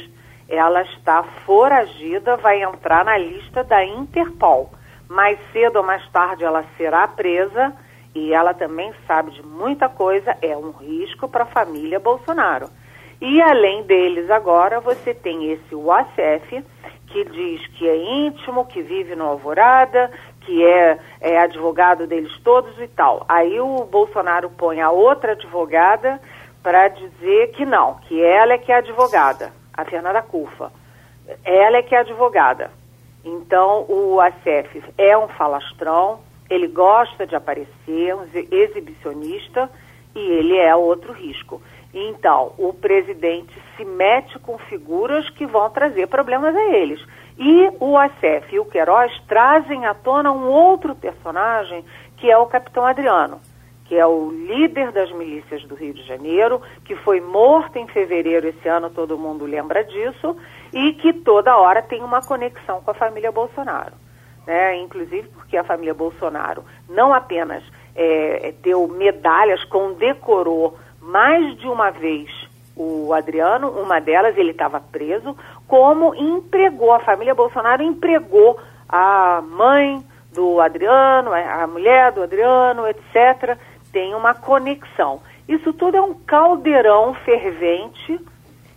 ela 0.47 0.81
está 0.83 1.23
foragida, 1.45 2.37
vai 2.37 2.61
entrar 2.61 3.03
na 3.03 3.17
lista 3.17 3.63
da 3.63 3.83
Interpol. 3.83 4.71
Mais 5.09 5.39
cedo 5.51 5.77
ou 5.77 5.83
mais 5.83 6.07
tarde 6.09 6.43
ela 6.43 6.63
será 6.77 7.07
presa 7.07 7.73
e 8.13 8.33
ela 8.33 8.53
também 8.53 8.93
sabe 9.05 9.31
de 9.31 9.43
muita 9.43 9.89
coisa, 9.89 10.37
é 10.41 10.55
um 10.55 10.71
risco 10.71 11.27
para 11.27 11.43
a 11.43 11.47
família 11.47 11.99
Bolsonaro. 11.99 12.69
E 13.19 13.41
além 13.41 13.83
deles 13.83 14.29
agora, 14.29 14.79
você 14.79 15.13
tem 15.13 15.51
esse 15.51 15.75
UACF, 15.75 16.63
que 17.07 17.25
diz 17.25 17.67
que 17.67 17.87
é 17.87 17.97
íntimo, 17.97 18.65
que 18.65 18.81
vive 18.81 19.15
no 19.15 19.25
Alvorada, 19.25 20.11
que 20.41 20.65
é, 20.65 20.97
é 21.21 21.39
advogado 21.39 22.07
deles 22.07 22.37
todos 22.39 22.77
e 22.79 22.87
tal. 22.87 23.25
Aí 23.27 23.59
o 23.59 23.83
Bolsonaro 23.85 24.49
põe 24.49 24.81
a 24.81 24.91
outra 24.91 25.31
advogada 25.31 26.19
para 26.61 26.87
dizer 26.87 27.51
que 27.51 27.65
não, 27.65 27.95
que 28.07 28.21
ela 28.21 28.53
é 28.53 28.57
que 28.57 28.71
é 28.71 28.77
advogada 28.77 29.51
a 29.75 29.85
Fernanda 29.85 30.21
Cufa. 30.21 30.71
Ela 31.43 31.77
é 31.77 31.83
que 31.83 31.95
é 31.95 31.99
advogada. 31.99 32.71
Então, 33.23 33.85
o 33.89 34.21
ACF 34.21 34.83
é 34.97 35.17
um 35.17 35.27
falastrão, 35.29 36.19
ele 36.49 36.67
gosta 36.67 37.25
de 37.25 37.35
aparecer, 37.35 38.15
um 38.15 38.23
exibicionista, 38.51 39.69
e 40.13 40.19
ele 40.19 40.57
é 40.57 40.75
outro 40.75 41.11
risco. 41.11 41.61
Então, 41.93 42.53
o 42.57 42.73
presidente 42.73 43.53
se 43.75 43.83
mete 43.83 44.37
com 44.39 44.57
figuras 44.57 45.29
que 45.29 45.45
vão 45.45 45.69
trazer 45.69 46.07
problemas 46.07 46.55
a 46.55 46.63
eles. 46.75 47.03
E 47.37 47.71
o 47.79 47.97
Acef 47.97 48.53
e 48.53 48.59
o 48.59 48.65
Queiroz 48.65 49.11
trazem 49.27 49.85
à 49.85 49.93
tona 49.93 50.31
um 50.31 50.47
outro 50.47 50.95
personagem, 50.95 51.83
que 52.17 52.29
é 52.29 52.37
o 52.37 52.45
Capitão 52.45 52.85
Adriano, 52.85 53.41
que 53.85 53.95
é 53.95 54.05
o 54.05 54.31
líder 54.31 54.91
das 54.91 55.11
milícias 55.11 55.63
do 55.63 55.75
Rio 55.75 55.93
de 55.93 56.03
Janeiro, 56.03 56.61
que 56.83 56.95
foi 56.95 57.21
morto 57.21 57.77
em 57.77 57.87
fevereiro 57.87 58.47
esse 58.47 58.67
ano, 58.67 58.89
todo 58.89 59.17
mundo 59.17 59.45
lembra 59.45 59.83
disso, 59.83 60.35
e 60.73 60.93
que 60.93 61.13
toda 61.13 61.55
hora 61.55 61.81
tem 61.81 62.03
uma 62.03 62.21
conexão 62.21 62.81
com 62.81 62.91
a 62.91 62.95
família 62.95 63.31
Bolsonaro. 63.31 63.93
Né? 64.45 64.77
Inclusive 64.77 65.27
porque 65.29 65.55
a 65.55 65.63
família 65.63 65.93
Bolsonaro 65.93 66.63
não 66.89 67.13
apenas 67.13 67.63
é, 67.95 68.53
deu 68.61 68.87
medalhas, 68.87 69.63
condecorou 69.65 70.77
mais 70.99 71.55
de 71.57 71.67
uma 71.67 71.91
vez 71.91 72.29
o 72.75 73.13
Adriano, 73.13 73.69
uma 73.69 74.01
delas 74.01 74.35
ele 74.35 74.51
estava 74.51 74.79
preso, 74.79 75.37
como 75.67 76.13
empregou, 76.15 76.91
a 76.91 76.99
família 76.99 77.33
Bolsonaro 77.33 77.81
empregou 77.81 78.59
a 78.89 79.41
mãe 79.41 80.03
do 80.33 80.59
Adriano, 80.59 81.31
a 81.33 81.65
mulher 81.65 82.11
do 82.11 82.21
Adriano, 82.21 82.85
etc. 82.87 83.57
Tem 83.95 84.13
uma 84.13 84.33
conexão. 84.33 85.21
Isso 85.47 85.71
tudo 85.71 85.95
é 85.95 86.01
um 86.01 86.13
caldeirão 86.13 87.13
fervente 87.13 88.19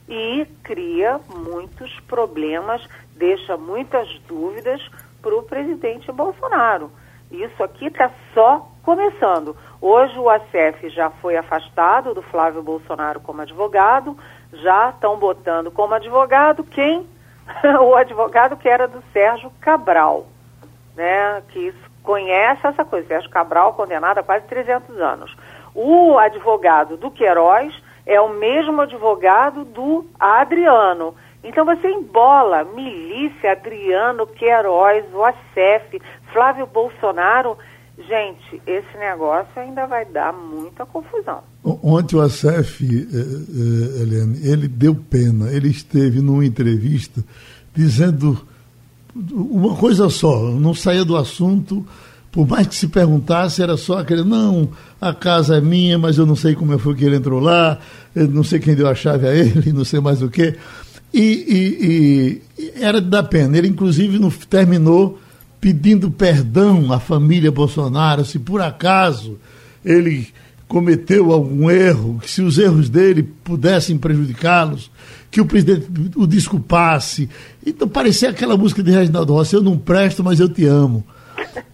e 0.08 0.46
cria 0.62 1.18
muitos 1.34 1.92
problemas, 2.06 2.88
deixa 3.16 3.56
muitas 3.56 4.08
dúvidas 4.28 4.80
para 5.20 5.34
o 5.34 5.42
presidente 5.42 6.12
Bolsonaro. 6.12 6.92
Isso 7.32 7.60
aqui 7.64 7.86
está 7.86 8.12
só 8.32 8.70
começando. 8.84 9.56
Hoje 9.80 10.16
o 10.20 10.30
ACF 10.30 10.88
já 10.90 11.10
foi 11.10 11.36
afastado 11.36 12.14
do 12.14 12.22
Flávio 12.22 12.62
Bolsonaro 12.62 13.18
como 13.18 13.42
advogado, 13.42 14.16
já 14.52 14.90
estão 14.90 15.18
botando 15.18 15.72
como 15.72 15.94
advogado 15.94 16.62
quem? 16.62 17.04
o 17.82 17.96
advogado 17.96 18.56
que 18.56 18.68
era 18.68 18.86
do 18.86 19.02
Sérgio 19.12 19.50
Cabral, 19.60 20.28
né? 20.94 21.42
Que 21.48 21.74
conhece 22.02 22.66
essa 22.66 22.84
coisa. 22.84 23.06
Sérgio 23.08 23.30
Cabral 23.30 23.74
condenado 23.74 24.18
a 24.18 24.22
quase 24.22 24.46
300 24.46 24.96
anos. 24.98 25.36
O 25.74 26.18
advogado 26.18 26.96
do 26.96 27.10
Queiroz 27.10 27.74
é 28.06 28.20
o 28.20 28.30
mesmo 28.30 28.80
advogado 28.80 29.64
do 29.64 30.06
Adriano. 30.18 31.14
Então 31.44 31.64
você 31.64 31.88
embola 31.88 32.64
milícia, 32.64 33.52
Adriano, 33.52 34.26
Queiroz, 34.26 35.04
o 35.12 35.22
ACF, 35.22 36.00
Flávio 36.32 36.66
Bolsonaro. 36.66 37.56
Gente, 37.98 38.62
esse 38.66 38.96
negócio 38.96 39.50
ainda 39.56 39.86
vai 39.86 40.04
dar 40.04 40.32
muita 40.32 40.86
confusão. 40.86 41.42
Ontem 41.64 42.16
o 42.16 42.22
ACF, 42.22 42.84
eh, 42.84 44.00
eh, 44.00 44.02
Eliane, 44.02 44.38
ele 44.42 44.68
deu 44.68 44.94
pena. 44.94 45.50
Ele 45.50 45.68
esteve 45.68 46.20
numa 46.20 46.44
entrevista 46.44 47.22
dizendo 47.74 48.38
uma 49.14 49.74
coisa 49.74 50.08
só, 50.08 50.50
não 50.50 50.74
saía 50.74 51.04
do 51.04 51.16
assunto, 51.16 51.86
por 52.30 52.46
mais 52.46 52.66
que 52.66 52.74
se 52.74 52.88
perguntasse, 52.88 53.62
era 53.62 53.76
só 53.76 53.98
aquele, 53.98 54.22
não, 54.22 54.68
a 55.00 55.14
casa 55.14 55.56
é 55.56 55.60
minha, 55.60 55.98
mas 55.98 56.18
eu 56.18 56.26
não 56.26 56.36
sei 56.36 56.54
como 56.54 56.78
foi 56.78 56.94
que 56.94 57.04
ele 57.04 57.16
entrou 57.16 57.40
lá, 57.40 57.78
não 58.14 58.44
sei 58.44 58.58
quem 58.58 58.74
deu 58.74 58.86
a 58.86 58.94
chave 58.94 59.26
a 59.26 59.34
ele, 59.34 59.72
não 59.72 59.84
sei 59.84 60.00
mais 60.00 60.22
o 60.22 60.28
quê. 60.28 60.56
E, 61.12 62.42
e, 62.58 62.62
e 62.62 62.72
era 62.82 63.00
de 63.00 63.08
dar 63.08 63.22
pena. 63.24 63.56
Ele, 63.56 63.68
inclusive, 63.68 64.18
no, 64.18 64.30
terminou 64.30 65.18
pedindo 65.60 66.10
perdão 66.10 66.92
à 66.92 67.00
família 67.00 67.50
Bolsonaro, 67.50 68.24
se 68.24 68.38
por 68.38 68.60
acaso 68.60 69.38
ele 69.84 70.28
cometeu 70.68 71.32
algum 71.32 71.70
erro, 71.70 72.20
que 72.20 72.30
se 72.30 72.42
os 72.42 72.58
erros 72.58 72.90
dele 72.90 73.22
pudessem 73.22 73.96
prejudicá-los, 73.96 74.90
que 75.30 75.40
o 75.40 75.46
presidente 75.46 75.86
o 76.16 76.26
desculpasse. 76.26 77.28
Então 77.64 77.88
parecia 77.88 78.30
aquela 78.30 78.56
música 78.56 78.82
de 78.82 78.90
Reginaldo 78.90 79.32
Rossi, 79.32 79.54
eu 79.54 79.62
não 79.62 79.78
presto, 79.78 80.24
mas 80.24 80.40
eu 80.40 80.48
te 80.48 80.64
amo. 80.64 81.04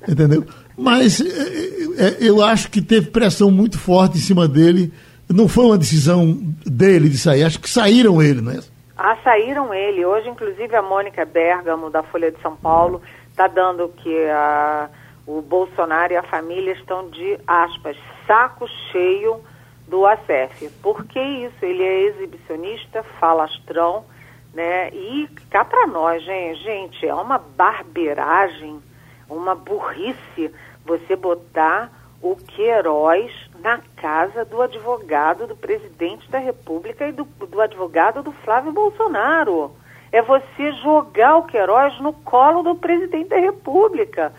Entendeu? 0.09 0.44
Mas 0.76 1.20
é, 1.20 2.07
é, 2.07 2.16
eu 2.20 2.42
acho 2.42 2.70
que 2.70 2.82
teve 2.82 3.11
pressão 3.11 3.50
muito 3.50 3.78
forte 3.78 4.18
em 4.18 4.20
cima 4.20 4.48
dele. 4.48 4.92
Não 5.28 5.48
foi 5.48 5.64
uma 5.64 5.78
decisão 5.78 6.38
dele 6.66 7.09
de 7.09 7.16
sair, 7.16 7.44
acho 7.44 7.61
que 7.61 7.70
saíram 7.70 8.20
ele, 8.20 8.40
não 8.40 8.52
é? 8.52 8.61
Ah, 8.96 9.16
saíram 9.24 9.72
ele. 9.72 10.05
Hoje, 10.05 10.28
inclusive, 10.28 10.74
a 10.76 10.82
Mônica 10.82 11.24
Bergamo, 11.24 11.90
da 11.90 12.02
Folha 12.02 12.30
de 12.30 12.40
São 12.40 12.55
Paulo, 12.57 13.00
está 13.30 13.48
dando 13.48 13.88
que 13.88 14.26
a, 14.28 14.88
o 15.26 15.40
Bolsonaro 15.40 16.12
e 16.12 16.16
a 16.16 16.22
família 16.22 16.72
estão 16.72 17.09
de, 17.09 17.38
aspas, 17.46 17.96
saco 18.26 18.66
cheio 18.92 19.40
do 19.89 20.07
ACF. 20.07 20.68
Por 20.82 21.05
que 21.05 21.20
isso? 21.20 21.64
Ele 21.64 21.82
é 21.82 22.03
exibicionista, 22.05 23.03
falastrão, 23.20 24.05
né? 24.53 24.91
E 24.91 25.28
cá 25.51 25.64
para 25.64 25.87
nós, 25.87 26.22
gente, 26.22 26.62
gente, 26.62 27.07
é 27.07 27.14
uma 27.14 27.39
barbeiragem, 27.39 28.80
uma 29.28 29.55
burrice 29.55 30.53
você 30.85 31.16
botar 31.16 31.91
o 32.22 32.37
Queiroz 32.37 33.30
na 33.61 33.80
casa 33.97 34.45
do 34.45 34.62
advogado 34.62 35.47
do 35.47 35.57
presidente 35.57 36.30
da 36.30 36.39
República 36.39 37.07
e 37.07 37.12
do, 37.12 37.24
do 37.24 37.61
advogado 37.61 38.22
do 38.22 38.32
Flávio 38.32 38.72
Bolsonaro. 38.72 39.72
É 40.11 40.22
você 40.22 40.72
jogar 40.82 41.37
o 41.37 41.43
Queiroz 41.45 41.99
no 42.01 42.12
colo 42.12 42.62
do 42.62 42.74
presidente 42.76 43.28
da 43.28 43.39
República. 43.39 44.32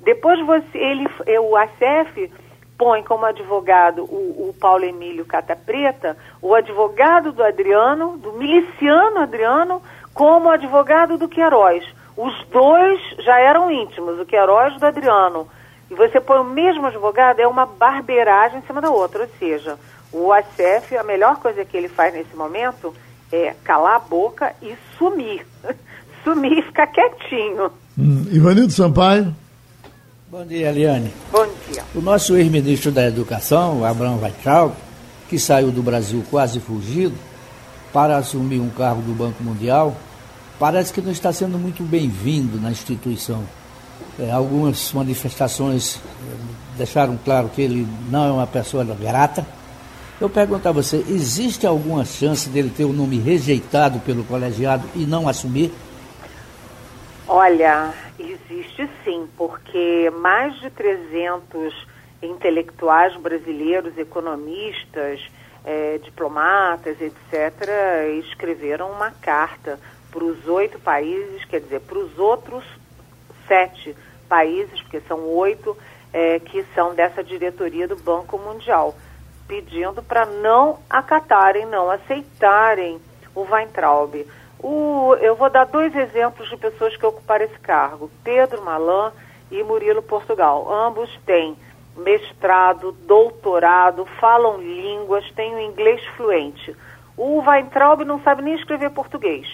Depois 0.00 0.44
você, 0.44 0.76
ele, 0.76 1.06
o 1.40 1.56
ACF 1.56 2.30
põe 2.80 3.02
como 3.02 3.26
advogado 3.26 4.04
o, 4.04 4.48
o 4.48 4.54
Paulo 4.58 4.84
Emílio 4.84 5.26
Cata 5.26 5.54
Preta, 5.54 6.16
o 6.40 6.54
advogado 6.54 7.30
do 7.30 7.44
Adriano, 7.44 8.16
do 8.16 8.32
miliciano 8.32 9.18
Adriano, 9.18 9.82
como 10.14 10.48
advogado 10.48 11.18
do 11.18 11.28
Queiroz. 11.28 11.84
Os 12.16 12.32
dois 12.50 12.98
já 13.18 13.38
eram 13.38 13.70
íntimos, 13.70 14.18
o 14.18 14.24
Queiroz 14.24 14.80
do 14.80 14.86
Adriano 14.86 15.46
e 15.90 15.94
você 15.94 16.20
põe 16.20 16.38
o 16.38 16.44
mesmo 16.44 16.86
advogado, 16.86 17.40
é 17.40 17.46
uma 17.46 17.66
barbeiragem 17.66 18.60
em 18.60 18.62
cima 18.62 18.80
da 18.80 18.90
outra. 18.90 19.22
Ou 19.22 19.28
seja, 19.38 19.76
o 20.12 20.32
ACF, 20.32 20.96
a 20.96 21.02
melhor 21.02 21.36
coisa 21.40 21.64
que 21.64 21.76
ele 21.76 21.88
faz 21.88 22.14
nesse 22.14 22.34
momento 22.36 22.94
é 23.32 23.54
calar 23.64 23.96
a 23.96 23.98
boca 23.98 24.54
e 24.62 24.74
sumir. 24.96 25.44
sumir 26.22 26.58
e 26.58 26.62
ficar 26.62 26.86
quietinho. 26.86 27.72
Hum, 27.98 28.24
Ivanildo 28.30 28.72
Sampaio. 28.72 29.34
Bom 30.30 30.46
dia, 30.46 30.68
Eliane. 30.68 31.12
Bom 31.32 31.44
dia. 31.68 31.82
O 31.92 32.00
nosso 32.00 32.36
ex-ministro 32.36 32.92
da 32.92 33.04
Educação, 33.04 33.84
Abraham 33.84 34.20
Weintraub, 34.22 34.72
que 35.28 35.40
saiu 35.40 35.72
do 35.72 35.82
Brasil 35.82 36.24
quase 36.30 36.60
fugido 36.60 37.16
para 37.92 38.16
assumir 38.16 38.60
um 38.60 38.70
cargo 38.70 39.02
do 39.02 39.12
Banco 39.12 39.42
Mundial, 39.42 39.96
parece 40.56 40.92
que 40.92 41.00
não 41.00 41.10
está 41.10 41.32
sendo 41.32 41.58
muito 41.58 41.82
bem-vindo 41.82 42.60
na 42.60 42.70
instituição. 42.70 43.42
É, 44.20 44.30
algumas 44.30 44.92
manifestações 44.92 45.96
é, 45.96 46.78
deixaram 46.78 47.18
claro 47.24 47.48
que 47.48 47.62
ele 47.62 47.84
não 48.08 48.28
é 48.28 48.30
uma 48.30 48.46
pessoa 48.46 48.84
grata. 48.84 49.44
Eu 50.20 50.30
pergunto 50.30 50.68
a 50.68 50.70
você, 50.70 51.04
existe 51.08 51.66
alguma 51.66 52.04
chance 52.04 52.48
dele 52.48 52.70
ter 52.70 52.84
o 52.84 52.92
nome 52.92 53.18
rejeitado 53.18 53.98
pelo 53.98 54.22
colegiado 54.22 54.88
e 54.94 55.00
não 55.00 55.28
assumir? 55.28 55.74
Olha, 57.26 57.92
existe 58.20 58.88
sim, 59.04 59.28
porque 59.36 60.10
mais 60.20 60.58
de 60.60 60.70
300 60.70 61.86
intelectuais 62.22 63.16
brasileiros, 63.16 63.96
economistas, 63.96 65.20
é, 65.64 65.98
diplomatas, 65.98 67.00
etc., 67.00 68.18
escreveram 68.20 68.90
uma 68.90 69.10
carta 69.10 69.78
para 70.10 70.24
os 70.24 70.46
oito 70.48 70.78
países, 70.80 71.44
quer 71.44 71.60
dizer, 71.60 71.80
para 71.80 71.98
os 71.98 72.18
outros 72.18 72.64
sete 73.46 73.96
países, 74.28 74.80
porque 74.82 75.00
são 75.00 75.26
oito, 75.28 75.76
é, 76.12 76.38
que 76.38 76.64
são 76.74 76.94
dessa 76.94 77.22
diretoria 77.22 77.86
do 77.86 77.96
Banco 77.96 78.38
Mundial, 78.38 78.94
pedindo 79.46 80.02
para 80.02 80.26
não 80.26 80.78
acatarem, 80.88 81.66
não 81.66 81.90
aceitarem 81.90 83.00
o 83.34 83.42
Weintraub. 83.42 84.14
O, 84.62 85.14
eu 85.20 85.34
vou 85.34 85.48
dar 85.48 85.64
dois 85.64 85.94
exemplos 85.94 86.48
de 86.48 86.56
pessoas 86.56 86.96
que 86.96 87.06
ocuparam 87.06 87.44
esse 87.44 87.58
cargo: 87.60 88.10
Pedro 88.22 88.62
Malan 88.62 89.12
e 89.50 89.62
Murilo 89.62 90.02
Portugal. 90.02 90.70
Ambos 90.72 91.10
têm 91.24 91.56
mestrado, 91.96 92.92
doutorado, 92.92 94.06
falam 94.20 94.58
línguas, 94.58 95.28
têm 95.32 95.54
o 95.54 95.56
um 95.56 95.60
inglês 95.60 96.04
fluente. 96.16 96.76
O 97.16 97.40
Weintraub 97.40 98.04
não 98.04 98.22
sabe 98.22 98.42
nem 98.42 98.54
escrever 98.54 98.90
português. 98.90 99.46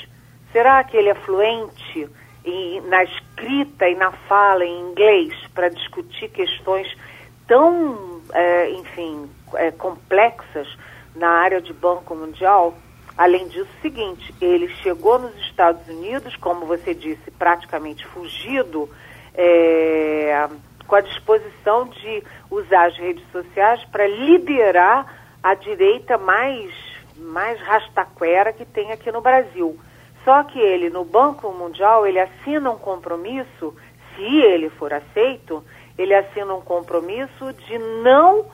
Será 0.52 0.82
que 0.84 0.96
ele 0.96 1.08
é 1.08 1.14
fluente? 1.14 2.08
e 2.46 2.80
na 2.82 3.02
escrita 3.02 3.88
e 3.88 3.96
na 3.96 4.12
fala 4.12 4.64
em 4.64 4.90
inglês 4.90 5.34
para 5.52 5.68
discutir 5.68 6.28
questões 6.28 6.96
tão, 7.46 8.22
é, 8.32 8.70
enfim, 8.70 9.28
é, 9.54 9.72
complexas 9.72 10.68
na 11.16 11.28
área 11.28 11.60
de 11.60 11.72
Banco 11.72 12.14
Mundial. 12.14 12.74
Além 13.16 13.48
disso, 13.48 13.68
seguinte, 13.80 14.34
ele 14.40 14.68
chegou 14.82 15.18
nos 15.18 15.34
Estados 15.36 15.88
Unidos, 15.88 16.36
como 16.36 16.66
você 16.66 16.94
disse, 16.94 17.30
praticamente 17.30 18.06
fugido, 18.06 18.90
é, 19.34 20.48
com 20.86 20.96
a 20.96 21.00
disposição 21.00 21.88
de 21.88 22.22
usar 22.50 22.88
as 22.88 22.96
redes 22.98 23.24
sociais 23.32 23.82
para 23.86 24.06
liderar 24.06 25.06
a 25.42 25.54
direita 25.54 26.18
mais, 26.18 26.70
mais 27.16 27.58
rastaquera 27.60 28.52
que 28.52 28.66
tem 28.66 28.92
aqui 28.92 29.10
no 29.10 29.22
Brasil. 29.22 29.78
Só 30.22 30.42
que 30.42 30.58
ele, 30.58 30.90
no 30.90 31.04
Banco 31.04 31.50
Mundial, 31.52 32.06
ele 32.06 32.20
assina 32.20 32.70
um 32.70 32.78
compromisso, 32.78 33.74
se 34.14 34.42
ele 34.42 34.68
for 34.70 34.92
aceito, 34.92 35.64
ele 35.96 36.14
assina 36.14 36.54
um 36.54 36.60
compromisso 36.60 37.52
de 37.52 37.78
não 37.78 38.44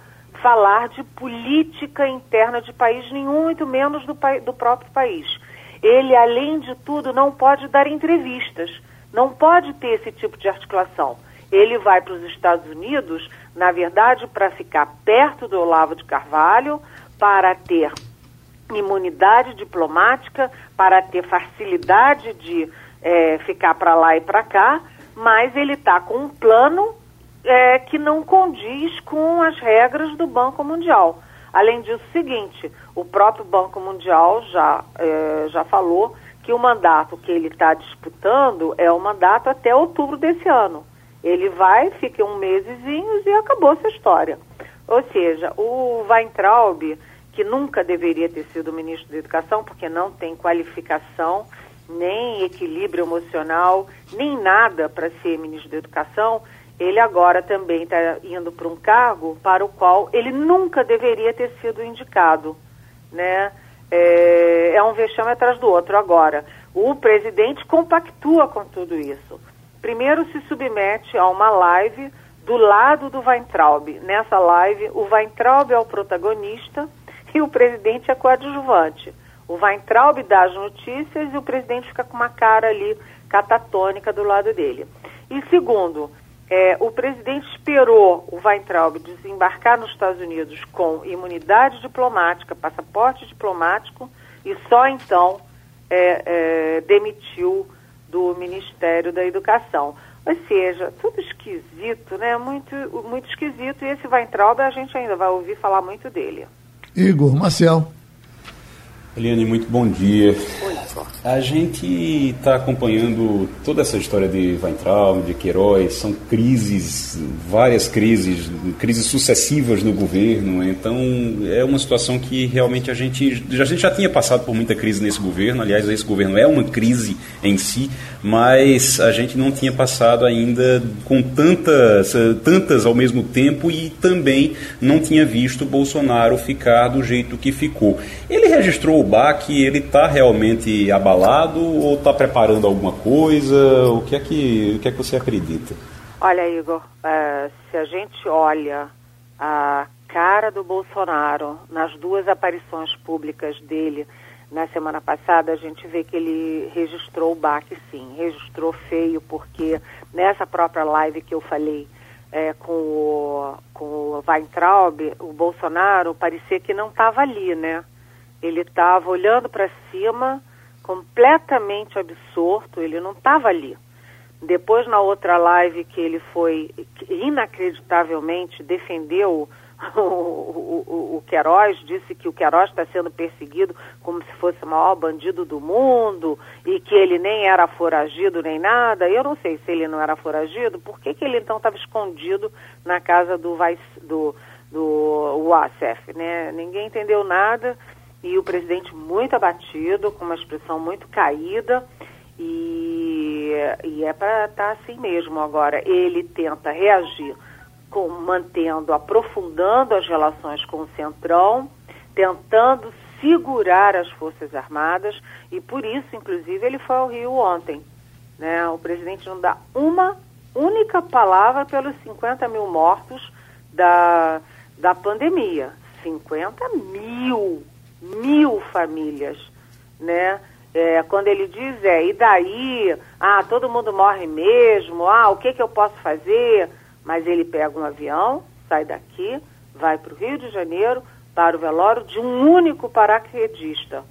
falar 0.43 0.89
de 0.89 1.03
política 1.05 2.07
interna 2.07 2.61
de 2.61 2.73
país 2.73 3.11
nenhum, 3.13 3.45
muito 3.45 3.67
menos 3.67 4.05
do, 4.05 4.17
do 4.45 4.53
próprio 4.53 4.91
país. 4.91 5.27
Ele, 5.83 6.15
além 6.15 6.61
de 6.61 6.75
tudo, 6.77 7.13
não 7.13 7.31
pode 7.31 7.69
dar 7.69 7.87
entrevistas, 7.87 8.71
não 9.13 9.31
pode 9.31 9.73
ter 9.75 10.01
esse 10.01 10.13
tipo 10.13 10.37
de 10.37 10.49
articulação. 10.49 11.17
Ele 11.51 11.79
vai 11.79 12.01
para 12.01 12.15
os 12.15 12.23
Estados 12.25 12.69
Unidos, 12.71 13.29
na 13.55 13.71
verdade, 13.73 14.27
para 14.27 14.51
ficar 14.51 14.87
perto 15.05 15.47
do 15.47 15.61
Olavo 15.61 15.95
de 15.95 16.05
Carvalho, 16.05 16.81
para 17.19 17.55
ter 17.55 17.93
imunidade 18.75 19.55
diplomática, 19.55 20.51
para 20.77 21.03
ter 21.03 21.23
facilidade 21.27 22.33
de 22.35 22.71
é, 23.03 23.39
ficar 23.39 23.75
para 23.75 23.95
lá 23.95 24.17
e 24.17 24.21
para 24.21 24.43
cá, 24.43 24.81
mas 25.15 25.55
ele 25.55 25.75
está 25.75 26.01
com 26.01 26.17
um 26.17 26.29
plano 26.29 26.95
é, 27.45 27.79
que 27.79 27.99
não 27.99 28.23
condiz 28.23 28.99
com 29.01 29.43
as 29.43 29.59
regras 29.59 30.17
do 30.17 30.27
Banco 30.27 30.63
Mundial. 30.63 31.23
Além 31.53 31.83
disso, 31.83 32.03
seguinte, 32.13 32.73
o 32.95 33.05
próprio 33.05 33.45
Banco 33.45 33.79
Mundial 33.79 34.43
já, 34.45 34.85
é, 34.99 35.49
já 35.49 35.65
falou 35.65 36.17
que 36.43 36.53
o 36.53 36.59
mandato 36.59 37.17
que 37.17 37.31
ele 37.31 37.49
está 37.49 37.75
disputando 37.75 38.75
é 38.79 38.91
o 38.91 38.99
mandato 38.99 39.49
até 39.49 39.75
outubro 39.75 40.17
desse 40.17 40.49
ano. 40.49 40.85
Ele 41.23 41.49
vai, 41.51 41.91
fica 41.93 42.25
um 42.25 42.39
mesezinho 42.39 43.23
e 43.25 43.33
acabou 43.35 43.73
essa 43.73 43.89
história. 43.89 44.39
Ou 44.89 45.03
seja, 45.13 45.53
o 45.57 46.05
Weintraub, 46.09 46.99
que 47.33 47.45
nunca 47.45 47.85
deveria 47.85 48.29
ter 48.29 48.45
sido 48.47 48.73
ministro 48.73 49.11
da 49.11 49.19
Educação, 49.19 49.63
porque 49.63 49.89
não 49.89 50.11
tem 50.11 50.35
qualificação, 50.35 51.47
nem 51.89 52.43
equilíbrio 52.43 53.05
emocional, 53.05 53.87
nem 54.13 54.37
nada 54.41 54.89
para 54.89 55.11
ser 55.23 55.39
ministro 55.39 55.71
da 55.71 55.77
Educação, 55.77 56.43
ele 56.79 56.99
agora 56.99 57.43
também 57.43 57.85
está 57.85 58.17
indo 58.25 58.51
para 58.51 58.69
um 58.69 58.77
cargo 58.77 59.39
para 59.43 59.65
o 59.65 59.69
qual 59.69 60.09
ele 60.13 60.33
nunca 60.33 60.83
deveria 60.83 61.33
ter 61.33 61.51
sido 61.61 61.83
indicado, 61.83 62.57
né? 63.11 63.53
É, 63.91 64.73
é 64.75 64.83
um 64.83 64.95
vexame 64.95 65.31
atrás 65.31 65.59
do 65.59 65.69
outro. 65.69 65.97
Agora, 65.97 66.45
o 66.75 66.95
presidente 66.95 67.65
compactua 67.67 68.49
com 68.49 68.65
tudo 68.65 68.97
isso. 68.97 69.39
Primeiro 69.83 70.25
se 70.33 70.41
submete 70.43 71.19
a 71.19 71.29
uma 71.29 71.51
live 71.51 72.11
do 72.45 72.57
lado 72.57 73.11
do 73.11 73.21
Weintraub. 73.21 73.89
Nessa 74.01 74.39
live, 74.39 74.91
o 74.95 75.09
Weintraub 75.11 75.71
é 75.71 75.79
o 75.79 75.85
protagonista 75.85 76.89
e 77.35 77.41
o 77.41 77.49
presidente 77.49 78.11
é 78.11 78.15
coadjuvante. 78.15 79.13
O 79.47 79.55
Weintraub 79.55 80.23
dá 80.23 80.45
as 80.45 80.55
notícias 80.55 81.33
e 81.33 81.37
o 81.37 81.43
presidente 81.43 81.89
fica 81.89 82.05
com 82.05 82.17
uma 82.17 82.29
cara 82.29 82.69
ali 82.69 82.97
catatônica 83.29 84.13
do 84.13 84.23
lado 84.23 84.53
dele. 84.55 84.87
E 85.31 85.43
segundo, 85.51 86.11
é, 86.55 86.77
o 86.81 86.91
presidente 86.91 87.49
esperou 87.57 88.29
o 88.31 88.39
Weintraub 88.47 88.99
desembarcar 88.99 89.81
nos 89.81 89.91
Estados 89.91 90.21
Unidos 90.21 90.63
com 90.67 91.01
imunidade 91.03 91.81
diplomática, 91.81 92.55
passaporte 92.55 93.27
diplomático, 93.27 94.07
e 94.45 94.55
só 94.69 94.87
então 94.87 95.41
é, 95.89 96.23
é, 96.27 96.81
demitiu 96.83 97.67
do 98.07 98.35
Ministério 98.35 99.15
da 99.15 99.25
Educação. 99.25 99.95
Ou 100.27 100.37
seja, 100.47 100.93
tudo 101.01 101.19
esquisito, 101.23 102.19
né? 102.19 102.37
Muito, 102.37 102.75
muito 103.09 103.27
esquisito. 103.31 103.83
E 103.83 103.89
esse 103.89 104.07
Weintraub 104.07 104.61
a 104.61 104.69
gente 104.69 104.95
ainda 104.95 105.17
vai 105.17 105.31
ouvir 105.31 105.57
falar 105.57 105.81
muito 105.81 106.11
dele. 106.11 106.47
Igor 106.95 107.35
Marcel. 107.35 107.91
Eliane, 109.15 109.45
muito 109.45 109.69
bom 109.69 109.87
dia. 109.87 110.35
A 111.25 111.39
gente 111.39 111.87
está 112.37 112.57
acompanhando 112.57 113.49
toda 113.65 113.83
essa 113.83 113.97
história 113.97 114.27
de 114.27 114.59
Weintraub, 114.61 115.23
de 115.25 115.35
Queiroz, 115.35 115.95
são 115.95 116.13
crises, 116.13 117.17
várias 117.49 117.87
crises, 117.87 118.51
crises 118.79 119.07
sucessivas 119.07 119.85
no 119.85 119.93
governo, 119.93 120.65
então 120.65 120.99
é 121.47 121.63
uma 121.63 121.79
situação 121.79 122.19
que 122.19 122.47
realmente 122.47 122.91
a 122.91 122.95
gente, 122.95 123.45
a 123.53 123.65
gente 123.65 123.81
já 123.81 123.91
tinha 123.91 124.11
passado 124.11 124.45
por 124.45 124.53
muita 124.53 124.75
crise 124.75 125.01
nesse 125.01 125.21
governo, 125.21 125.63
aliás, 125.63 125.89
esse 125.89 126.05
governo 126.05 126.37
é 126.37 126.47
uma 126.47 126.65
crise 126.65 127.17
em 127.41 127.57
si, 127.57 127.89
mas 128.21 128.99
a 128.99 129.13
gente 129.13 129.39
não 129.39 129.53
tinha 129.53 129.71
passado 129.73 130.25
ainda 130.25 130.83
com 131.05 131.23
tantas, 131.23 132.15
tantas 132.43 132.85
ao 132.85 132.95
mesmo 132.95 133.23
tempo 133.23 133.71
e 133.71 133.91
também 133.91 134.55
não 134.81 134.99
tinha 134.99 135.25
visto 135.25 135.65
Bolsonaro 135.65 136.37
ficar 136.37 136.89
do 136.89 137.03
jeito 137.03 137.37
que 137.37 137.53
ficou. 137.53 138.01
Ele 138.29 138.49
registrou 138.49 139.02
o 139.03 139.05
baque, 139.05 139.65
ele 139.65 139.79
está 139.79 140.07
realmente 140.07 140.91
abalado 140.91 141.61
ou 141.61 141.95
está 141.95 142.13
preparando 142.13 142.67
alguma 142.67 142.93
coisa? 142.93 143.89
O 143.89 144.03
que 144.03 144.17
é 144.17 144.21
que, 144.21 144.75
o 144.77 144.79
que, 144.79 144.89
é 144.89 144.91
que 144.91 144.97
você 144.97 145.17
acredita? 145.17 145.75
Olha, 146.21 146.49
Igor, 146.49 146.79
uh, 146.79 147.51
se 147.71 147.77
a 147.77 147.85
gente 147.85 148.29
olha 148.29 148.89
a 149.39 149.87
cara 150.07 150.51
do 150.51 150.63
Bolsonaro 150.63 151.59
nas 151.69 151.93
duas 151.97 152.29
aparições 152.29 152.95
públicas 152.97 153.59
dele 153.63 154.07
na 154.51 154.69
semana 154.69 155.01
passada, 155.01 155.53
a 155.53 155.57
gente 155.57 155.87
vê 155.89 156.05
que 156.05 156.15
ele 156.15 156.71
registrou 156.75 157.33
o 157.33 157.35
baque, 157.35 157.77
sim. 157.91 158.15
Registrou 158.17 158.73
feio, 158.73 159.21
porque 159.21 159.81
nessa 160.13 160.47
própria 160.47 160.85
live 160.85 161.23
que 161.23 161.35
eu 161.35 161.41
falei 161.41 161.89
é, 162.31 162.53
com, 162.53 162.73
o, 162.73 163.55
com 163.75 163.85
o 163.85 164.25
Weintraub, 164.27 165.01
o 165.19 165.33
Bolsonaro 165.33 166.15
parecia 166.15 166.61
que 166.61 166.73
não 166.73 166.89
estava 166.89 167.23
ali, 167.23 167.55
né? 167.55 167.83
Ele 168.43 168.63
estava 168.63 169.09
olhando 169.09 169.49
para 169.49 169.71
cima, 169.91 170.43
completamente 170.83 171.99
absorto, 171.99 172.81
ele 172.81 173.01
não 173.01 173.13
estava 173.13 173.49
ali. 173.49 173.77
Depois, 174.43 174.87
na 174.89 175.01
outra 175.01 175.37
live 175.37 175.85
que 175.85 176.01
ele 176.01 176.19
foi, 176.33 176.71
inacreditavelmente, 177.09 178.61
defendeu 178.63 179.49
o, 179.97 180.01
o, 180.01 181.17
o, 181.17 181.25
Queiroz, 181.27 181.79
disse 181.87 182.15
que 182.15 182.29
o 182.29 182.33
Queiroz 182.33 182.71
está 182.71 182.85
sendo 182.87 183.11
perseguido 183.11 183.75
como 184.03 184.23
se 184.23 184.33
fosse 184.35 184.59
o 184.63 184.67
maior 184.67 184.95
bandido 184.95 185.45
do 185.45 185.61
mundo 185.61 186.39
e 186.65 186.81
que 186.81 186.95
ele 186.95 187.19
nem 187.19 187.47
era 187.47 187.67
foragido 187.67 188.43
nem 188.43 188.59
nada. 188.59 189.09
Eu 189.09 189.23
não 189.23 189.37
sei 189.37 189.59
se 189.59 189.71
ele 189.71 189.87
não 189.87 190.01
era 190.01 190.17
foragido, 190.17 190.79
por 190.79 191.01
que, 191.01 191.15
que 191.15 191.25
ele 191.25 191.39
então 191.39 191.57
estava 191.57 191.77
escondido 191.77 192.53
na 192.85 193.01
casa 193.01 193.37
do, 193.39 193.57
do, 194.03 194.35
do 194.71 195.45
Wassef, 195.49 196.17
né? 196.17 196.53
Ninguém 196.53 196.87
entendeu 196.87 197.25
nada 197.25 197.77
e 198.23 198.39
o 198.39 198.43
presidente 198.43 198.95
muito 198.95 199.35
abatido, 199.35 200.11
com 200.13 200.25
uma 200.25 200.35
expressão 200.35 200.79
muito 200.79 201.09
caída. 201.09 201.87
E, 202.39 203.53
e 203.85 204.05
é 204.05 204.13
para 204.13 204.47
estar 204.47 204.77
tá 204.77 204.79
assim 204.81 204.99
mesmo 204.99 205.41
agora. 205.41 205.87
Ele 205.89 206.23
tenta 206.23 206.71
reagir 206.71 207.35
com, 207.91 208.09
mantendo, 208.09 208.93
aprofundando 208.93 209.95
as 209.95 210.07
relações 210.07 210.65
com 210.65 210.79
o 210.79 210.89
Centrão, 210.97 211.69
tentando 212.15 212.93
segurar 213.21 213.95
as 213.95 214.11
Forças 214.13 214.55
Armadas 214.55 215.21
e 215.51 215.61
por 215.61 215.85
isso, 215.85 216.09
inclusive, 216.15 216.67
ele 216.67 216.79
foi 216.79 216.97
ao 216.97 217.09
Rio 217.09 217.33
ontem. 217.35 217.83
Né? 218.39 218.67
O 218.69 218.79
presidente 218.79 219.29
não 219.29 219.41
dá 219.41 219.57
uma 219.75 220.17
única 220.55 221.01
palavra 221.01 221.65
pelos 221.65 221.95
50 222.03 222.49
mil 222.49 222.67
mortos 222.67 223.33
da, 223.73 224.41
da 224.79 224.95
pandemia. 224.95 225.73
50 226.03 226.69
mil, 226.71 227.63
mil 228.03 228.61
famílias, 228.73 229.39
né? 229.99 230.41
É, 230.75 231.03
quando 231.03 231.29
ele 231.29 231.47
diz, 231.47 231.85
é, 231.85 232.05
e 232.07 232.13
daí? 232.13 232.97
Ah, 233.21 233.45
todo 233.47 233.69
mundo 233.69 233.93
morre 233.93 234.27
mesmo, 234.27 235.07
ah, 235.07 235.29
o 235.31 235.37
que, 235.37 235.53
que 235.53 235.63
eu 235.63 235.69
posso 235.69 235.95
fazer? 235.97 236.69
Mas 237.05 237.27
ele 237.27 237.45
pega 237.45 237.79
um 237.79 237.85
avião, 237.85 238.43
sai 238.69 238.85
daqui, 238.85 239.41
vai 239.75 239.99
para 239.99 240.15
o 240.15 240.17
Rio 240.17 240.39
de 240.39 240.51
Janeiro, 240.51 241.03
para 241.35 241.57
o 241.57 241.61
velório 241.61 242.05
de 242.05 242.19
um 242.19 242.51
único 242.51 242.89
paraquedista, 242.89 244.03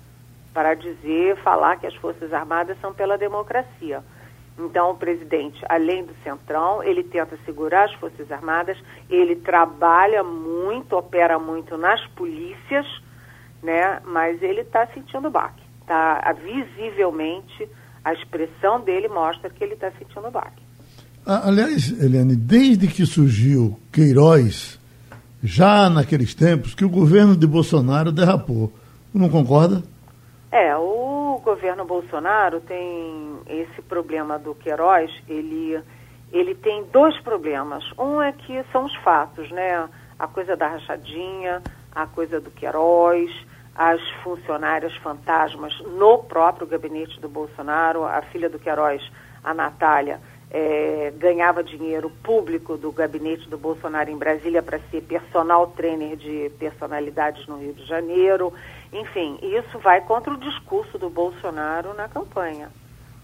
para 0.53 0.73
dizer, 0.73 1.35
falar 1.37 1.77
que 1.77 1.87
as 1.87 1.95
Forças 1.95 2.31
Armadas 2.31 2.77
são 2.79 2.93
pela 2.93 3.17
democracia. 3.17 4.03
Então, 4.59 4.91
o 4.91 4.97
presidente, 4.97 5.63
além 5.67 6.03
do 6.03 6.13
centrão, 6.23 6.83
ele 6.83 7.03
tenta 7.03 7.37
segurar 7.45 7.85
as 7.85 7.93
Forças 7.93 8.31
Armadas, 8.31 8.77
ele 9.09 9.35
trabalha 9.35 10.23
muito, 10.23 10.95
opera 10.95 11.39
muito 11.39 11.77
nas 11.77 12.05
polícias, 12.07 12.85
né? 13.61 14.01
Mas 14.05 14.41
ele 14.41 14.61
está 14.61 14.87
sentindo 14.87 15.29
baque. 15.29 15.61
Tá, 15.85 16.33
visivelmente, 16.43 17.67
a 18.03 18.13
expressão 18.13 18.81
dele 18.81 19.07
mostra 19.07 19.49
que 19.49 19.63
ele 19.63 19.73
está 19.73 19.91
sentindo 19.91 20.29
baque. 20.31 20.63
Ah, 21.25 21.47
aliás, 21.47 21.91
Eliane, 22.01 22.35
desde 22.35 22.87
que 22.87 23.05
surgiu 23.05 23.79
Queiroz, 23.91 24.79
já 25.43 25.89
naqueles 25.89 26.33
tempos, 26.33 26.73
que 26.73 26.85
o 26.85 26.89
governo 26.89 27.35
de 27.35 27.45
Bolsonaro 27.45 28.11
derrapou. 28.11 28.71
Não 29.13 29.29
concorda? 29.29 29.83
É, 30.51 30.75
o 30.75 31.39
governo 31.43 31.85
Bolsonaro 31.85 32.59
tem 32.61 33.39
esse 33.47 33.81
problema 33.81 34.39
do 34.39 34.55
Queiroz, 34.55 35.11
ele, 35.27 35.79
ele 36.31 36.55
tem 36.55 36.85
dois 36.91 37.19
problemas. 37.21 37.83
Um 37.97 38.21
é 38.21 38.31
que 38.31 38.63
são 38.71 38.85
os 38.85 38.95
fatos, 38.97 39.49
né? 39.51 39.87
A 40.17 40.27
coisa 40.27 40.55
da 40.55 40.67
rachadinha, 40.67 41.61
a 41.93 42.05
coisa 42.07 42.39
do 42.39 42.51
Queiroz, 42.51 43.29
as 43.75 44.01
funcionárias 44.23 44.95
fantasmas 44.97 45.77
no 45.81 46.19
próprio 46.19 46.67
gabinete 46.67 47.19
do 47.19 47.29
Bolsonaro. 47.29 48.03
A 48.03 48.21
filha 48.23 48.49
do 48.49 48.59
Queiroz, 48.59 49.01
a 49.43 49.53
Natália, 49.53 50.19
é, 50.49 51.13
ganhava 51.17 51.63
dinheiro 51.63 52.09
público 52.21 52.75
do 52.75 52.91
gabinete 52.91 53.49
do 53.49 53.57
Bolsonaro 53.57 54.09
em 54.09 54.17
Brasília 54.17 54.61
para 54.61 54.79
ser 54.91 55.01
personal 55.01 55.67
trainer 55.67 56.17
de 56.17 56.51
personalidades 56.59 57.47
no 57.47 57.57
Rio 57.57 57.73
de 57.73 57.85
Janeiro. 57.85 58.53
Enfim, 58.91 59.39
isso 59.41 59.79
vai 59.79 60.01
contra 60.01 60.33
o 60.33 60.37
discurso 60.37 60.97
do 60.97 61.09
Bolsonaro 61.09 61.93
na 61.93 62.09
campanha. 62.09 62.69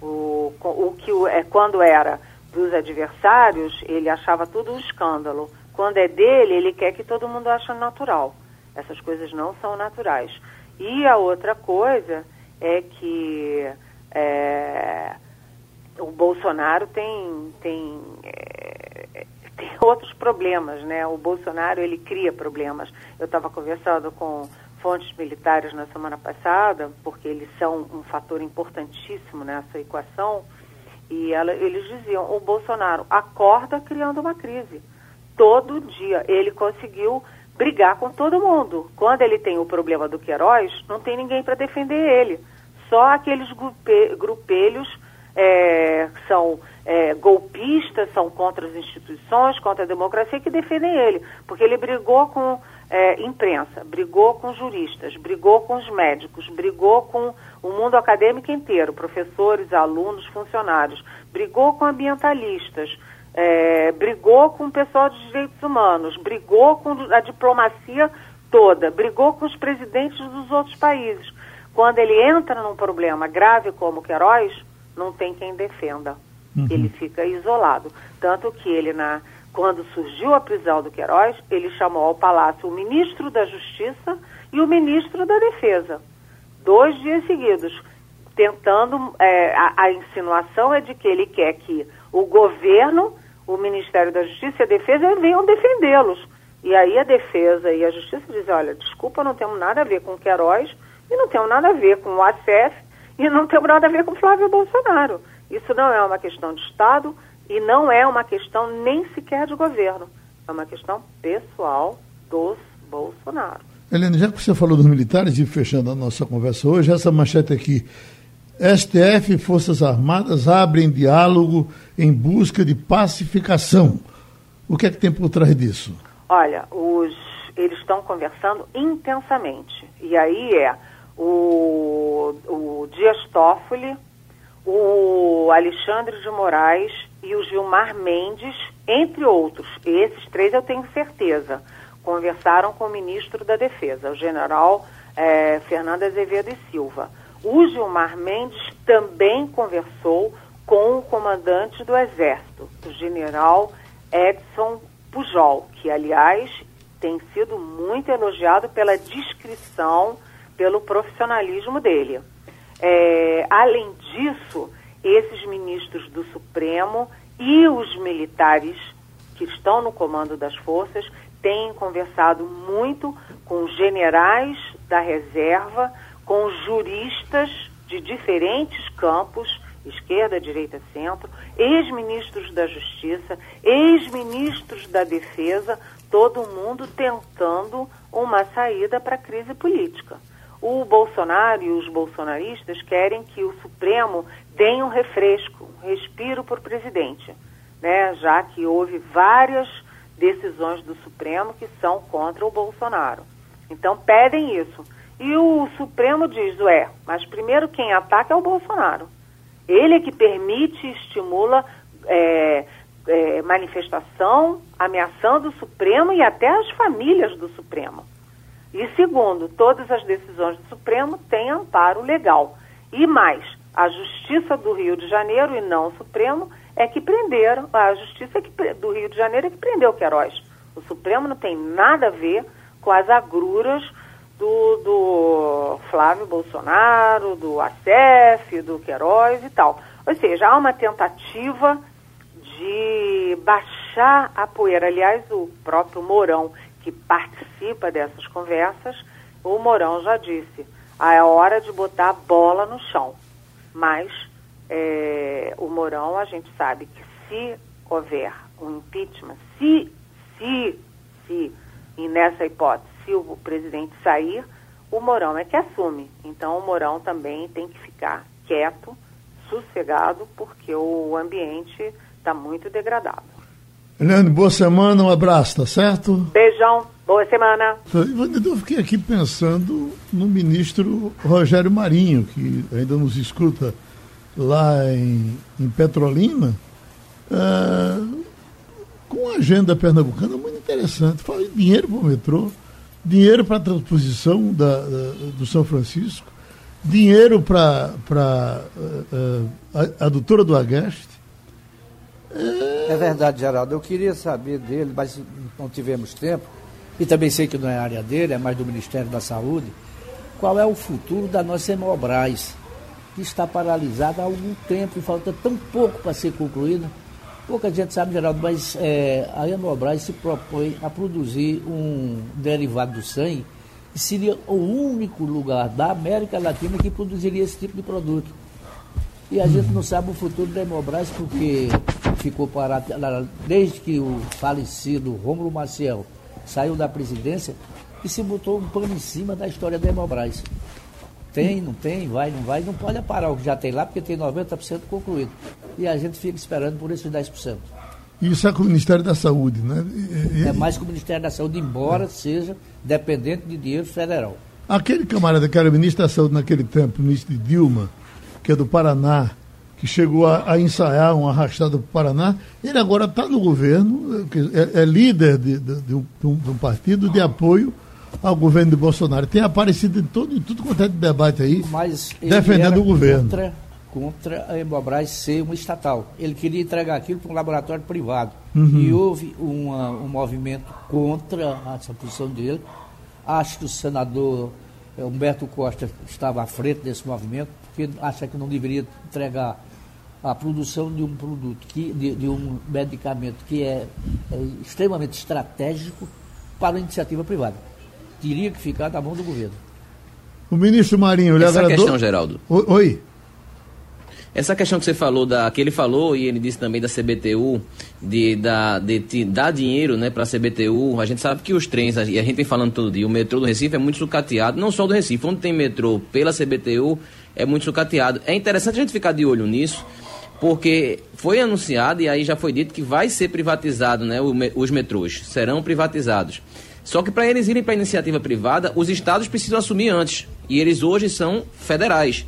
O, 0.01 0.53
o 0.61 0.95
que 0.97 1.11
é 1.29 1.43
quando 1.43 1.81
era 1.81 2.19
dos 2.53 2.73
adversários, 2.73 3.83
ele 3.87 4.09
achava 4.09 4.47
tudo 4.47 4.71
um 4.71 4.79
escândalo. 4.79 5.51
Quando 5.73 5.97
é 5.97 6.07
dele, 6.07 6.53
ele 6.53 6.73
quer 6.73 6.93
que 6.93 7.03
todo 7.03 7.27
mundo 7.27 7.47
ache 7.47 7.73
natural. 7.73 8.33
Essas 8.77 9.01
coisas 9.01 9.33
não 9.33 9.55
são 9.55 9.75
naturais. 9.75 10.31
E 10.79 11.05
a 11.07 11.17
outra 11.17 11.55
coisa 11.55 12.23
é 12.61 12.81
que 12.81 13.67
é, 14.11 15.15
o 15.99 16.11
Bolsonaro 16.11 16.85
tem, 16.87 17.53
tem, 17.59 17.99
é, 18.23 19.25
tem 19.57 19.69
outros 19.81 20.13
problemas, 20.13 20.83
né? 20.83 21.05
O 21.07 21.17
Bolsonaro, 21.17 21.81
ele 21.81 21.97
cria 21.97 22.31
problemas. 22.31 22.89
Eu 23.19 23.25
estava 23.25 23.49
conversando 23.49 24.11
com 24.11 24.47
fontes 24.79 25.11
militares 25.17 25.73
na 25.73 25.87
semana 25.87 26.17
passada, 26.17 26.91
porque 27.03 27.27
eles 27.27 27.49
são 27.57 27.87
um 27.91 28.03
fator 28.03 28.41
importantíssimo 28.41 29.43
nessa 29.43 29.79
equação, 29.79 30.45
e 31.09 31.33
ela, 31.33 31.53
eles 31.53 31.83
diziam, 31.87 32.31
o 32.35 32.39
Bolsonaro 32.39 33.05
acorda 33.09 33.79
criando 33.79 34.19
uma 34.19 34.35
crise. 34.35 34.81
Todo 35.35 35.81
dia 35.81 36.23
ele 36.27 36.51
conseguiu 36.51 37.23
brigar 37.57 37.97
com 37.97 38.09
todo 38.11 38.39
mundo. 38.39 38.89
Quando 38.95 39.21
ele 39.23 39.39
tem 39.39 39.57
o 39.57 39.65
problema 39.65 40.07
do 40.07 40.19
Queiroz, 40.19 40.71
não 40.87 40.99
tem 40.99 41.17
ninguém 41.17 41.43
para 41.43 41.55
defender 41.55 41.95
ele. 41.95 42.39
Só 42.89 43.13
aqueles 43.13 43.51
grupe, 43.51 44.15
grupelhos 44.15 44.87
é, 45.35 46.09
são 46.27 46.59
é, 46.85 47.13
golpistas, 47.15 48.11
são 48.13 48.29
contra 48.29 48.65
as 48.65 48.75
instituições, 48.75 49.59
contra 49.59 49.83
a 49.83 49.87
democracia, 49.87 50.39
que 50.39 50.49
defendem 50.49 50.95
ele. 50.95 51.21
Porque 51.45 51.63
ele 51.63 51.77
brigou 51.77 52.27
com 52.27 52.61
é, 52.89 53.21
imprensa, 53.21 53.83
brigou 53.83 54.35
com 54.35 54.53
juristas, 54.53 55.15
brigou 55.17 55.61
com 55.61 55.75
os 55.75 55.89
médicos, 55.89 56.47
brigou 56.49 57.01
com 57.03 57.33
o 57.61 57.69
mundo 57.69 57.95
acadêmico 57.95 58.51
inteiro, 58.51 58.93
professores, 58.93 59.73
alunos, 59.73 60.25
funcionários, 60.27 61.03
brigou 61.31 61.73
com 61.73 61.85
ambientalistas, 61.85 62.97
é, 63.37 63.91
brigou 63.91 64.49
com 64.49 64.65
o 64.65 64.71
pessoal 64.71 65.11
de 65.11 65.27
direitos 65.27 65.61
humanos, 65.61 66.17
brigou 66.17 66.77
com 66.77 66.93
a 67.13 67.19
diplomacia 67.19 68.09
toda, 68.49 68.89
brigou 68.89 69.33
com 69.33 69.45
os 69.45 69.55
presidentes 69.55 70.17
dos 70.17 70.49
outros 70.49 70.75
países. 70.77 71.31
Quando 71.71 71.99
ele 71.99 72.19
entra 72.19 72.63
num 72.63 72.75
problema 72.75 73.27
grave 73.27 73.71
como 73.71 73.99
o 73.99 74.01
Queiroz, 74.01 74.51
não 74.97 75.13
tem 75.13 75.35
quem 75.35 75.55
defenda. 75.55 76.17
Uhum. 76.55 76.67
Ele 76.71 76.89
fica 76.89 77.23
isolado. 77.23 77.91
Tanto 78.19 78.51
que 78.51 78.69
ele, 78.69 78.91
na, 78.91 79.21
quando 79.53 79.85
surgiu 79.93 80.33
a 80.33 80.39
prisão 80.39 80.81
do 80.81 80.89
Queiroz, 80.89 81.35
ele 81.51 81.69
chamou 81.77 82.05
ao 82.05 82.15
palácio 82.15 82.67
o 82.67 82.73
ministro 82.73 83.29
da 83.29 83.45
Justiça 83.45 84.17
e 84.51 84.59
o 84.59 84.65
ministro 84.65 85.27
da 85.27 85.37
Defesa. 85.37 86.01
Dois 86.65 86.99
dias 87.01 87.23
seguidos, 87.27 87.83
tentando. 88.35 89.13
É, 89.19 89.55
a, 89.55 89.73
a 89.77 89.91
insinuação 89.91 90.73
é 90.73 90.81
de 90.81 90.95
que 90.95 91.07
ele 91.07 91.27
quer 91.27 91.53
que 91.53 91.85
o 92.11 92.25
governo, 92.25 93.13
o 93.47 93.57
Ministério 93.57 94.11
da 94.11 94.23
Justiça 94.23 94.57
e 94.59 94.63
a 94.63 94.67
Defesa 94.67 95.15
venham 95.15 95.45
defendê-los. 95.45 96.19
E 96.63 96.75
aí 96.75 96.97
a 96.99 97.03
defesa 97.03 97.71
e 97.71 97.85
a 97.85 97.91
justiça 97.91 98.23
dizem, 98.29 98.53
olha, 98.53 98.75
desculpa, 98.75 99.23
não 99.23 99.33
temos 99.33 99.57
nada 99.57 99.81
a 99.81 99.83
ver 99.85 100.01
com 100.01 100.15
o 100.15 100.17
Queiroz 100.17 100.69
e 101.09 101.15
não 101.15 101.27
temos 101.29 101.47
nada 101.47 101.69
a 101.69 101.73
ver 101.73 101.97
com 101.97 102.09
o 102.15 102.21
ACF 102.21 102.75
e 103.17 103.29
não 103.29 103.47
tem 103.47 103.61
nada 103.61 103.87
a 103.87 103.89
ver 103.89 104.03
com 104.03 104.15
Flávio 104.15 104.49
Bolsonaro. 104.49 105.21
Isso 105.49 105.73
não 105.73 105.93
é 105.93 106.03
uma 106.03 106.17
questão 106.17 106.53
de 106.53 106.61
Estado 106.61 107.15
e 107.49 107.59
não 107.61 107.91
é 107.91 108.05
uma 108.05 108.23
questão 108.23 108.83
nem 108.83 109.07
sequer 109.13 109.47
de 109.47 109.55
governo. 109.55 110.09
É 110.47 110.51
uma 110.51 110.65
questão 110.65 111.01
pessoal 111.21 111.97
dos 112.29 112.57
Bolsonaro. 112.89 113.61
Helena, 113.91 114.17
já 114.17 114.29
que 114.29 114.41
você 114.41 114.53
falou 114.53 114.75
dos 114.75 114.85
militares, 114.85 115.37
e 115.37 115.45
fechando 115.45 115.91
a 115.91 115.95
nossa 115.95 116.25
conversa 116.25 116.67
hoje, 116.67 116.91
essa 116.91 117.11
manchete 117.11 117.53
aqui. 117.53 117.85
STF 118.59 119.33
e 119.33 119.37
Forças 119.37 119.83
Armadas 119.83 120.47
abrem 120.47 120.89
diálogo 120.89 121.71
em 121.97 122.11
busca 122.11 122.65
de 122.65 122.73
pacificação. 122.73 123.99
O 124.67 124.75
que 124.75 124.87
é 124.87 124.89
que 124.89 124.97
tem 124.97 125.11
por 125.11 125.29
trás 125.29 125.55
disso? 125.55 125.95
Olha, 126.27 126.65
os, 126.71 127.15
eles 127.55 127.77
estão 127.79 128.01
conversando 128.01 128.67
intensamente. 128.73 129.87
E 130.01 130.17
aí 130.17 130.55
é 130.55 130.75
o, 131.15 132.35
o 132.47 132.87
Dias 132.91 133.17
Toffoli, 133.31 133.95
o 134.65 135.49
Alexandre 135.51 136.19
de 136.21 136.29
Moraes 136.29 136.91
e 137.23 137.35
o 137.35 137.43
Gilmar 137.43 137.95
Mendes, 137.95 138.55
entre 138.87 139.23
outros. 139.23 139.67
Esses 139.85 140.25
três 140.31 140.53
eu 140.53 140.61
tenho 140.61 140.85
certeza. 140.93 141.61
Conversaram 142.03 142.73
com 142.73 142.85
o 142.85 142.89
ministro 142.89 143.45
da 143.45 143.55
Defesa, 143.55 144.11
o 144.11 144.15
general 144.15 144.85
é, 145.15 145.59
Fernando 145.67 146.03
Azevedo 146.03 146.49
e 146.49 146.71
Silva. 146.71 147.09
O 147.49 147.65
Gilmar 147.65 148.17
Mendes 148.17 148.61
também 148.85 149.47
conversou 149.47 150.33
com 150.65 150.97
o 150.97 151.01
comandante 151.01 151.81
do 151.85 151.95
Exército, 151.95 152.69
o 152.85 152.91
general 152.91 153.71
Edson 154.11 154.81
Pujol, 155.09 155.65
que, 155.75 155.89
aliás, 155.89 156.51
tem 156.99 157.17
sido 157.33 157.57
muito 157.57 158.11
elogiado 158.11 158.67
pela 158.67 158.97
descrição 158.97 160.17
pelo 160.57 160.81
profissionalismo 160.81 161.79
dele. 161.79 162.19
É, 162.81 163.47
além 163.49 163.93
disso, 163.93 164.69
esses 165.01 165.45
ministros 165.47 166.09
do 166.09 166.25
Supremo 166.33 167.09
e 167.39 167.65
os 167.69 167.95
militares 167.95 168.75
que 169.35 169.45
estão 169.45 169.81
no 169.81 169.93
comando 169.93 170.35
das 170.35 170.53
forças 170.57 171.09
têm 171.41 171.73
conversado 171.75 172.43
muito 172.43 173.17
com 173.45 173.65
generais 173.69 174.57
da 174.89 174.99
reserva, 174.99 175.93
com 176.27 176.51
juristas 176.65 177.49
de 177.87 177.99
diferentes 177.99 178.87
campos, 178.89 179.59
esquerda, 179.83 180.39
direita, 180.39 180.79
centro, 180.93 181.27
ex-ministros 181.57 182.53
da 182.53 182.67
Justiça, 182.67 183.39
ex-ministros 183.63 184.87
da 184.87 185.03
Defesa, 185.03 185.79
todo 186.11 186.47
mundo 186.47 186.85
tentando 186.85 187.89
uma 188.11 188.45
saída 188.45 188.99
para 188.99 189.15
a 189.15 189.17
crise 189.17 189.55
política 189.55 190.17
o 190.61 190.83
Bolsonaro 190.85 191.63
e 191.63 191.69
os 191.69 191.87
bolsonaristas 191.87 192.81
querem 192.81 193.23
que 193.23 193.43
o 193.43 193.53
Supremo 193.61 194.25
dê 194.55 194.81
um 194.81 194.87
refresco, 194.87 195.69
um 195.81 195.87
respiro 195.87 196.43
para 196.43 196.59
o 196.59 196.61
presidente, 196.61 197.33
né? 197.81 198.15
já 198.15 198.41
que 198.43 198.65
houve 198.65 198.97
várias 198.97 199.67
decisões 200.17 200.81
do 200.83 200.95
Supremo 201.03 201.53
que 201.53 201.67
são 201.79 202.01
contra 202.01 202.45
o 202.45 202.51
Bolsonaro. 202.51 203.23
Então 203.69 203.97
pedem 203.97 204.57
isso. 204.57 204.83
E 205.19 205.35
o 205.35 205.67
Supremo 205.77 206.27
diz, 206.27 206.59
ué, 206.59 206.89
mas 207.05 207.25
primeiro 207.25 207.67
quem 207.67 207.91
ataca 207.93 208.33
é 208.33 208.37
o 208.37 208.41
Bolsonaro. 208.41 209.09
Ele 209.67 209.95
é 209.95 209.99
que 209.99 210.11
permite 210.11 210.85
e 210.85 210.91
estimula 210.91 211.65
é, 212.05 212.65
é, 213.07 213.41
manifestação, 213.41 214.61
ameaçando 214.77 215.49
o 215.49 215.53
Supremo 215.53 216.13
e 216.13 216.21
até 216.21 216.47
as 216.47 216.69
famílias 216.71 217.35
do 217.37 217.49
Supremo. 217.49 218.05
E 218.73 218.87
segundo, 218.95 219.49
todas 219.49 219.89
as 219.89 220.03
decisões 220.03 220.57
do 220.57 220.69
Supremo 220.69 221.17
têm 221.29 221.49
amparo 221.49 222.01
legal. 222.01 222.57
E 222.91 223.07
mais, 223.07 223.43
a 223.73 223.89
Justiça 223.89 224.55
do 224.55 224.73
Rio 224.73 224.95
de 224.95 225.07
Janeiro 225.07 225.55
e 225.55 225.61
não 225.61 225.87
o 225.87 225.97
Supremo 225.97 226.49
é 226.75 226.87
que 226.87 227.01
prenderam, 227.01 227.67
a 227.73 227.95
Justiça 227.95 228.39
do 228.79 228.91
Rio 228.91 229.09
de 229.09 229.17
Janeiro 229.17 229.47
é 229.47 229.49
que 229.49 229.57
prendeu 229.57 229.89
o 229.89 229.93
Queiroz. 229.93 230.33
O 230.75 230.81
Supremo 230.81 231.27
não 231.27 231.35
tem 231.35 231.55
nada 231.55 232.07
a 232.07 232.11
ver 232.11 232.45
com 232.81 232.91
as 232.91 233.09
agruras 233.09 233.83
do, 234.37 234.77
do 234.83 235.79
Flávio 235.89 236.25
Bolsonaro, 236.25 237.35
do 237.35 237.59
ACF, 237.59 238.61
do 238.61 238.79
Queiroz 238.79 239.43
e 239.43 239.49
tal. 239.49 239.81
Ou 240.05 240.15
seja, 240.15 240.47
há 240.47 240.57
uma 240.57 240.73
tentativa 240.73 241.79
de 242.41 243.37
baixar 243.43 244.31
a 244.35 244.47
poeira. 244.47 244.87
Aliás, 244.87 245.23
o 245.31 245.49
próprio 245.63 246.01
Mourão 246.01 246.51
que 246.81 246.91
participa 246.91 247.91
dessas 247.91 248.25
conversas, 248.27 248.95
o 249.43 249.59
Mourão 249.59 250.01
já 250.03 250.17
disse, 250.17 250.65
ah, 250.97 251.13
é 251.13 251.21
hora 251.21 251.59
de 251.59 251.71
botar 251.71 252.09
a 252.09 252.13
bola 252.13 252.65
no 252.65 252.79
chão. 252.79 253.15
Mas 253.73 254.09
é, 254.69 255.53
o 255.57 255.67
Mourão, 255.67 256.17
a 256.17 256.25
gente 256.25 256.49
sabe 256.57 256.85
que 256.85 257.03
se 257.27 257.59
houver 257.89 258.33
um 258.59 258.77
impeachment, 258.77 259.35
se, 259.57 259.91
se, 260.37 260.79
se, 261.27 261.55
e 261.97 262.07
nessa 262.07 262.45
hipótese, 262.45 262.96
se 263.07 263.15
o 263.15 263.37
presidente 263.41 263.93
sair, 264.03 264.43
o 264.91 264.99
Mourão 264.99 265.37
é 265.37 265.45
que 265.45 265.55
assume. 265.55 266.11
Então 266.25 266.59
o 266.59 266.65
Mourão 266.65 266.99
também 266.99 267.47
tem 267.47 267.67
que 267.69 267.79
ficar 267.79 268.27
quieto, 268.45 268.95
sossegado, 269.49 270.27
porque 270.35 270.75
o 270.75 271.15
ambiente 271.15 271.93
está 272.17 272.33
muito 272.33 272.69
degradado. 272.69 273.23
Eliane, 273.99 274.29
boa 274.29 274.49
semana, 274.49 275.01
um 275.01 275.09
abraço, 275.09 275.61
tá 275.61 275.65
certo? 275.65 276.13
Beijão, 276.31 276.85
boa 277.05 277.25
semana. 277.25 277.77
Eu 278.45 278.57
fiquei 278.57 278.77
aqui 278.77 278.97
pensando 278.97 279.91
no 280.13 280.27
ministro 280.27 281.11
Rogério 281.25 281.71
Marinho, 281.71 282.23
que 282.25 282.65
ainda 282.71 282.95
nos 282.95 283.15
escuta 283.15 283.73
lá 284.37 284.83
em, 284.85 285.35
em 285.59 285.69
Petrolina, 285.69 286.53
uh, 287.31 288.23
com 289.09 289.29
a 289.31 289.37
agenda 289.37 289.75
pernambucana 289.75 290.37
muito 290.37 290.57
interessante. 290.57 291.23
Fala 291.23 291.43
dinheiro 291.47 291.87
para 291.87 291.97
o 291.97 292.03
metrô, 292.03 292.51
dinheiro 293.07 293.45
para 293.45 293.57
a 293.57 293.59
transposição 293.59 294.51
da, 294.53 294.81
da, 294.81 295.13
do 295.37 295.45
São 295.45 295.63
Francisco, 295.63 296.31
dinheiro 296.83 297.41
para 297.41 297.93
uh, 298.75 299.15
uh, 299.15 299.49
a, 299.99 300.05
a 300.05 300.09
doutora 300.09 300.43
do 300.43 300.55
Agreste, 300.55 301.17
é 302.89 302.95
verdade, 302.95 303.39
Geraldo. 303.39 303.73
Eu 303.73 303.79
queria 303.79 304.13
saber 304.13 304.59
dele, 304.59 304.91
mas 304.95 305.19
não 305.57 305.67
tivemos 305.69 306.13
tempo, 306.13 306.45
e 306.99 307.05
também 307.05 307.29
sei 307.29 307.47
que 307.47 307.57
não 307.57 307.69
é 307.69 307.77
área 307.77 308.03
dele, 308.03 308.33
é 308.33 308.37
mais 308.37 308.57
do 308.57 308.65
Ministério 308.65 309.09
da 309.09 309.19
Saúde. 309.19 309.67
Qual 310.39 310.59
é 310.59 310.65
o 310.65 310.75
futuro 310.75 311.27
da 311.27 311.41
nossa 311.41 311.73
Hemobras, 311.73 312.53
que 313.15 313.21
está 313.21 313.47
paralisada 313.47 314.21
há 314.21 314.25
algum 314.25 314.53
tempo 314.67 314.99
e 314.99 315.01
falta 315.01 315.33
tão 315.41 315.57
pouco 315.71 315.99
para 315.99 316.13
ser 316.13 316.31
concluída? 316.33 316.89
Pouca 317.47 317.71
gente 317.71 317.93
sabe, 317.93 318.11
Geraldo, 318.11 318.39
mas 318.41 318.75
é, 318.75 319.29
a 319.33 319.47
Hemobras 319.47 320.01
se 320.01 320.11
propõe 320.11 320.77
a 320.83 320.89
produzir 320.89 321.63
um 321.65 322.21
derivado 322.35 322.99
do 322.99 323.01
sangue 323.01 323.45
que 323.93 323.99
seria 323.99 324.37
o 324.45 324.53
único 324.53 325.23
lugar 325.23 325.69
da 325.69 325.91
América 325.91 326.37
Latina 326.37 326.77
que 326.77 326.91
produziria 326.91 327.43
esse 327.43 327.57
tipo 327.57 327.75
de 327.77 327.81
produto. 327.81 328.29
E 329.31 329.39
a 329.39 329.47
gente 329.47 329.69
não 329.69 329.81
sabe 329.81 330.11
o 330.11 330.13
futuro 330.13 330.51
da 330.51 330.61
Hemobras 330.61 331.09
porque 331.09 331.69
ficou 332.17 332.47
parado 332.47 332.93
desde 333.47 333.79
que 333.79 333.97
o 333.97 334.19
falecido 334.31 335.13
Rômulo 335.15 335.49
Maciel 335.49 336.05
saiu 336.45 336.75
da 336.75 336.87
presidência 336.87 337.55
e 338.03 338.09
se 338.09 338.21
botou 338.23 338.59
um 338.59 338.67
pano 338.69 338.93
em 338.93 338.99
cima 338.99 339.37
da 339.37 339.47
história 339.47 339.79
da 339.79 339.87
Hemobras. 339.87 340.43
Tem, 341.33 341.61
não 341.61 341.73
tem, 341.73 342.07
vai, 342.09 342.29
não 342.29 342.41
vai, 342.41 342.61
não 342.61 342.73
pode 342.73 343.01
parar 343.03 343.29
o 343.29 343.37
que 343.37 343.43
já 343.45 343.55
tem 343.55 343.71
lá, 343.71 343.85
porque 343.85 344.01
tem 344.01 344.17
90% 344.17 344.81
concluído. 344.89 345.31
E 345.77 345.87
a 345.87 345.97
gente 345.97 346.17
fica 346.17 346.35
esperando 346.35 346.77
por 346.77 346.91
esses 346.91 347.11
10%. 347.11 347.57
Isso 348.21 348.47
é 348.47 348.51
com 348.51 348.63
o 348.63 348.65
Ministério 348.65 349.03
da 349.03 349.13
Saúde, 349.13 349.61
né? 349.61 349.85
E, 350.33 350.43
é 350.47 350.53
mais 350.53 350.77
que 350.77 350.83
o 350.83 350.87
Ministério 350.87 351.21
da 351.21 351.29
Saúde, 351.29 351.59
embora 351.59 352.05
é. 352.05 352.07
seja 352.07 352.57
dependente 352.83 353.43
de 353.45 353.57
dinheiro 353.57 353.85
federal. 353.85 354.37
Aquele 354.67 355.05
camarada 355.05 355.47
que 355.47 355.57
era 355.57 355.69
ministro 355.69 356.03
da 356.03 356.09
Saúde 356.09 356.33
naquele 356.33 356.63
tempo, 356.63 357.01
ministro 357.01 357.33
de 357.33 357.39
Dilma, 357.39 357.89
que 358.43 358.51
é 358.51 358.55
do 358.55 358.65
Paraná, 358.65 359.31
que 359.77 359.85
chegou 359.85 360.25
a, 360.25 360.51
a 360.51 360.59
ensaiar 360.59 361.15
um 361.15 361.27
arrastado 361.27 361.77
para 361.77 361.79
o 361.79 361.83
Paraná, 361.83 362.35
ele 362.63 362.77
agora 362.77 363.05
está 363.05 363.29
no 363.29 363.39
governo, 363.39 364.27
é, 364.53 364.81
é 364.81 364.85
líder 364.85 365.37
de, 365.37 365.59
de, 365.59 365.81
de, 365.81 365.93
um, 365.93 366.03
de, 366.19 366.49
um, 366.49 366.57
partido 366.57 367.09
de 367.09 367.21
apoio 367.21 367.71
ao 368.21 368.35
governo 368.35 368.71
de 368.71 368.77
Bolsonaro. 368.77 369.27
Tem 369.27 369.41
aparecido 369.41 369.99
em, 369.99 370.03
todo, 370.03 370.35
em 370.35 370.41
tudo 370.41 370.63
quanto 370.63 370.81
é 370.81 370.87
de 370.87 370.95
debate 370.95 371.43
aí, 371.43 371.63
Mas 371.69 372.09
defendendo 372.19 372.81
o 372.81 372.83
governo. 372.83 373.29
Contra, 373.29 373.53
contra 373.99 374.45
a 374.47 374.59
Hemobras 374.59 375.09
ser 375.09 375.41
uma 375.41 375.55
estatal. 375.55 376.13
Ele 376.19 376.35
queria 376.35 376.61
entregar 376.61 376.95
aquilo 376.95 377.19
para 377.19 377.31
um 377.31 377.33
laboratório 377.33 377.83
privado. 377.83 378.31
Uhum. 378.55 378.79
E 378.79 378.93
houve 378.93 379.35
uma, 379.39 379.89
um 379.89 380.07
movimento 380.07 380.71
contra 380.87 381.59
essa 381.75 381.93
posição 381.93 382.27
dele. 382.27 382.61
Acho 383.25 383.59
que 383.59 383.65
o 383.65 383.69
senador 383.69 384.51
eh, 384.97 385.03
Humberto 385.03 385.47
Costa 385.47 385.89
estava 386.07 386.43
à 386.43 386.45
frente 386.45 386.81
desse 386.81 387.07
movimento, 387.07 387.49
porque 387.65 387.89
acha 387.99 388.27
que 388.27 388.37
não 388.37 388.47
deveria 388.47 388.85
entregar 389.07 389.63
a 390.23 390.35
produção 390.35 390.93
de 390.93 391.01
um 391.01 391.15
produto, 391.15 391.65
que, 391.67 391.91
de, 391.91 392.15
de 392.15 392.29
um 392.29 392.59
medicamento 392.69 393.37
que 393.47 393.63
é, 393.63 393.87
é, 394.31 394.41
extremamente 394.61 395.17
estratégico 395.17 396.07
para 396.59 396.77
a 396.77 396.79
iniciativa 396.79 397.23
privada. 397.23 397.55
Teria 398.21 398.51
que 398.51 398.59
ficar 398.59 398.89
na 398.89 399.01
mão 399.01 399.15
do 399.15 399.23
governo. 399.23 399.53
O 400.49 400.55
ministro 400.55 400.97
Marinho, 400.97 401.37
lhe 401.37 401.43
Essa 401.43 401.59
agradou? 401.59 401.77
questão, 401.77 401.99
Geraldo. 401.99 402.39
Oi. 402.47 403.01
Essa 404.37 404.55
questão 404.55 404.77
que 404.77 404.85
você 404.85 404.93
falou, 404.93 405.25
da, 405.25 405.49
que 405.49 405.59
ele 405.59 405.71
falou 405.71 406.15
e 406.15 406.27
ele 406.27 406.37
disse 406.37 406.59
também 406.59 406.79
da 406.79 406.87
CBTU, 406.87 407.59
de, 407.99 408.35
da, 408.35 408.77
de, 408.77 408.99
de 408.99 409.25
dar 409.25 409.49
dinheiro 409.49 409.97
né, 409.97 410.11
para 410.11 410.21
a 410.21 410.27
CBTU, 410.27 411.01
a 411.01 411.07
gente 411.07 411.19
sabe 411.19 411.41
que 411.41 411.55
os 411.55 411.65
trens, 411.65 411.95
e 411.95 412.19
a 412.19 412.21
gente 412.21 412.35
vem 412.35 412.45
falando 412.45 412.71
todo 412.71 412.91
dia, 412.91 413.07
o 413.07 413.09
metrô 413.09 413.39
do 413.39 413.47
Recife 413.47 413.75
é 413.75 413.79
muito 413.79 413.97
sucateado, 413.97 414.61
não 414.61 414.69
só 414.69 414.85
do 414.85 414.93
Recife, 414.93 415.25
onde 415.25 415.39
tem 415.39 415.51
metrô 415.51 415.99
pela 416.11 416.31
CBTU 416.31 416.99
é 417.35 417.47
muito 417.47 417.65
sucateado. 417.65 418.21
É 418.27 418.35
interessante 418.35 418.75
a 418.75 418.81
gente 418.81 418.91
ficar 418.91 419.11
de 419.11 419.25
olho 419.25 419.47
nisso, 419.47 419.83
porque 420.39 420.99
foi 421.15 421.39
anunciado 421.39 422.03
e 422.03 422.07
aí 422.07 422.23
já 422.23 422.35
foi 422.35 422.53
dito 422.53 422.75
que 422.75 422.83
vai 422.83 423.09
ser 423.09 423.29
privatizado, 423.29 424.05
né, 424.05 424.19
os 424.21 424.69
metrôs 424.69 425.23
serão 425.25 425.63
privatizados. 425.63 426.43
Só 426.83 427.01
que 427.01 427.09
para 427.09 427.25
eles 427.25 427.47
irem 427.47 427.63
para 427.63 427.73
a 427.73 427.75
iniciativa 427.75 428.19
privada, 428.19 428.71
os 428.75 428.87
estados 428.87 429.27
precisam 429.27 429.57
assumir 429.57 429.89
antes. 429.89 430.27
E 430.47 430.59
eles 430.59 430.83
hoje 430.83 431.09
são 431.09 431.43
federais. 431.59 432.23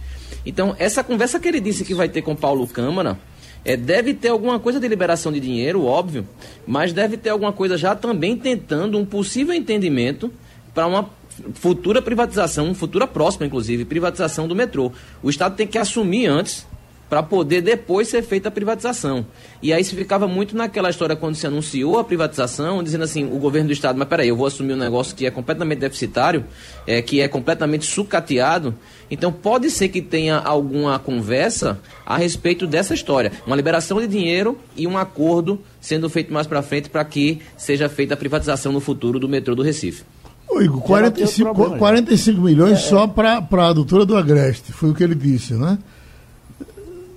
Então, 0.46 0.76
essa 0.80 1.04
conversa 1.04 1.40
que 1.40 1.48
ele 1.48 1.60
disse 1.60 1.84
que 1.84 1.94
vai 1.94 2.10
ter 2.10 2.22
com 2.22 2.36
Paulo 2.36 2.68
Câmara, 2.68 3.20
é, 3.64 3.76
deve 3.76 4.14
ter 4.14 4.30
alguma 4.30 4.60
coisa 4.60 4.80
de 4.80 4.88
liberação 4.88 5.32
de 5.32 5.40
dinheiro, 5.40 5.86
óbvio, 5.86 6.28
mas 6.66 6.94
deve 6.94 7.18
ter 7.18 7.30
alguma 7.30 7.52
coisa 7.52 7.78
já 7.78 7.96
também 7.96 8.38
tentando 8.38 8.98
um 8.98 9.06
possível 9.06 9.54
entendimento 9.54 10.32
para 10.74 10.88
uma 10.88 11.10
futura 11.56 12.02
privatização, 12.02 12.74
futura 12.74 13.08
próxima, 13.08 13.46
inclusive, 13.46 13.86
privatização 13.86 14.48
do 14.48 14.56
metrô. 14.56 14.92
O 15.22 15.30
Estado 15.30 15.56
tem 15.56 15.68
que 15.68 15.78
assumir 15.78 16.28
antes 16.28 16.66
para 17.10 17.24
poder 17.24 17.62
depois 17.62 18.08
ser 18.08 18.22
feita 18.22 18.50
a 18.50 18.52
privatização. 18.52 19.26
E 19.62 19.74
aí 19.74 19.84
se 19.84 19.96
ficava 19.96 20.28
muito 20.28 20.56
naquela 20.56 20.90
história 20.90 21.16
quando 21.16 21.36
se 21.36 21.48
anunciou 21.48 21.98
a 21.98 22.04
privatização, 22.04 22.84
dizendo 22.84 23.04
assim, 23.04 23.26
o 23.26 23.40
governo 23.40 23.68
do 23.68 23.74
estado, 23.74 23.98
mas 23.98 24.08
peraí, 24.08 24.30
eu 24.30 24.36
vou 24.36 24.46
assumir 24.46 24.74
um 24.74 24.78
negócio 24.78 25.16
que 25.16 25.26
é 25.26 25.32
completamente 25.32 25.80
deficitário, 25.80 26.46
é, 26.86 27.02
que 27.02 27.20
é 27.20 27.28
completamente 27.28 27.86
sucateado. 27.86 28.76
Então 29.10 29.32
pode 29.32 29.72
ser 29.72 29.90
que 29.90 30.02
tenha 30.02 30.38
alguma 30.38 31.00
conversa 31.00 31.80
a 32.06 32.16
respeito 32.16 32.68
dessa 32.68 32.94
história. 32.94 33.32
Uma 33.48 33.56
liberação 33.56 34.00
de 34.00 34.08
dinheiro 34.08 34.58
e 34.78 34.86
um 34.86 34.98
acordo 34.98 35.60
sendo 35.82 36.10
feito 36.10 36.32
mais 36.32 36.46
para 36.46 36.62
frente 36.62 36.90
para 36.90 37.04
que 37.04 37.42
seja 37.58 37.90
feita 37.90 38.14
a 38.14 38.18
privatização 38.18 38.72
no 38.72 38.80
futuro 38.80 39.20
do 39.20 39.28
metrô 39.28 39.56
do 39.56 39.64
Recife. 39.64 40.04
Ô, 40.48 40.62
Igor, 40.62 40.82
45, 40.82 41.54
problema, 41.54 41.78
45 41.78 42.42
milhões 42.42 42.74
é, 42.74 42.76
só 42.82 43.08
para 43.08 43.38
a 43.38 43.74
doutora 43.74 44.04
do 44.04 44.18
Agreste, 44.18 44.74
foi 44.74 44.90
o 44.90 44.96
que 44.96 45.04
ele 45.04 45.14
disse, 45.14 45.54
né? 45.54 45.78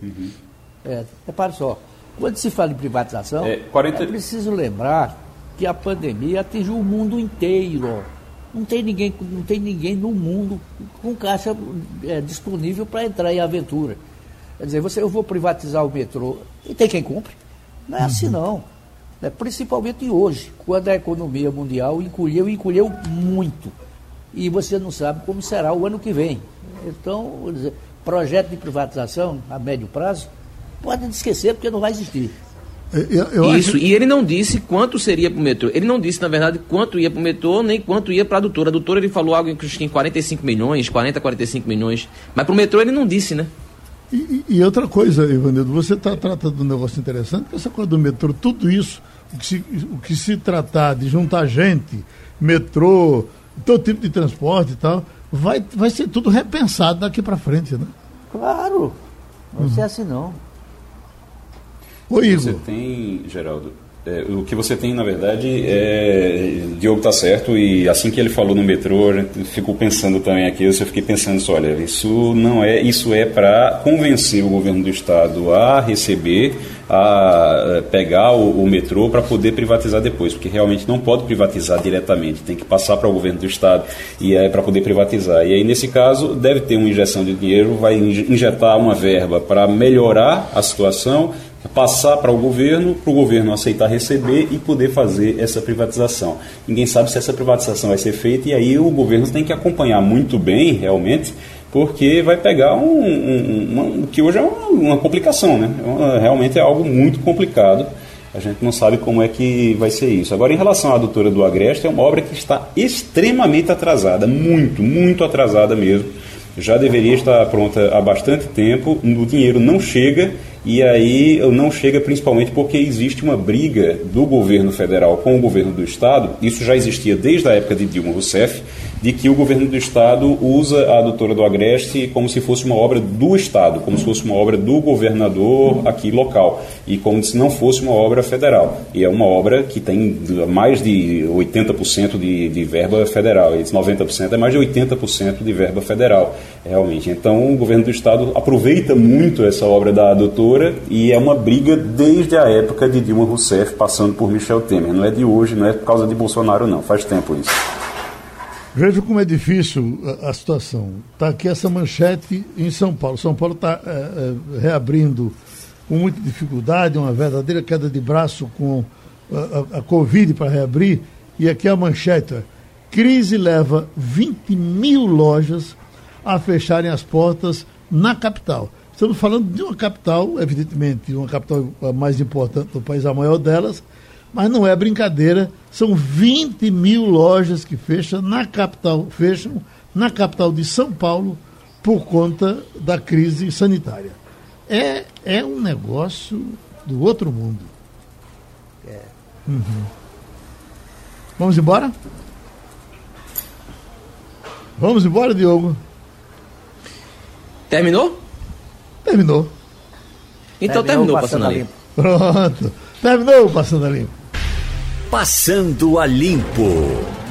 Uhum. 0.03 0.30
É, 0.84 1.05
repare 1.26 1.53
só, 1.53 1.78
quando 2.18 2.36
se 2.36 2.50
fala 2.50 2.72
em 2.72 2.74
privatização, 2.74 3.44
é, 3.44 3.57
40... 3.57 4.03
é 4.03 4.07
preciso 4.07 4.50
lembrar 4.50 5.18
que 5.57 5.66
a 5.66 5.72
pandemia 5.72 6.40
atingiu 6.40 6.78
o 6.78 6.84
mundo 6.84 7.18
inteiro. 7.18 8.03
Não 8.53 8.64
tem 8.64 8.82
ninguém, 8.82 9.14
não 9.20 9.42
tem 9.42 9.59
ninguém 9.59 9.96
no 9.96 10.12
mundo 10.12 10.61
com 11.00 11.14
caixa 11.14 11.57
é, 12.05 12.20
disponível 12.20 12.84
para 12.84 13.05
entrar 13.05 13.32
em 13.32 13.40
aventura. 13.40 13.96
Quer 14.59 14.66
dizer, 14.66 14.80
você, 14.80 15.00
eu 15.00 15.09
vou 15.09 15.24
privatizar 15.24 15.84
o 15.86 15.90
metrô 15.90 16.38
e 16.64 16.74
tem 16.74 16.88
quem 16.88 17.03
compre. 17.03 17.34
Não 17.88 17.98
é 17.98 18.03
assim 18.03 18.28
não. 18.28 18.62
É, 19.22 19.30
principalmente 19.30 20.11
hoje, 20.11 20.53
quando 20.66 20.88
a 20.88 20.94
economia 20.94 21.50
mundial 21.50 22.03
encolheu 22.03 22.48
e 22.48 22.55
encolheu 22.55 22.90
muito. 23.09 23.72
E 24.34 24.48
você 24.48 24.78
não 24.78 24.90
sabe 24.90 25.24
como 25.24 25.40
será 25.40 25.72
o 25.72 25.86
ano 25.86 25.98
que 25.98 26.12
vem. 26.12 26.40
Então, 26.86 27.50
dizer, 27.53 27.72
projeto 28.05 28.50
de 28.50 28.57
privatização 28.57 29.42
a 29.50 29.59
médio 29.59 29.86
prazo, 29.86 30.28
pode 30.82 31.07
esquecer 31.07 31.55
porque 31.55 31.70
não 31.70 31.80
vai 31.80 31.90
existir. 31.90 32.30
Eu, 32.92 33.24
eu 33.28 33.57
Isso, 33.57 33.70
acho... 33.70 33.78
e 33.78 33.94
ele 33.94 34.05
não 34.05 34.22
disse 34.22 34.61
quanto 34.61 34.98
seria 34.98 35.30
para 35.30 35.40
o 35.40 35.42
metrô. 35.42 35.70
Ele 35.72 35.86
não 35.86 35.98
disse, 35.98 36.20
na 36.20 36.28
verdade, 36.28 36.59
quanto 36.68 36.98
ia 36.98 37.11
para 37.11 37.18
o 37.18 37.22
metrô, 37.22 37.62
nem 37.62 37.80
quanto 37.80 38.12
ia 38.12 38.22
para 38.22 38.36
a 38.36 38.40
adutora. 38.40 38.68
A 38.68 38.70
adutora 38.70 39.00
ele 39.00 39.09
falou 39.09 39.34
algo 39.34 39.48
em 39.48 39.88
45 39.88 40.44
milhões, 40.44 40.90
40, 40.90 41.18
45 41.18 41.66
milhões. 41.66 42.07
Mas 42.34 42.44
para 42.44 42.53
o 42.53 42.57
metrô 42.57 42.82
ele 42.82 42.90
não 42.90 43.07
disse, 43.07 43.34
né? 43.34 43.46
E, 44.12 44.44
e 44.46 44.62
outra 44.62 44.86
coisa, 44.86 45.24
Ivanildo, 45.24 45.72
você 45.72 45.94
está 45.94 46.14
tratando 46.14 46.57
de 46.57 46.62
um 46.62 46.66
negócio 46.66 47.00
interessante, 47.00 47.46
essa 47.55 47.70
coisa 47.70 47.88
do 47.88 47.98
metrô, 47.98 48.34
tudo 48.34 48.70
isso, 48.70 49.03
o 49.32 49.38
que, 49.38 49.46
se, 49.46 49.64
o 49.90 49.98
que 49.98 50.14
se 50.14 50.36
tratar 50.36 50.94
de 50.94 51.09
juntar 51.09 51.46
gente, 51.46 52.05
metrô, 52.38 53.24
todo 53.64 53.82
tipo 53.82 54.03
de 54.03 54.11
transporte 54.11 54.72
e 54.72 54.76
tal, 54.76 55.03
vai, 55.33 55.64
vai 55.74 55.89
ser 55.89 56.09
tudo 56.09 56.28
repensado 56.28 57.01
daqui 57.01 57.22
para 57.22 57.37
frente, 57.37 57.74
né? 57.74 57.87
Claro, 58.30 58.93
não 59.53 59.66
vai 59.66 59.70
ser 59.70 59.83
assim 59.83 60.05
não. 60.05 60.35
Oi, 62.11 62.26
Igor. 62.28 62.43
Você 62.43 62.53
tem, 62.66 63.24
Geraldo, 63.28 63.72
é, 64.05 64.24
o 64.28 64.42
que 64.42 64.57
você 64.57 64.74
tem, 64.74 64.92
na 64.92 65.05
verdade, 65.05 65.64
é. 65.64 66.61
Diogo 66.80 66.98
está 66.98 67.12
certo, 67.12 67.57
e 67.57 67.88
assim 67.88 68.11
que 68.11 68.18
ele 68.18 68.28
falou 68.28 68.53
no 68.53 68.62
metrô, 68.62 69.11
a 69.11 69.12
gente 69.12 69.44
ficou 69.44 69.76
pensando 69.76 70.18
também 70.18 70.46
aqui, 70.46 70.64
eu 70.64 70.72
fiquei 70.72 71.03
pensando 71.03 71.36
assim, 71.36 71.53
olha, 71.53 71.68
isso 71.74 72.34
não 72.34 72.64
é, 72.64 72.80
isso 72.80 73.14
é 73.14 73.24
para 73.24 73.80
convencer 73.84 74.42
o 74.42 74.48
governo 74.48 74.82
do 74.82 74.90
estado 74.90 75.55
a 75.55 75.80
receber, 75.80 76.57
a 76.90 77.76
é, 77.76 77.80
pegar 77.82 78.32
o, 78.32 78.64
o 78.64 78.68
metrô 78.68 79.09
para 79.09 79.22
poder 79.22 79.53
privatizar 79.53 80.00
depois, 80.00 80.32
porque 80.32 80.48
realmente 80.48 80.84
não 80.88 80.98
pode 80.98 81.22
privatizar 81.22 81.80
diretamente, 81.80 82.40
tem 82.40 82.57
que 82.57 82.64
passar 82.64 82.96
para 82.96 83.09
o 83.09 83.12
governo 83.12 83.38
do 83.38 83.46
estado 83.46 83.84
e 84.20 84.34
é 84.34 84.48
para 84.48 84.62
poder 84.62 84.80
privatizar. 84.82 85.46
E 85.46 85.55
aí, 85.55 85.62
nesse 85.62 85.86
caso, 85.86 86.34
deve 86.34 86.62
ter 86.62 86.76
uma 86.76 86.88
injeção 86.88 87.24
de 87.24 87.34
dinheiro, 87.34 87.76
vai 87.76 87.94
injetar 87.94 88.76
uma 88.76 88.96
verba 88.96 89.38
para 89.38 89.68
melhorar 89.68 90.50
a 90.53 90.61
situação 90.61 91.32
passar 91.69 92.17
para 92.17 92.31
o 92.31 92.37
governo, 92.37 92.95
para 92.95 93.11
o 93.11 93.15
governo 93.15 93.53
aceitar 93.53 93.87
receber 93.89 94.49
e 94.51 94.59
poder 94.59 94.91
fazer 94.91 95.39
essa 95.39 95.61
privatização. 95.61 96.39
Ninguém 96.67 96.87
sabe 96.87 97.11
se 97.11 97.19
essa 97.19 97.33
privatização 97.33 97.91
vai 97.91 97.99
ser 97.99 98.13
feita 98.13 98.49
e 98.49 98.55
aí 98.55 98.79
o 98.79 98.91
governo 98.91 99.29
tem 99.29 99.45
que 99.45 99.53
acompanhar 99.53 100.01
muito 100.01 100.39
bem, 100.39 100.75
realmente, 100.75 101.33
porque 101.71 102.21
vai 102.23 102.37
pegar 102.37 102.75
um, 102.75 104.03
um 104.03 104.07
que 104.11 104.21
hoje 104.21 104.39
é 104.39 104.43
uma, 104.43 104.67
uma 104.69 104.97
complicação, 104.99 105.57
né? 105.57 105.71
É 106.17 106.19
realmente 106.21 106.59
é 106.59 106.63
algo 106.63 106.85
muito 106.85 107.21
complicado. 107.21 107.87
A 108.35 108.41
gente 108.41 108.63
não 108.63 108.73
sabe 108.73 108.97
como 108.97 109.23
é 109.23 109.29
que 109.29 109.75
vai 109.75 109.91
ser 109.91 110.09
isso. 110.09 110.33
Agora, 110.33 110.55
em 110.55 110.57
relação 110.57 110.95
à 110.95 110.99
doutora 110.99 111.31
do 111.31 111.45
Agreste, 111.45 111.87
é 111.87 111.91
uma 111.91 112.03
obra 112.03 112.23
que 112.23 112.33
está 112.33 112.69
extremamente 112.75 113.71
atrasada, 113.71 114.27
muito, 114.27 114.83
muito 114.83 115.23
atrasada 115.23 115.77
mesmo. 115.77 116.09
Já 116.57 116.76
deveria 116.76 117.14
estar 117.14 117.46
pronta 117.46 117.96
há 117.96 118.00
bastante 118.00 118.46
tempo, 118.46 118.98
o 119.03 119.26
dinheiro 119.26 119.59
não 119.59 119.80
chega 119.80 120.32
e 120.64 120.82
aí 120.82 121.40
não 121.50 121.72
chega 121.72 122.00
principalmente 122.00 122.50
porque 122.50 122.76
existe 122.76 123.22
uma 123.22 123.36
briga 123.36 123.98
do 124.12 124.26
governo 124.26 124.70
federal 124.70 125.16
com 125.16 125.36
o 125.36 125.40
governo 125.40 125.72
do 125.72 125.82
estado, 125.82 126.36
isso 126.42 126.62
já 126.64 126.76
existia 126.76 127.16
desde 127.16 127.48
a 127.48 127.53
época 127.53 127.74
de 127.74 127.86
Dilma 127.86 128.12
Rousseff, 128.12 128.62
de 129.03 129.12
que 129.12 129.28
o 129.28 129.34
governo 129.34 129.66
do 129.66 129.76
estado 129.76 130.38
usa 130.40 130.98
a 130.98 131.03
doutora 131.03 131.34
do 131.34 131.44
Agreste 131.44 132.09
como 132.14 132.28
se 132.28 132.40
fosse 132.40 132.64
uma 132.64 132.76
obra 132.76 133.00
do 133.00 133.34
estado, 133.34 133.80
como 133.80 133.98
se 133.98 134.05
fosse 134.05 134.24
uma 134.24 134.34
obra 134.34 134.57
do 134.57 134.80
governador 134.80 135.82
aqui 135.84 136.11
local, 136.12 136.64
e 136.86 136.96
como 136.96 137.22
se 137.22 137.36
não 137.36 137.50
fosse 137.50 137.82
uma 137.82 137.92
obra 137.92 138.22
federal. 138.22 138.80
E 138.94 139.03
é 139.05 139.09
uma 139.09 139.26
obra 139.26 139.64
que 139.64 139.80
tem 139.80 140.16
mais 140.48 140.80
de 140.80 141.26
80% 141.28 142.18
de, 142.18 142.48
de 142.48 142.64
verba 142.64 143.05
federal, 143.05 143.57
e 143.57 143.64
90% 143.64 144.32
é 144.32 144.36
mais 144.36 144.53
de 144.53 144.61
80% 144.61 145.42
de 145.42 145.53
verba 145.53 145.80
federal, 145.80 146.36
realmente. 146.64 147.11
Então 147.11 147.53
o 147.53 147.57
governo 147.57 147.84
do 147.84 147.90
estado 147.90 148.30
aproveita 148.36 148.94
muito 148.94 149.44
essa 149.44 149.66
obra 149.66 149.92
da 149.92 150.14
doutora 150.14 150.74
e 150.88 151.11
é 151.11 151.18
uma 151.18 151.34
briga 151.34 151.76
desde 151.76 152.36
a 152.36 152.48
época 152.48 152.88
de 152.88 153.00
Dilma 153.00 153.24
Rousseff, 153.24 153.74
passando 153.74 154.14
por 154.14 154.30
Michel 154.30 154.61
Temer. 154.61 154.92
Não 154.92 155.05
é 155.05 155.11
de 155.11 155.24
hoje, 155.24 155.57
não 155.57 155.66
é 155.66 155.72
por 155.72 155.84
causa 155.84 156.07
de 156.07 156.14
Bolsonaro, 156.14 156.68
não, 156.68 156.82
faz 156.82 157.05
tempo 157.05 157.34
isso. 157.34 157.50
Veja 158.75 159.03
como 159.03 159.20
é 159.20 159.25
difícil 159.25 160.01
a, 160.23 160.31
a 160.31 160.33
situação. 160.33 160.95
Está 161.12 161.29
aqui 161.29 161.47
essa 161.47 161.68
manchete 161.68 162.45
em 162.57 162.70
São 162.70 162.95
Paulo. 162.95 163.18
São 163.18 163.35
Paulo 163.35 163.55
está 163.55 163.79
é, 163.85 163.91
é, 163.91 164.61
reabrindo 164.61 165.33
com 165.87 165.99
muita 165.99 166.18
dificuldade, 166.20 166.97
uma 166.97 167.12
verdadeira 167.12 167.62
queda 167.62 167.91
de 167.91 168.01
braço 168.01 168.51
com 168.57 168.83
a, 169.31 169.77
a, 169.77 169.79
a 169.79 169.83
Covid 169.83 170.33
para 170.33 170.51
reabrir. 170.51 171.01
E 171.39 171.51
aqui 171.51 171.68
a 171.68 171.77
manchete: 171.77 172.37
crise 172.91 173.37
leva 173.37 173.89
20 173.95 174.57
mil 174.57 175.05
lojas 175.05 175.77
a 176.25 176.39
fecharem 176.39 176.91
as 176.91 177.03
portas 177.03 177.66
na 177.91 178.14
capital. 178.14 178.70
Estamos 178.91 179.18
falando 179.18 179.53
de 179.53 179.62
uma 179.62 179.75
capital, 179.75 180.41
evidentemente, 180.41 181.14
uma 181.14 181.29
capital 181.29 181.68
mais 181.95 182.20
importante 182.20 182.70
do 182.73 182.81
país, 182.81 183.05
a 183.05 183.12
maior 183.12 183.37
delas, 183.37 183.83
mas 184.33 184.51
não 184.51 184.66
é 184.66 184.74
brincadeira, 184.74 185.51
são 185.70 185.95
20 185.95 186.70
mil 186.70 187.05
lojas 187.05 187.64
que 187.64 187.76
fecham 187.76 188.22
na 188.22 188.47
capital, 188.47 189.07
fecham 189.11 189.62
na 189.95 190.11
capital 190.11 190.53
de 190.53 190.64
São 190.64 190.91
Paulo 190.91 191.37
por 191.83 192.05
conta 192.05 192.62
da 192.80 192.99
crise 192.99 193.51
sanitária. 193.53 194.12
É, 194.68 195.05
é 195.24 195.45
um 195.45 195.61
negócio 195.61 196.47
do 196.87 197.03
outro 197.03 197.30
mundo. 197.30 197.61
É. 198.87 199.01
Uhum. 199.47 199.85
Vamos 201.39 201.59
embora? 201.59 201.93
Vamos 204.78 205.05
embora, 205.05 205.35
Diogo? 205.35 205.76
Terminou? 207.68 208.18
Terminou. 209.05 209.49
Então 210.61 210.83
terminou, 210.83 210.85
terminou 210.85 211.20
passando, 211.20 211.43
passando 211.43 211.47
ali. 211.47 211.66
Pronto. 211.95 212.72
Terminou 213.03 213.51
passando 213.51 213.85
a 213.85 213.91
limpo. 213.91 214.22
Passando 215.13 215.99
a 215.99 216.07
Limpo. 216.07 217.22